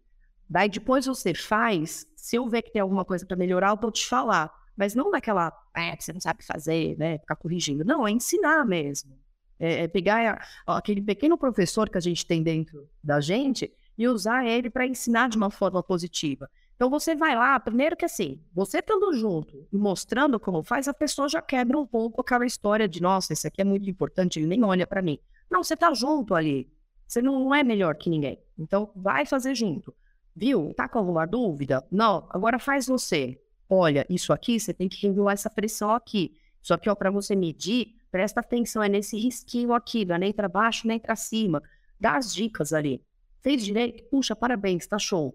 Daí 0.49 0.67
depois 0.67 1.05
você 1.05 1.33
faz. 1.33 2.05
Se 2.17 2.35
eu 2.35 2.49
ver 2.49 2.63
que 2.63 2.71
tem 2.73 2.81
alguma 2.81 3.05
coisa 3.05 3.25
para 3.25 3.37
melhorar, 3.37 3.69
eu 3.69 3.77
vou 3.77 3.91
te 3.91 4.05
falar. 4.05 4.51
Mas 4.75 4.93
não 4.93 5.09
naquela, 5.09 5.53
é, 5.73 5.95
que 5.95 6.03
você 6.03 6.11
não 6.11 6.19
sabe 6.19 6.43
fazer, 6.43 6.97
né? 6.97 7.17
Ficar 7.19 7.37
corrigindo. 7.37 7.85
Não, 7.85 8.05
é 8.05 8.11
ensinar 8.11 8.65
mesmo. 8.65 9.17
É, 9.57 9.83
é 9.83 9.87
pegar 9.87 10.45
aquele 10.67 11.01
pequeno 11.01 11.37
professor 11.37 11.89
que 11.89 11.97
a 11.97 12.01
gente 12.01 12.25
tem 12.25 12.43
dentro 12.43 12.89
da 13.01 13.21
gente 13.21 13.71
e 13.97 14.05
usar 14.05 14.45
ele 14.45 14.69
para 14.69 14.85
ensinar 14.85 15.29
de 15.29 15.37
uma 15.37 15.49
forma 15.49 15.81
positiva. 15.81 16.49
Então 16.83 16.89
você 16.89 17.15
vai 17.15 17.33
lá, 17.33 17.57
primeiro 17.61 17.95
que 17.95 18.03
assim, 18.03 18.41
você 18.53 18.79
estando 18.79 19.13
junto 19.13 19.65
e 19.71 19.77
mostrando 19.77 20.37
como 20.37 20.61
faz, 20.61 20.85
a 20.85 20.93
pessoa 20.93 21.29
já 21.29 21.41
quebra 21.41 21.79
um 21.79 21.87
pouco 21.87 22.19
aquela 22.19 22.45
história 22.45 22.89
de, 22.89 23.01
nossa, 23.01 23.31
isso 23.31 23.47
aqui 23.47 23.61
é 23.61 23.63
muito 23.63 23.89
importante, 23.89 24.37
ele 24.37 24.47
nem 24.47 24.65
olha 24.65 24.85
para 24.85 25.01
mim. 25.01 25.17
Não, 25.49 25.63
você 25.63 25.77
tá 25.77 25.93
junto 25.93 26.35
ali. 26.35 26.69
Você 27.07 27.21
não 27.21 27.55
é 27.55 27.63
melhor 27.63 27.95
que 27.95 28.09
ninguém. 28.09 28.37
Então 28.59 28.91
vai 28.93 29.25
fazer 29.25 29.55
junto. 29.55 29.95
Viu? 30.35 30.73
Tá 30.75 30.89
com 30.89 30.99
alguma 30.99 31.25
dúvida? 31.25 31.87
Não, 31.89 32.27
agora 32.29 32.59
faz 32.59 32.85
você. 32.85 33.41
Olha, 33.69 34.05
isso 34.09 34.33
aqui 34.33 34.59
você 34.59 34.73
tem 34.73 34.89
que 34.89 35.07
regular 35.07 35.35
essa 35.35 35.49
pressão 35.49 35.89
aqui. 35.89 36.35
Isso 36.61 36.73
aqui, 36.73 36.89
ó, 36.89 36.95
para 36.95 37.09
você 37.09 37.33
medir, 37.33 37.95
presta 38.11 38.41
atenção, 38.41 38.83
é 38.83 38.89
nesse 38.89 39.17
risquinho 39.17 39.73
aqui, 39.73 40.03
não 40.03 40.15
é 40.15 40.19
nem 40.19 40.33
para 40.33 40.49
baixo 40.49 40.85
nem 40.85 40.99
para 40.99 41.15
cima. 41.15 41.63
Dá 41.97 42.17
as 42.17 42.35
dicas 42.35 42.73
ali. 42.73 43.01
Fez 43.39 43.63
direito? 43.63 44.03
Puxa, 44.09 44.35
parabéns, 44.35 44.85
tá 44.85 44.99
show. 44.99 45.33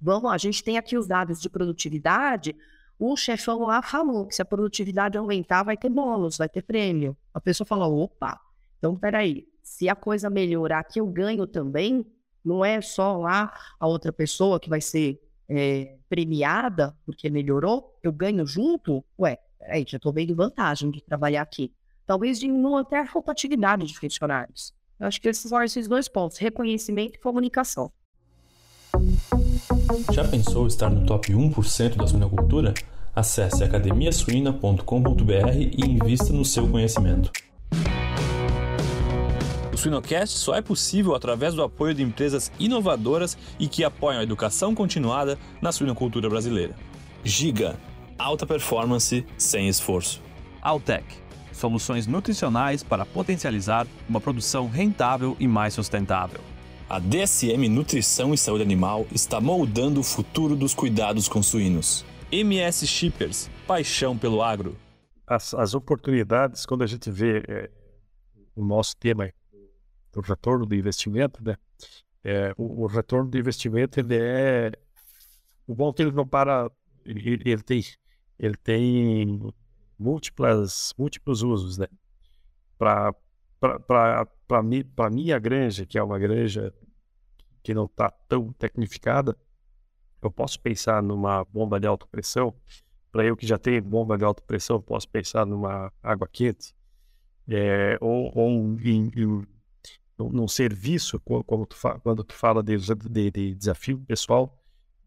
Vamos, 0.00 0.30
a 0.30 0.38
gente 0.38 0.62
tem 0.62 0.78
aqui 0.78 0.96
os 0.96 1.06
dados 1.06 1.40
de 1.40 1.50
produtividade. 1.50 2.54
O 2.98 3.16
chefão 3.16 3.60
lá 3.60 3.82
falou 3.82 4.26
que 4.26 4.34
se 4.34 4.42
a 4.42 4.44
produtividade 4.44 5.16
aumentar, 5.18 5.62
vai 5.62 5.76
ter 5.76 5.88
bônus, 5.88 6.38
vai 6.38 6.48
ter 6.48 6.62
prêmio. 6.62 7.16
A 7.32 7.40
pessoa 7.40 7.66
fala: 7.66 7.86
opa, 7.86 8.40
então 8.78 8.96
peraí, 8.96 9.46
se 9.62 9.88
a 9.88 9.94
coisa 9.94 10.30
melhorar 10.30 10.82
que 10.84 11.00
eu 11.00 11.06
ganho 11.06 11.46
também, 11.46 12.06
não 12.44 12.64
é 12.64 12.80
só 12.80 13.18
lá 13.18 13.52
a 13.78 13.86
outra 13.86 14.12
pessoa 14.12 14.58
que 14.58 14.68
vai 14.68 14.80
ser 14.80 15.20
é, 15.48 15.96
premiada 16.08 16.96
porque 17.04 17.30
melhorou, 17.30 17.98
eu 18.02 18.12
ganho 18.12 18.46
junto? 18.46 19.04
Ué, 19.18 19.38
peraí, 19.58 19.84
já 19.86 19.96
estou 19.96 20.12
vendo 20.12 20.34
vantagem 20.34 20.90
de 20.90 21.02
trabalhar 21.02 21.42
aqui. 21.42 21.72
talvez 22.06 22.38
diminua 22.40 22.80
até 22.80 22.98
a 22.98 23.04
rotatividade 23.04 23.86
de 23.86 23.98
funcionários. 23.98 24.74
Eu 24.98 25.06
acho 25.06 25.20
que 25.20 25.28
esses 25.28 25.48
são 25.48 25.62
esses 25.62 25.86
dois 25.86 26.08
pontos, 26.08 26.38
reconhecimento 26.38 27.16
e 27.16 27.20
comunicação. 27.20 27.92
Já 30.12 30.24
pensou 30.24 30.66
estar 30.66 30.90
no 30.90 31.04
top 31.04 31.32
1% 31.32 31.96
da 31.96 32.06
suinocultura? 32.06 32.74
Acesse 33.14 33.62
academiasuina.com.br 33.64 34.82
e 35.56 35.84
invista 35.84 36.32
no 36.32 36.44
seu 36.44 36.68
conhecimento. 36.68 37.30
O 39.72 39.76
Suinocast 39.76 40.36
só 40.38 40.54
é 40.54 40.62
possível 40.62 41.14
através 41.14 41.54
do 41.54 41.62
apoio 41.62 41.94
de 41.94 42.02
empresas 42.02 42.50
inovadoras 42.58 43.36
e 43.58 43.68
que 43.68 43.84
apoiam 43.84 44.20
a 44.20 44.22
educação 44.22 44.74
continuada 44.74 45.38
na 45.60 45.70
suinocultura 45.70 46.28
brasileira. 46.28 46.74
Giga, 47.22 47.76
alta 48.18 48.46
performance 48.46 49.24
sem 49.36 49.68
esforço. 49.68 50.20
Altec, 50.62 51.04
soluções 51.52 52.06
nutricionais 52.06 52.82
para 52.82 53.04
potencializar 53.04 53.86
uma 54.08 54.20
produção 54.20 54.68
rentável 54.68 55.36
e 55.38 55.46
mais 55.46 55.74
sustentável. 55.74 56.40
A 56.90 56.98
DSM 56.98 57.68
Nutrição 57.68 58.32
e 58.32 58.38
Saúde 58.38 58.62
Animal 58.62 59.06
está 59.12 59.42
moldando 59.42 60.00
o 60.00 60.02
futuro 60.02 60.56
dos 60.56 60.74
cuidados 60.74 61.28
com 61.28 61.42
suínos. 61.42 62.02
MS 62.32 62.86
Shippers, 62.86 63.50
paixão 63.66 64.16
pelo 64.16 64.42
agro. 64.42 64.74
As, 65.26 65.52
as 65.52 65.74
oportunidades, 65.74 66.64
quando 66.64 66.82
a 66.82 66.86
gente 66.86 67.10
vê 67.10 67.44
é, 67.46 67.70
o 68.56 68.64
nosso 68.64 68.96
tema 68.96 69.30
do 70.10 70.22
retorno 70.22 70.64
do 70.64 70.74
investimento, 70.74 71.44
né? 71.44 71.56
É, 72.24 72.54
o, 72.56 72.84
o, 72.84 72.86
retorno 72.86 73.28
do 73.28 73.38
investimento 73.38 74.00
ele 74.00 74.16
é 74.18 74.72
o 75.66 75.74
bom 75.74 75.90
é 75.90 75.92
que 75.92 76.02
ele 76.02 76.12
não 76.12 76.26
para, 76.26 76.70
ele, 77.04 77.38
ele 77.44 77.62
tem 77.62 77.84
ele 78.38 78.56
tem 78.56 79.52
múltiplas 79.98 80.94
múltiplos 80.96 81.42
usos, 81.42 81.76
né? 81.76 81.86
Para 82.78 83.14
para 83.60 84.62
mim, 84.62 84.84
para 84.84 85.10
minha 85.10 85.38
granja, 85.38 85.84
que 85.84 85.98
é 85.98 86.02
uma 86.02 86.18
granja 86.18 86.72
que 87.62 87.74
não 87.74 87.84
está 87.84 88.10
tão 88.28 88.52
tecnificada, 88.52 89.36
eu 90.22 90.30
posso 90.30 90.60
pensar 90.60 91.02
numa 91.02 91.44
bomba 91.44 91.78
de 91.78 91.86
alta 91.86 92.06
pressão. 92.06 92.54
Para 93.10 93.24
eu 93.24 93.36
que 93.36 93.46
já 93.46 93.58
tenho 93.58 93.82
bomba 93.82 94.18
de 94.18 94.24
alta 94.24 94.42
pressão, 94.42 94.80
posso 94.80 95.08
pensar 95.08 95.46
numa 95.46 95.92
água 96.02 96.28
quente. 96.30 96.74
É, 97.48 97.96
ou, 98.00 98.30
ou 98.34 98.50
em, 98.84 99.10
num 100.18 100.48
serviço, 100.48 101.20
como 101.20 101.66
tu 101.66 101.76
quando 102.02 102.24
tu 102.24 102.34
fala 102.34 102.62
de, 102.62 102.76
de, 102.76 103.30
de, 103.30 103.54
desafio 103.54 103.98
pessoal, 104.00 104.60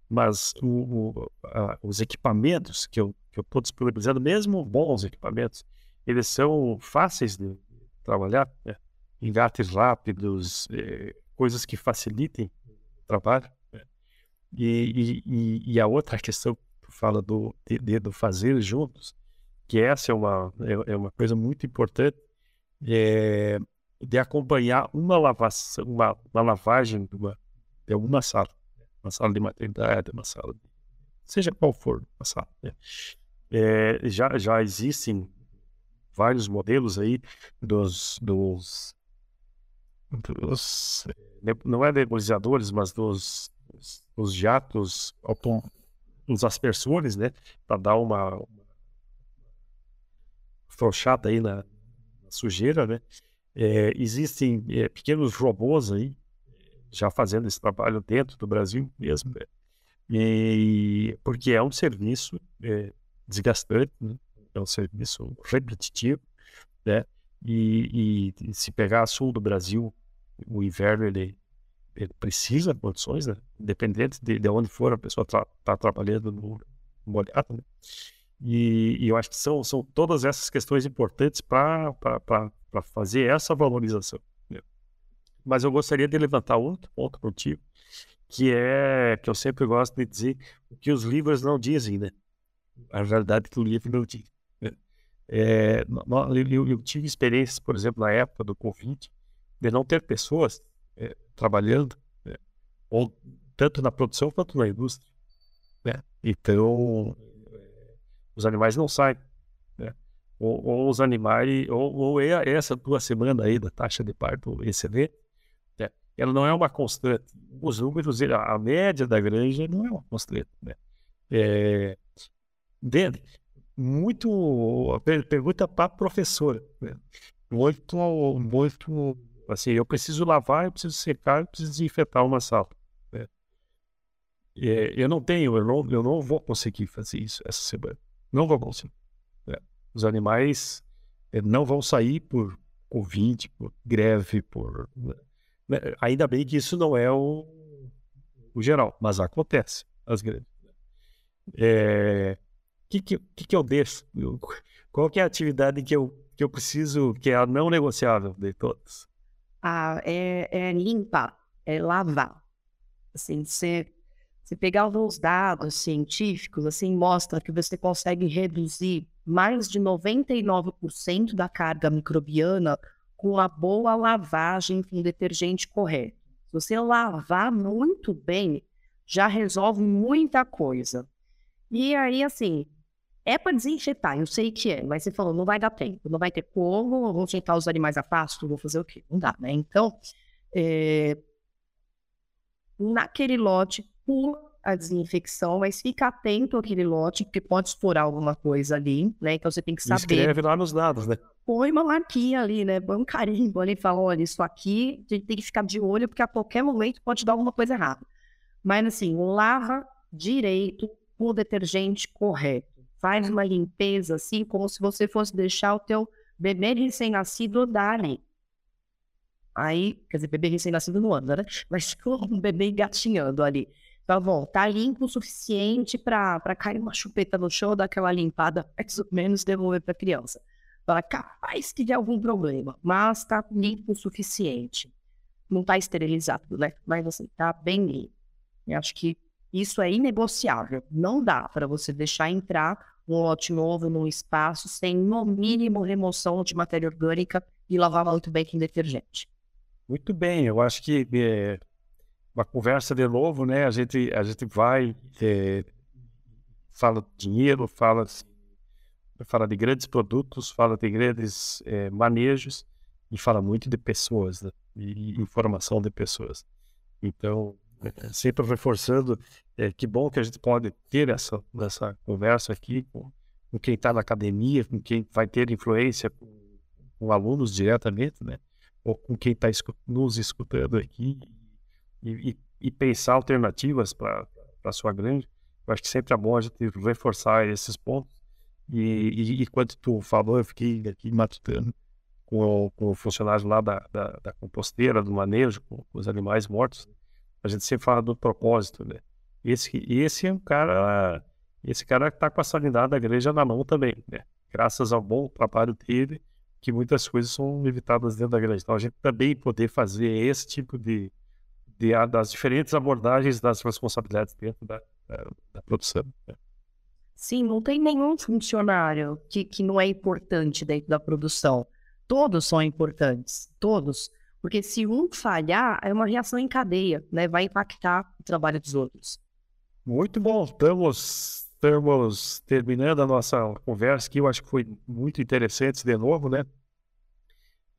mas 0.09 0.53
o, 0.61 0.67
o, 0.67 1.31
a, 1.45 1.77
os 1.83 2.01
equipamentos 2.01 2.87
que 2.87 2.99
eu 2.99 3.13
estou 3.37 3.61
disponibilizando, 3.61 4.19
mesmo 4.19 4.63
bons 4.65 5.03
equipamentos, 5.03 5.63
eles 6.05 6.27
são 6.27 6.77
fáceis 6.79 7.37
de 7.37 7.57
trabalhar. 8.03 8.49
Né? 8.65 8.75
engates 9.21 9.69
rápidos, 9.69 10.67
é, 10.71 11.15
coisas 11.35 11.65
que 11.65 11.77
facilitem 11.77 12.51
o 12.67 13.03
trabalho. 13.07 13.49
Né? 13.71 13.81
E, 14.51 15.21
e, 15.25 15.73
e, 15.73 15.79
a 15.79 15.85
outra 15.85 16.17
questão 16.17 16.55
que 16.55 16.91
fala 16.91 17.21
do, 17.21 17.55
de, 17.65 17.99
do 17.99 18.11
fazer 18.11 18.59
juntos, 18.61 19.13
que 19.67 19.79
essa 19.79 20.11
é 20.11 20.15
uma, 20.15 20.51
é, 20.61 20.93
é 20.93 20.95
uma 20.95 21.11
coisa 21.11 21.35
muito 21.35 21.65
importante, 21.65 22.17
é, 22.85 23.59
de 24.01 24.17
acompanhar 24.17 24.89
uma, 24.91 25.17
lavação, 25.17 25.85
uma, 25.85 26.17
uma 26.33 26.41
lavagem 26.41 27.05
de 27.05 27.15
uma, 27.15 27.37
de 27.87 27.93
uma 27.93 28.21
sala, 28.21 28.49
uma 29.03 29.11
sala 29.11 29.31
de 29.31 29.39
maternidade, 29.39 30.11
uma 30.11 30.23
sala 30.23 30.53
de, 30.53 30.59
seja 31.25 31.51
qual 31.51 31.71
for 31.71 32.03
a 32.19 32.25
sala. 32.25 32.47
Né? 32.63 32.73
É, 33.51 34.09
já, 34.09 34.35
já 34.37 34.61
existem 34.63 35.29
vários 36.15 36.47
modelos 36.47 36.99
aí 36.99 37.19
dos, 37.61 38.19
dos 38.21 38.95
dos, 40.11 41.07
não 41.63 41.85
é 41.85 41.91
nebulizadores, 41.91 42.69
mas 42.69 42.91
dos, 42.91 43.49
dos 44.15 44.33
jatos, 44.33 45.15
os 46.27 46.43
aspersores, 46.43 47.15
né, 47.15 47.31
para 47.65 47.77
dar 47.77 47.95
uma, 47.95 48.35
uma 48.35 48.65
frouxada 50.67 51.29
aí 51.29 51.39
na, 51.39 51.57
na, 51.57 52.31
sujeira, 52.31 52.85
né. 52.85 53.01
É, 53.53 53.91
existem 53.97 54.63
é, 54.69 54.87
pequenos 54.87 55.35
robôs 55.35 55.91
aí 55.91 56.15
já 56.89 57.11
fazendo 57.11 57.47
esse 57.47 57.59
trabalho 57.59 58.01
dentro 58.01 58.37
do 58.37 58.47
Brasil 58.47 58.89
mesmo, 58.97 59.31
né? 59.31 59.45
e 60.09 61.17
porque 61.23 61.51
é 61.51 61.61
um 61.61 61.71
serviço 61.71 62.39
é, 62.63 62.93
desgastante, 63.27 63.91
né? 63.99 64.17
É 64.53 64.59
um 64.59 64.65
serviço 64.65 65.35
repetitivo, 65.45 66.21
né? 66.85 67.05
E, 67.43 68.33
e, 68.39 68.53
se 68.53 68.71
pegar 68.71 69.05
sul 69.07 69.31
do 69.31 69.41
Brasil, 69.41 69.93
o 70.47 70.61
inverno 70.61 71.05
ele, 71.05 71.35
ele 71.95 72.13
precisa 72.19 72.73
de 72.73 72.79
condições, 72.79 73.25
né? 73.25 73.35
independente 73.59 74.19
de, 74.21 74.37
de 74.37 74.49
onde 74.49 74.69
for 74.69 74.93
a 74.93 74.97
pessoa 74.97 75.23
está 75.23 75.45
tá 75.63 75.75
trabalhando 75.75 76.31
no 76.31 76.61
molhado. 77.05 77.53
Né? 77.53 77.63
E, 78.41 78.97
e, 78.99 79.07
eu 79.07 79.17
acho 79.17 79.29
que 79.29 79.35
são, 79.35 79.63
são 79.63 79.83
todas 79.83 80.23
essas 80.23 80.49
questões 80.49 80.85
importantes 80.85 81.41
para 81.41 81.95
fazer 82.93 83.29
essa 83.29 83.55
valorização. 83.55 84.19
Né? 84.49 84.59
Mas 85.43 85.63
eu 85.63 85.71
gostaria 85.71 86.07
de 86.07 86.17
levantar 86.17 86.57
outro 86.57 86.91
ponto 86.95 87.19
contigo, 87.19 87.61
que 88.27 88.51
é 88.53 89.17
que 89.17 89.29
eu 89.29 89.35
sempre 89.35 89.65
gosto 89.65 89.95
de 89.95 90.05
dizer 90.05 90.37
o 90.69 90.75
que 90.75 90.91
os 90.91 91.03
livros 91.03 91.41
não 91.41 91.59
dizem, 91.59 91.97
né? 91.97 92.11
A 92.91 93.03
realidade 93.03 93.49
que 93.49 93.59
o 93.59 93.63
livro 93.63 93.91
não 93.91 94.05
diz. 94.05 94.23
É, 95.33 95.85
eu, 96.49 96.67
eu, 96.67 96.81
tive 96.81 97.07
experiências, 97.07 97.57
por 97.57 97.73
exemplo, 97.73 98.03
na 98.03 98.11
época 98.11 98.43
do 98.43 98.53
Covid, 98.53 99.09
de 99.61 99.71
não 99.71 99.85
ter 99.85 100.01
pessoas 100.01 100.61
é, 100.97 101.15
trabalhando, 101.37 101.95
né? 102.25 102.35
ou 102.89 103.17
tanto 103.55 103.81
na 103.81 103.89
produção 103.89 104.29
quanto 104.29 104.57
na 104.57 104.67
indústria. 104.67 105.09
Né? 105.85 106.03
Então, 106.21 107.15
os 108.35 108.45
animais 108.45 108.75
não 108.75 108.89
saem. 108.89 109.15
Né? 109.77 109.95
Ou, 110.37 110.65
ou, 110.65 110.89
os 110.89 110.99
animais, 110.99 111.69
ou, 111.69 111.93
ou 111.95 112.21
é 112.21 112.49
essa 112.49 112.75
tua 112.75 112.99
semana 112.99 113.45
aí 113.45 113.57
da 113.57 113.69
taxa 113.69 114.03
de 114.03 114.13
parto 114.13 114.61
excelente, 114.65 115.13
né? 115.79 115.89
ela 116.17 116.33
não 116.33 116.45
é 116.45 116.53
uma 116.53 116.67
constante. 116.67 117.23
Os 117.61 117.79
números, 117.79 118.21
a 118.21 118.59
média 118.59 119.07
da 119.07 119.17
granja 119.21 119.65
não 119.65 119.85
é 119.85 119.91
uma 119.91 120.03
constante. 120.09 120.49
Né? 120.61 120.75
É, 121.29 121.97
dentro, 122.81 123.21
muito 123.75 125.01
pergunta 125.27 125.67
para 125.67 125.85
a 125.85 125.89
professora. 125.89 126.63
Né? 126.79 126.95
Muito, 127.49 127.97
muito 128.39 129.17
Assim, 129.51 129.71
eu 129.71 129.85
preciso 129.85 130.23
lavar, 130.23 130.63
eu 130.63 130.71
preciso 130.71 130.95
secar, 130.95 131.41
eu 131.41 131.45
preciso 131.45 131.71
desinfetar 131.71 132.25
uma 132.25 132.39
sala. 132.39 132.69
Né? 133.11 133.27
Eu 134.55 135.09
não 135.09 135.21
tenho, 135.21 135.57
eu 135.57 135.65
não, 135.65 135.89
eu 135.91 136.01
não 136.01 136.21
vou 136.21 136.39
conseguir 136.39 136.87
fazer 136.87 137.19
isso 137.19 137.43
essa 137.45 137.61
semana. 137.61 137.97
Não 138.31 138.47
vou 138.47 138.57
conseguir. 138.57 138.93
Né? 139.45 139.57
Os 139.93 140.05
animais 140.05 140.81
é, 141.33 141.41
não 141.41 141.65
vão 141.65 141.81
sair 141.81 142.21
por 142.21 142.57
Covid, 142.87 143.49
por 143.49 143.73
greve, 143.85 144.41
por. 144.41 144.89
Né? 144.95 145.15
né? 145.67 145.79
Ainda 145.99 146.27
bem 146.27 146.45
que 146.45 146.55
isso 146.55 146.77
não 146.77 146.95
é 146.95 147.11
o, 147.11 147.45
o 148.53 148.61
geral, 148.61 148.97
mas 149.01 149.19
acontece 149.19 149.83
as 150.05 150.21
greves. 150.21 150.47
É, 151.57 152.37
que, 152.99 153.17
que, 153.17 153.47
que, 153.47 153.55
eu 153.55 153.63
deixo? 153.63 154.03
qual 154.91 155.09
que 155.09 155.19
é 155.19 155.23
a 155.23 155.27
atividade 155.27 155.81
que 155.81 155.95
eu, 155.95 156.13
que 156.35 156.43
eu 156.43 156.49
preciso, 156.49 157.13
que 157.13 157.29
é 157.29 157.35
a 157.35 157.45
não 157.45 157.69
negociável 157.69 158.35
de 158.37 158.53
todas? 158.53 159.11
ah, 159.61 160.01
é, 160.03 160.49
é 160.51 160.73
limpar, 160.73 161.37
é 161.65 161.81
lavar. 161.81 162.41
Assim, 163.13 163.43
você, 163.43 163.87
você 164.43 164.55
pegar 164.55 164.83
alguns 164.83 165.19
dados 165.19 165.75
científicos, 165.75 166.65
assim, 166.65 166.95
mostra 166.95 167.39
que 167.39 167.51
você 167.51 167.77
consegue 167.77 168.25
reduzir 168.25 169.07
mais 169.25 169.69
de 169.69 169.79
99% 169.79 171.35
da 171.35 171.47
carga 171.47 171.89
microbiana 171.89 172.77
com 173.15 173.37
a 173.37 173.47
boa 173.47 173.95
lavagem 173.95 174.81
com 174.81 175.01
detergente 175.01 175.67
correto. 175.67 176.17
Se 176.47 176.53
você 176.53 176.79
lavar 176.79 177.51
muito 177.51 178.13
bem, 178.13 178.63
já 179.05 179.27
resolve 179.27 179.83
muita 179.83 180.43
coisa. 180.43 181.07
E 181.69 181.95
aí, 181.95 182.23
assim, 182.23 182.65
é 183.25 183.37
para 183.37 183.51
desinfetar, 183.55 184.17
eu 184.17 184.25
sei 184.25 184.51
que 184.51 184.71
é, 184.71 184.83
mas 184.83 185.03
você 185.03 185.11
falou, 185.11 185.33
não 185.33 185.45
vai 185.45 185.59
dar 185.59 185.69
tempo, 185.69 186.09
não 186.09 186.17
vai 186.17 186.31
ter 186.31 186.41
como, 186.41 187.13
vou 187.13 187.23
injetar 187.23 187.55
os 187.55 187.67
animais 187.67 187.97
a 187.97 188.03
pasto, 188.03 188.47
vou 188.47 188.57
fazer 188.57 188.79
o 188.79 188.85
quê? 188.85 189.03
Não 189.09 189.19
dá, 189.19 189.35
né? 189.39 189.51
Então, 189.51 189.93
é... 190.55 191.17
naquele 192.79 193.37
lote, 193.37 193.87
pula 194.05 194.51
a 194.63 194.75
desinfecção, 194.75 195.59
mas 195.59 195.81
fica 195.81 196.07
atento 196.07 196.57
àquele 196.57 196.83
lote, 196.83 197.23
porque 197.23 197.41
pode 197.41 197.69
explorar 197.69 198.01
alguma 198.01 198.35
coisa 198.35 198.75
ali, 198.75 199.15
né? 199.19 199.33
Então 199.35 199.49
você 199.49 199.61
tem 199.61 199.75
que 199.75 199.83
saber. 199.83 200.01
Escreve 200.01 200.41
lá 200.41 200.55
nos 200.55 200.71
dados, 200.71 201.07
né? 201.07 201.17
Põe 201.45 201.71
uma 201.71 201.83
marquinha 201.83 202.41
ali, 202.41 202.63
né? 202.63 202.79
Põe 202.79 202.97
um 202.97 203.05
carimbo 203.05 203.59
ali 203.59 203.73
e 203.73 203.75
fala: 203.75 203.99
olha, 203.99 204.21
isso 204.21 204.41
aqui 204.43 205.03
a 205.09 205.15
gente 205.15 205.25
tem 205.25 205.35
que 205.35 205.41
ficar 205.41 205.63
de 205.63 205.79
olho, 205.79 206.07
porque 206.07 206.21
a 206.21 206.27
qualquer 206.27 206.61
momento 206.61 207.01
pode 207.03 207.25
dar 207.25 207.31
alguma 207.31 207.51
coisa 207.51 207.73
errada. 207.73 208.05
Mas 208.63 208.85
assim, 208.85 209.15
lava 209.15 209.85
direito 210.13 210.87
com 211.17 211.25
o 211.25 211.33
detergente 211.33 212.07
correto 212.07 212.70
faz 213.01 213.29
uma 213.29 213.43
limpeza 213.43 214.15
assim, 214.15 214.45
como 214.45 214.69
se 214.69 214.79
você 214.79 215.07
fosse 215.07 215.35
deixar 215.35 215.73
o 215.75 215.79
teu 215.79 216.07
Bebê 216.41 216.73
recém-nascido 216.73 217.67
dá 217.67 217.91
ali. 217.91 218.19
Aí, 219.53 219.93
quer 220.09 220.17
dizer, 220.17 220.27
bebê 220.27 220.47
recém-nascido 220.47 220.99
não 220.99 221.13
anda, 221.13 221.35
né? 221.35 221.45
Mas 221.69 221.95
um 222.31 222.39
bebê 222.39 222.69
engatinhando 222.69 223.43
ali. 223.43 223.69
Tá 224.07 224.19
bom, 224.19 224.47
tá 224.47 224.67
limpo 224.67 225.05
o 225.05 225.07
suficiente 225.07 225.99
para 225.99 226.55
cair 226.55 226.79
uma 226.79 226.95
chupeta 226.95 227.37
no 227.37 227.47
chão, 227.47 227.75
dar 227.75 227.83
aquela 227.83 228.11
limpada, 228.11 228.67
mais 228.75 228.97
ou 228.97 229.05
menos 229.11 229.43
devolver 229.43 229.81
para 229.81 229.91
a 229.91 229.95
criança. 229.95 230.41
Fala, 230.83 231.03
capaz 231.03 231.71
que 231.71 231.83
de 231.83 231.93
algum 231.93 232.19
problema, 232.19 232.75
mas 232.81 233.23
tá 233.23 233.45
limpo 233.51 233.91
o 233.91 233.95
suficiente. 233.95 234.91
Não 235.47 235.63
tá 235.63 235.77
esterilizado, 235.77 236.57
né? 236.57 236.73
Mas 236.83 237.05
assim, 237.05 237.29
tá 237.37 237.53
bem 237.53 237.85
limpo. 237.85 238.13
Eu 238.67 238.79
acho 238.79 238.95
que 238.95 239.15
isso 239.53 239.79
é 239.79 239.91
inegociável. 239.91 240.81
Não 240.89 241.23
dá 241.23 241.47
para 241.47 241.67
você 241.67 241.93
deixar 241.93 242.31
entrar 242.31 242.90
um 243.13 243.21
lote 243.21 243.51
novo 243.51 243.89
num 243.89 244.07
espaço 244.07 244.67
sem, 244.67 244.95
no 244.95 245.25
mínimo, 245.25 245.81
remoção 245.81 246.43
de 246.43 246.55
matéria 246.55 246.87
orgânica 246.87 247.43
e 247.69 247.77
lavar 247.77 248.05
muito 248.05 248.31
bem 248.31 248.45
com 248.45 248.57
detergente. 248.57 249.29
Muito 249.87 250.13
bem, 250.13 250.45
eu 250.45 250.61
acho 250.61 250.81
que 250.81 251.07
é, 251.13 251.59
uma 252.33 252.45
conversa 252.45 252.95
de 252.95 253.07
novo, 253.07 253.45
né? 253.45 253.65
A 253.65 253.71
gente, 253.71 254.11
a 254.13 254.23
gente 254.23 254.45
vai, 254.45 254.95
é, 255.21 255.65
fala 256.71 257.01
de 257.01 257.07
dinheiro, 257.17 257.67
fala, 257.67 258.05
fala 259.25 259.47
de 259.47 259.55
grandes 259.55 259.85
produtos, 259.85 260.49
fala 260.49 260.77
de 260.77 260.89
grandes 260.89 261.61
é, 261.65 261.89
manejos 261.89 262.65
e 263.11 263.17
fala 263.17 263.41
muito 263.41 263.69
de 263.69 263.77
pessoas, 263.77 264.41
né? 264.41 264.51
E 264.75 265.19
informação 265.19 265.81
de 265.81 265.89
pessoas. 265.89 266.45
Então, 267.03 267.57
sempre 268.13 268.45
reforçando, 268.45 269.19
é, 269.57 269.71
que 269.71 269.87
bom 269.87 270.09
que 270.09 270.19
a 270.19 270.23
gente 270.23 270.39
pode 270.39 270.71
ter 270.89 271.09
essa, 271.09 271.41
essa 271.61 271.97
conversa 272.05 272.53
aqui 272.53 272.83
com, 272.91 273.11
com 273.49 273.59
quem 273.59 273.73
está 273.73 273.91
na 273.93 274.01
academia, 274.01 274.63
com 274.65 274.81
quem 274.81 275.07
vai 275.11 275.27
ter 275.27 275.49
influência 275.51 276.09
com, 276.09 276.27
com 276.99 277.11
alunos 277.11 277.53
diretamente, 277.53 278.23
né? 278.23 278.37
Ou 278.83 278.95
com 278.95 279.15
quem 279.15 279.33
está 279.33 279.47
nos 279.87 280.17
escutando 280.17 280.77
aqui 280.77 281.19
e, 282.01 282.29
e, 282.31 282.37
e 282.59 282.71
pensar 282.71 283.13
alternativas 283.13 283.93
para 283.93 284.27
a 284.63 284.71
sua 284.71 284.91
grande. 284.91 285.27
Eu 285.67 285.73
acho 285.73 285.83
que 285.83 285.89
sempre 285.89 286.13
é 286.13 286.17
bom 286.17 286.35
a 286.35 286.41
gente 286.41 286.69
reforçar 286.83 287.47
esses 287.47 287.77
pontos. 287.77 288.11
E, 288.71 289.41
e, 289.41 289.47
quando 289.47 289.75
tu 289.75 290.01
falou, 290.01 290.37
eu 290.37 290.45
fiquei 290.45 290.87
aqui 290.87 291.11
matutando 291.11 291.73
com 292.25 292.39
o, 292.39 292.71
com 292.71 292.89
o 292.89 292.95
funcionário 292.95 293.45
lá 293.45 293.59
da, 293.59 293.85
da, 293.91 294.19
da 294.23 294.33
composteira, 294.33 295.03
do 295.03 295.11
manejo, 295.11 295.61
com, 295.63 295.83
com, 295.83 295.99
os 295.99 296.07
animais 296.07 296.47
mortos. 296.47 296.87
A 297.43 297.47
gente 297.47 297.63
sempre 297.63 297.85
fala 297.85 298.01
do 298.01 298.15
propósito, 298.15 298.85
né? 298.85 298.99
Esse, 299.43 299.83
esse 299.89 300.27
é 300.27 300.33
um 300.33 300.39
cara, 300.39 301.23
esse 301.63 301.85
cara 301.85 302.07
está 302.07 302.29
com 302.29 302.41
a 302.41 302.43
sanidade 302.43 302.91
da 302.91 302.97
igreja 302.97 303.33
na 303.33 303.43
mão 303.43 303.65
também, 303.65 303.95
né? 304.07 304.23
Graças 304.51 304.93
ao 304.93 305.01
bom 305.01 305.27
trabalho 305.27 305.75
dele, 305.87 306.21
que 306.59 306.71
muitas 306.71 307.07
coisas 307.07 307.31
são 307.31 307.65
evitadas 307.65 308.15
dentro 308.15 308.31
da 308.31 308.37
igreja. 308.37 308.61
Então 308.63 308.75
a 308.75 308.79
gente 308.79 308.93
também 309.01 309.35
poder 309.35 309.67
fazer 309.67 310.09
esse 310.09 310.45
tipo 310.45 310.77
de, 310.77 311.11
de, 311.79 311.91
das 312.07 312.31
diferentes 312.31 312.73
abordagens 312.73 313.39
das 313.39 313.61
responsabilidades 313.61 314.35
dentro 314.35 314.65
da, 314.65 314.79
da, 315.07 315.27
da 315.53 315.61
produção. 315.63 316.05
Né? 316.27 316.35
Sim, 317.15 317.43
não 317.43 317.61
tem 317.61 317.79
nenhum 317.79 318.17
funcionário 318.17 319.19
que, 319.29 319.43
que 319.43 319.63
não 319.63 319.81
é 319.81 319.87
importante 319.87 320.63
dentro 320.63 320.89
da 320.89 320.99
produção. 320.99 321.65
Todos 322.07 322.45
são 322.45 322.61
importantes, 322.61 323.49
todos. 323.59 324.11
Porque 324.41 324.63
se 324.63 324.87
um 324.87 325.07
falhar, 325.11 325.79
é 325.83 325.93
uma 325.93 326.07
reação 326.07 326.39
em 326.39 326.47
cadeia, 326.47 327.05
né? 327.11 327.27
Vai 327.27 327.43
impactar 327.43 328.11
o 328.19 328.23
trabalho 328.23 328.59
dos 328.59 328.73
outros. 328.73 329.19
Muito 329.85 330.19
bom. 330.19 330.43
Estamos, 330.43 331.47
estamos 331.53 332.39
terminando 332.41 333.01
a 333.01 333.07
nossa 333.07 333.53
conversa 333.65 334.07
aqui. 334.07 334.19
Eu 334.19 334.27
acho 334.27 334.41
que 334.41 334.49
foi 334.49 334.67
muito 334.87 335.21
interessante 335.21 335.85
de 335.85 335.97
novo, 335.97 336.27
né? 336.27 336.45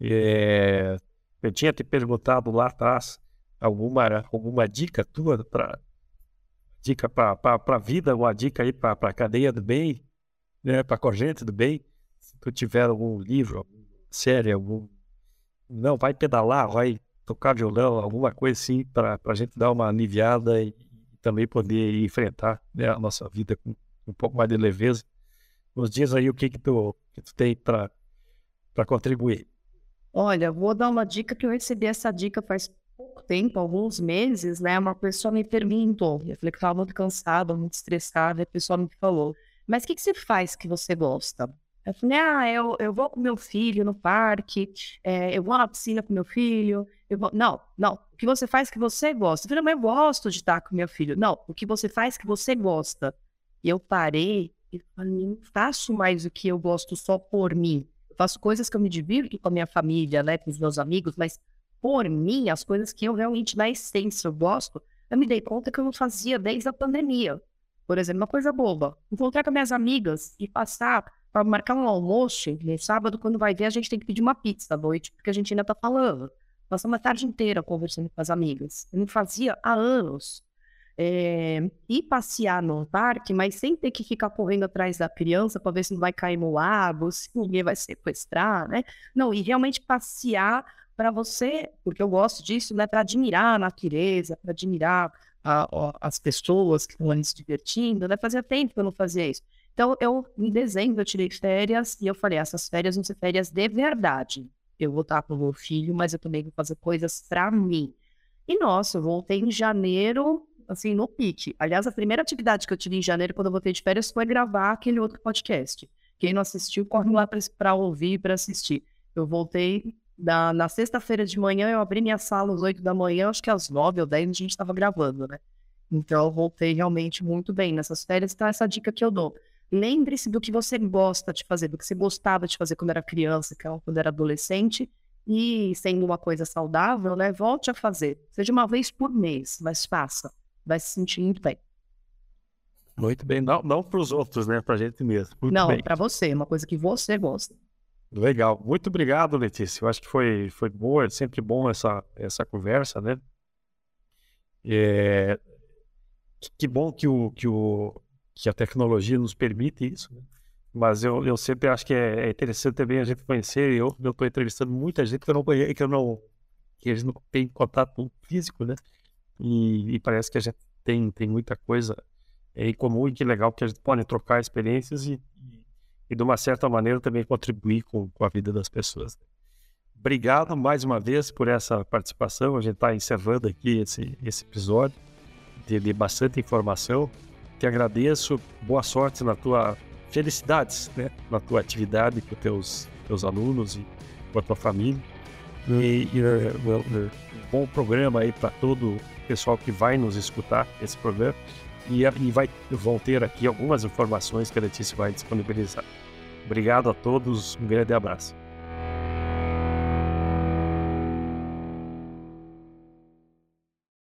É, 0.00 0.96
eu 1.42 1.52
tinha 1.52 1.72
te 1.72 1.82
perguntado 1.82 2.50
lá 2.50 2.66
atrás 2.66 3.20
alguma, 3.60 4.24
alguma 4.32 4.68
dica 4.68 5.04
tua 5.04 5.44
para 5.44 5.78
dica 6.80 7.08
para 7.08 7.38
a 7.44 7.78
vida, 7.78 8.14
uma 8.14 8.32
dica 8.32 8.64
aí 8.64 8.72
para 8.72 8.98
a 9.00 9.12
cadeia 9.12 9.52
do 9.52 9.62
bem, 9.62 10.04
né, 10.62 10.82
para 10.82 10.96
a 10.96 10.98
corrente 10.98 11.44
do 11.44 11.52
bem. 11.52 11.80
Se 12.18 12.36
tu 12.38 12.50
tiver 12.50 12.82
algum 12.82 13.20
livro, 13.20 13.64
série, 14.10 14.50
algum. 14.50 14.88
Não, 15.74 15.96
vai 15.96 16.12
pedalar, 16.12 16.70
vai 16.70 17.00
tocar 17.24 17.54
violão, 17.54 17.94
alguma 17.94 18.30
coisa 18.30 18.60
assim, 18.60 18.84
para 18.84 19.18
a 19.24 19.34
gente 19.34 19.58
dar 19.58 19.72
uma 19.72 19.88
aliviada 19.88 20.62
e, 20.62 20.74
também 21.22 21.46
poder 21.46 22.02
enfrentar 22.04 22.60
né, 22.74 22.88
a 22.88 22.98
nossa 22.98 23.28
vida 23.28 23.56
com 23.56 23.74
um 24.06 24.12
pouco 24.12 24.36
mais 24.36 24.48
de 24.50 24.56
leveza. 24.56 25.04
Nos 25.74 25.88
dias 25.88 26.12
aí 26.12 26.28
o 26.28 26.34
que, 26.34 26.50
que, 26.50 26.58
tu, 26.58 26.94
que 27.12 27.22
tu 27.22 27.32
tem 27.34 27.54
para 27.54 27.90
contribuir. 28.84 29.46
Olha, 30.12 30.50
vou 30.50 30.74
dar 30.74 30.90
uma 30.90 31.04
dica 31.04 31.34
que 31.34 31.46
eu 31.46 31.50
recebi 31.50 31.86
essa 31.86 32.10
dica 32.10 32.42
faz 32.42 32.68
pouco 32.96 33.22
tempo, 33.22 33.58
alguns 33.58 33.98
meses, 34.00 34.60
né? 34.60 34.78
Uma 34.78 34.94
pessoa 34.94 35.32
me 35.32 35.44
perguntou, 35.44 36.20
eu 36.26 36.36
falei 36.36 36.50
que 36.50 36.58
estava 36.58 36.74
muito 36.74 36.92
cansada, 36.92 37.56
muito 37.56 37.74
estressada, 37.74 38.40
e 38.40 38.42
a 38.42 38.46
pessoa 38.46 38.76
me 38.76 38.90
falou, 39.00 39.34
mas 39.66 39.84
o 39.84 39.86
que, 39.86 39.94
que 39.94 40.02
você 40.02 40.12
faz 40.12 40.54
que 40.54 40.68
você 40.68 40.94
gosta? 40.94 41.48
Eu 41.84 41.94
falei, 41.94 42.18
ah, 42.18 42.48
eu, 42.48 42.76
eu 42.78 42.92
vou 42.92 43.10
com 43.10 43.20
meu 43.20 43.36
filho 43.36 43.84
no 43.84 43.94
parque, 43.94 44.72
é, 45.02 45.36
eu 45.36 45.42
vou 45.42 45.58
na 45.58 45.66
piscina 45.66 46.02
com 46.02 46.12
meu 46.12 46.24
filho, 46.24 46.86
eu 47.10 47.18
vou... 47.18 47.30
Não, 47.32 47.60
não, 47.76 47.94
o 48.12 48.16
que 48.16 48.24
você 48.24 48.46
faz 48.46 48.70
que 48.70 48.78
você 48.78 49.12
gosta? 49.12 49.46
Eu 49.46 49.48
falei, 49.48 49.62
mas 49.62 49.74
eu 49.74 49.80
gosto 49.80 50.30
de 50.30 50.36
estar 50.36 50.60
com 50.60 50.76
meu 50.76 50.86
filho. 50.86 51.16
Não, 51.16 51.38
o 51.48 51.52
que 51.52 51.66
você 51.66 51.88
faz 51.88 52.16
que 52.16 52.26
você 52.26 52.54
gosta? 52.54 53.12
E 53.64 53.68
eu 53.68 53.80
parei 53.80 54.54
e 54.72 54.80
falei, 54.94 55.26
não 55.26 55.38
faço 55.52 55.92
mais 55.92 56.24
o 56.24 56.30
que 56.30 56.48
eu 56.48 56.58
gosto 56.58 56.94
só 56.94 57.18
por 57.18 57.54
mim. 57.54 57.86
Eu 58.08 58.16
faço 58.16 58.38
coisas 58.38 58.70
que 58.70 58.76
eu 58.76 58.80
me 58.80 58.88
divirto 58.88 59.38
com 59.38 59.48
a 59.48 59.50
minha 59.50 59.66
família, 59.66 60.22
né, 60.22 60.38
com 60.38 60.50
os 60.50 60.58
meus 60.58 60.78
amigos, 60.78 61.16
mas 61.16 61.40
por 61.80 62.08
mim, 62.08 62.48
as 62.48 62.62
coisas 62.62 62.92
que 62.92 63.04
eu 63.04 63.14
realmente, 63.14 63.56
na 63.56 63.68
essência, 63.68 64.28
eu 64.28 64.32
gosto, 64.32 64.80
eu 65.10 65.18
me 65.18 65.26
dei 65.26 65.40
conta 65.40 65.70
que 65.70 65.80
eu 65.80 65.84
não 65.84 65.92
fazia 65.92 66.38
desde 66.38 66.68
a 66.68 66.72
pandemia. 66.72 67.42
Por 67.86 67.98
exemplo, 67.98 68.20
uma 68.20 68.26
coisa 68.28 68.52
boba, 68.52 68.96
encontrar 69.10 69.42
com 69.42 69.50
minhas 69.50 69.72
amigas 69.72 70.36
e 70.38 70.46
passar 70.46 71.04
para 71.32 71.42
marcar 71.44 71.74
um 71.74 71.88
almoço 71.88 72.58
no 72.62 72.78
sábado, 72.78 73.18
quando 73.18 73.38
vai 73.38 73.54
ver, 73.54 73.64
a 73.64 73.70
gente 73.70 73.88
tem 73.88 73.98
que 73.98 74.06
pedir 74.06 74.22
uma 74.22 74.34
pizza 74.34 74.74
à 74.74 74.76
noite, 74.76 75.12
porque 75.12 75.30
a 75.30 75.32
gente 75.32 75.52
ainda 75.52 75.62
está 75.62 75.74
falando. 75.74 76.30
Passar 76.68 76.88
uma 76.88 76.98
tarde 76.98 77.26
inteira 77.26 77.62
conversando 77.62 78.10
com 78.10 78.20
as 78.20 78.30
amigas. 78.30 78.86
Eu 78.92 79.00
não 79.00 79.06
fazia 79.06 79.56
há 79.62 79.72
anos 79.72 80.42
é, 80.96 81.70
ir 81.88 82.02
passear 82.02 82.62
no 82.62 82.86
parque, 82.86 83.32
mas 83.32 83.54
sem 83.56 83.76
ter 83.76 83.90
que 83.90 84.04
ficar 84.04 84.30
correndo 84.30 84.64
atrás 84.64 84.98
da 84.98 85.08
criança 85.08 85.58
para 85.58 85.72
ver 85.72 85.84
se 85.84 85.94
não 85.94 86.00
vai 86.00 86.12
cair 86.12 86.36
no 86.36 86.52
lago, 86.52 87.10
se 87.10 87.30
ninguém 87.34 87.62
vai 87.62 87.76
sequestrar, 87.76 88.68
né? 88.68 88.84
Não, 89.14 89.32
e 89.32 89.42
realmente 89.42 89.80
passear 89.80 90.64
para 90.96 91.10
você, 91.10 91.70
porque 91.82 92.02
eu 92.02 92.08
gosto 92.08 92.44
disso, 92.44 92.74
né? 92.74 92.86
Para 92.86 93.00
admirar 93.00 93.56
a 93.56 93.58
natureza, 93.58 94.36
para 94.36 94.52
admirar 94.52 95.12
a, 95.42 95.62
a, 95.64 95.98
as 96.00 96.18
pessoas 96.18 96.86
que 96.86 96.92
estão 96.92 97.10
ali 97.10 97.24
se 97.24 97.34
divertindo, 97.34 98.06
né? 98.06 98.16
Fazia 98.16 98.42
tempo 98.42 98.74
que 98.74 98.80
eu 98.80 98.84
não 98.84 98.92
fazia 98.92 99.28
isso. 99.28 99.42
Então, 99.72 99.96
eu, 100.00 100.26
em 100.38 100.50
dezembro, 100.50 101.00
eu 101.00 101.04
tirei 101.04 101.30
férias 101.30 101.98
e 102.00 102.06
eu 102.06 102.14
falei, 102.14 102.38
essas 102.38 102.68
férias 102.68 102.94
vão 102.94 103.04
ser 103.04 103.16
férias 103.16 103.50
de 103.50 103.68
verdade. 103.68 104.48
Eu 104.78 104.92
vou 104.92 105.02
estar 105.02 105.22
com 105.22 105.34
o 105.34 105.38
meu 105.38 105.52
filho, 105.52 105.94
mas 105.94 106.12
eu 106.12 106.18
também 106.18 106.42
vou 106.42 106.52
fazer 106.52 106.76
coisas 106.76 107.24
para 107.28 107.50
mim. 107.50 107.94
E, 108.46 108.58
nossa, 108.58 108.98
eu 108.98 109.02
voltei 109.02 109.40
em 109.40 109.50
janeiro 109.50 110.46
assim, 110.68 110.94
no 110.94 111.06
pique. 111.06 111.54
Aliás, 111.58 111.86
a 111.86 111.92
primeira 111.92 112.22
atividade 112.22 112.66
que 112.66 112.72
eu 112.72 112.76
tive 112.76 112.96
em 112.96 113.02
janeiro, 113.02 113.34
quando 113.34 113.46
eu 113.46 113.52
voltei 113.52 113.72
de 113.72 113.82
férias, 113.82 114.10
foi 114.10 114.24
gravar 114.24 114.72
aquele 114.72 114.98
outro 114.98 115.20
podcast. 115.20 115.88
Quem 116.18 116.32
não 116.32 116.42
assistiu, 116.42 116.86
corre 116.86 117.10
lá 117.10 117.28
para 117.58 117.74
ouvir, 117.74 118.18
para 118.18 118.34
assistir. 118.34 118.82
Eu 119.14 119.26
voltei 119.26 119.94
na, 120.16 120.52
na 120.52 120.68
sexta-feira 120.68 121.24
de 121.24 121.38
manhã, 121.38 121.70
eu 121.70 121.80
abri 121.80 122.00
minha 122.00 122.18
sala 122.18 122.54
às 122.54 122.62
oito 122.62 122.82
da 122.82 122.94
manhã, 122.94 123.28
acho 123.28 123.42
que 123.42 123.50
às 123.50 123.68
nove 123.68 124.00
ou 124.00 124.06
dez 124.06 124.28
a 124.28 124.32
gente 124.32 124.50
estava 124.50 124.72
gravando, 124.72 125.26
né? 125.26 125.38
Então, 125.90 126.24
eu 126.24 126.30
voltei 126.30 126.72
realmente 126.72 127.22
muito 127.22 127.52
bem 127.52 127.72
nessas 127.72 128.04
férias. 128.04 128.32
Então, 128.32 128.46
essa 128.46 128.66
dica 128.66 128.90
que 128.90 129.04
eu 129.04 129.10
dou. 129.10 129.34
Lembre-se 129.72 130.28
do 130.28 130.40
que 130.40 130.52
você 130.52 130.76
gosta 130.78 131.32
de 131.32 131.44
fazer, 131.48 131.68
do 131.68 131.78
que 131.78 131.86
você 131.86 131.94
gostava 131.94 132.46
de 132.46 132.56
fazer 132.58 132.76
quando 132.76 132.90
era 132.90 133.02
criança, 133.02 133.56
quando 133.84 133.96
era 133.96 134.10
adolescente, 134.10 134.90
e 135.26 135.72
sendo 135.74 136.04
uma 136.04 136.18
coisa 136.18 136.44
saudável, 136.44 137.16
né? 137.16 137.32
Volte 137.32 137.70
a 137.70 137.74
fazer. 137.74 138.20
Seja 138.30 138.52
uma 138.52 138.66
vez 138.66 138.90
por 138.90 139.10
mês, 139.10 139.58
mas 139.62 139.86
faça 139.86 140.30
vai 140.64 140.80
se 140.80 140.88
sentir 140.90 141.20
muito 141.20 141.42
bem. 141.42 141.58
Muito 142.96 143.24
bem, 143.24 143.40
não, 143.40 143.62
não 143.62 143.82
para 143.82 143.98
os 143.98 144.12
outros, 144.12 144.46
né? 144.46 144.60
Para 144.60 144.74
a 144.74 144.78
gente 144.78 145.02
mesmo. 145.02 145.34
Muito 145.40 145.54
não, 145.54 145.76
para 145.78 145.94
você, 145.94 146.32
uma 146.32 146.46
coisa 146.46 146.66
que 146.66 146.76
você 146.76 147.16
gosta. 147.18 147.54
Legal, 148.10 148.60
muito 148.62 148.88
obrigado, 148.88 149.36
Letícia. 149.36 149.84
Eu 149.84 149.88
acho 149.88 150.00
que 150.00 150.08
foi, 150.08 150.50
foi 150.50 150.68
boa, 150.68 151.06
é 151.06 151.10
sempre 151.10 151.40
bom 151.40 151.70
essa, 151.70 152.04
essa 152.14 152.44
conversa, 152.44 153.00
né? 153.00 153.18
É... 154.64 155.38
Que 156.58 156.68
bom 156.68 156.92
que, 156.92 157.08
o, 157.08 157.30
que, 157.30 157.48
o, 157.48 158.00
que 158.42 158.48
a 158.48 158.52
tecnologia 158.52 159.16
nos 159.16 159.34
permite 159.34 159.86
isso, 159.86 160.12
né? 160.12 160.20
Mas 160.74 161.04
eu, 161.04 161.24
eu 161.24 161.36
sempre 161.36 161.68
acho 161.68 161.86
que 161.86 161.94
é, 161.94 162.26
é 162.26 162.30
interessante 162.30 162.74
também 162.74 162.98
a 162.98 163.04
gente 163.04 163.22
conhecer. 163.22 163.72
Eu 163.72 163.88
estou 163.88 164.26
entrevistando 164.26 164.72
muita 164.72 165.06
gente 165.06 165.20
que 165.20 165.30
eu 165.30 165.34
não 165.34 165.44
conheço, 165.44 165.74
que 165.74 165.82
eu 165.82 165.86
não, 165.86 166.20
que 166.78 166.90
a 166.90 166.94
gente 166.94 167.06
não 167.06 167.14
tem 167.30 167.46
contato 167.46 168.10
físico, 168.22 168.64
né? 168.64 168.74
E, 169.38 169.94
e, 169.94 170.00
parece 170.00 170.30
que 170.30 170.38
a 170.38 170.40
gente 170.40 170.56
tem, 170.82 171.10
tem 171.12 171.28
muita 171.28 171.54
coisa 171.56 171.94
em 172.56 172.74
comum 172.74 173.06
e 173.06 173.12
que 173.12 173.22
legal 173.22 173.52
que 173.52 173.62
a 173.62 173.66
gente 173.68 173.80
pode 173.80 174.04
trocar 174.04 174.40
experiências 174.40 175.06
e, 175.06 175.12
e, 175.12 175.64
e 176.10 176.16
de 176.16 176.22
uma 176.22 176.36
certa 176.36 176.68
maneira 176.68 177.00
também 177.00 177.22
contribuir 177.22 177.82
com, 177.82 178.08
com 178.08 178.24
a 178.24 178.28
vida 178.28 178.52
das 178.52 178.68
pessoas. 178.68 179.16
Obrigado 179.94 180.56
mais 180.56 180.82
uma 180.82 180.98
vez 180.98 181.30
por 181.30 181.46
essa 181.46 181.84
participação. 181.84 182.56
A 182.56 182.60
gente 182.60 182.74
está 182.74 182.92
encerrando 182.92 183.46
aqui 183.46 183.78
esse, 183.78 184.18
esse 184.20 184.42
episódio 184.44 184.96
de, 185.64 185.78
de 185.78 185.92
bastante 185.92 186.40
informação. 186.40 187.08
Te 187.62 187.66
agradeço. 187.68 188.40
Boa 188.62 188.82
sorte 188.82 189.22
na 189.22 189.36
tua 189.36 189.78
felicidades, 190.10 190.90
né? 190.96 191.12
Na 191.30 191.38
tua 191.38 191.60
atividade 191.60 192.20
com 192.20 192.34
teus 192.34 192.88
teus 193.06 193.22
alunos 193.22 193.76
e 193.76 193.86
com 194.32 194.40
a 194.40 194.42
tua 194.42 194.56
família. 194.56 195.00
E, 195.68 196.08
e 196.12 196.20
um 196.20 197.08
bom 197.52 197.64
programa 197.68 198.18
aí 198.18 198.32
para 198.32 198.50
todo 198.50 198.96
o 198.96 199.00
pessoal 199.28 199.56
que 199.56 199.70
vai 199.70 199.96
nos 199.96 200.16
escutar 200.16 200.66
esse 200.82 200.98
programa. 200.98 201.36
E, 201.88 202.02
e 202.02 202.30
vai, 202.32 202.50
vão 202.68 202.98
ter 202.98 203.22
aqui 203.22 203.46
algumas 203.46 203.84
informações 203.84 204.50
que 204.50 204.58
a 204.58 204.62
Letícia 204.62 204.96
vai 204.96 205.12
disponibilizar. 205.12 205.84
Obrigado 206.44 206.90
a 206.90 206.94
todos, 206.94 207.56
um 207.62 207.66
grande 207.68 207.94
abraço. 207.94 208.41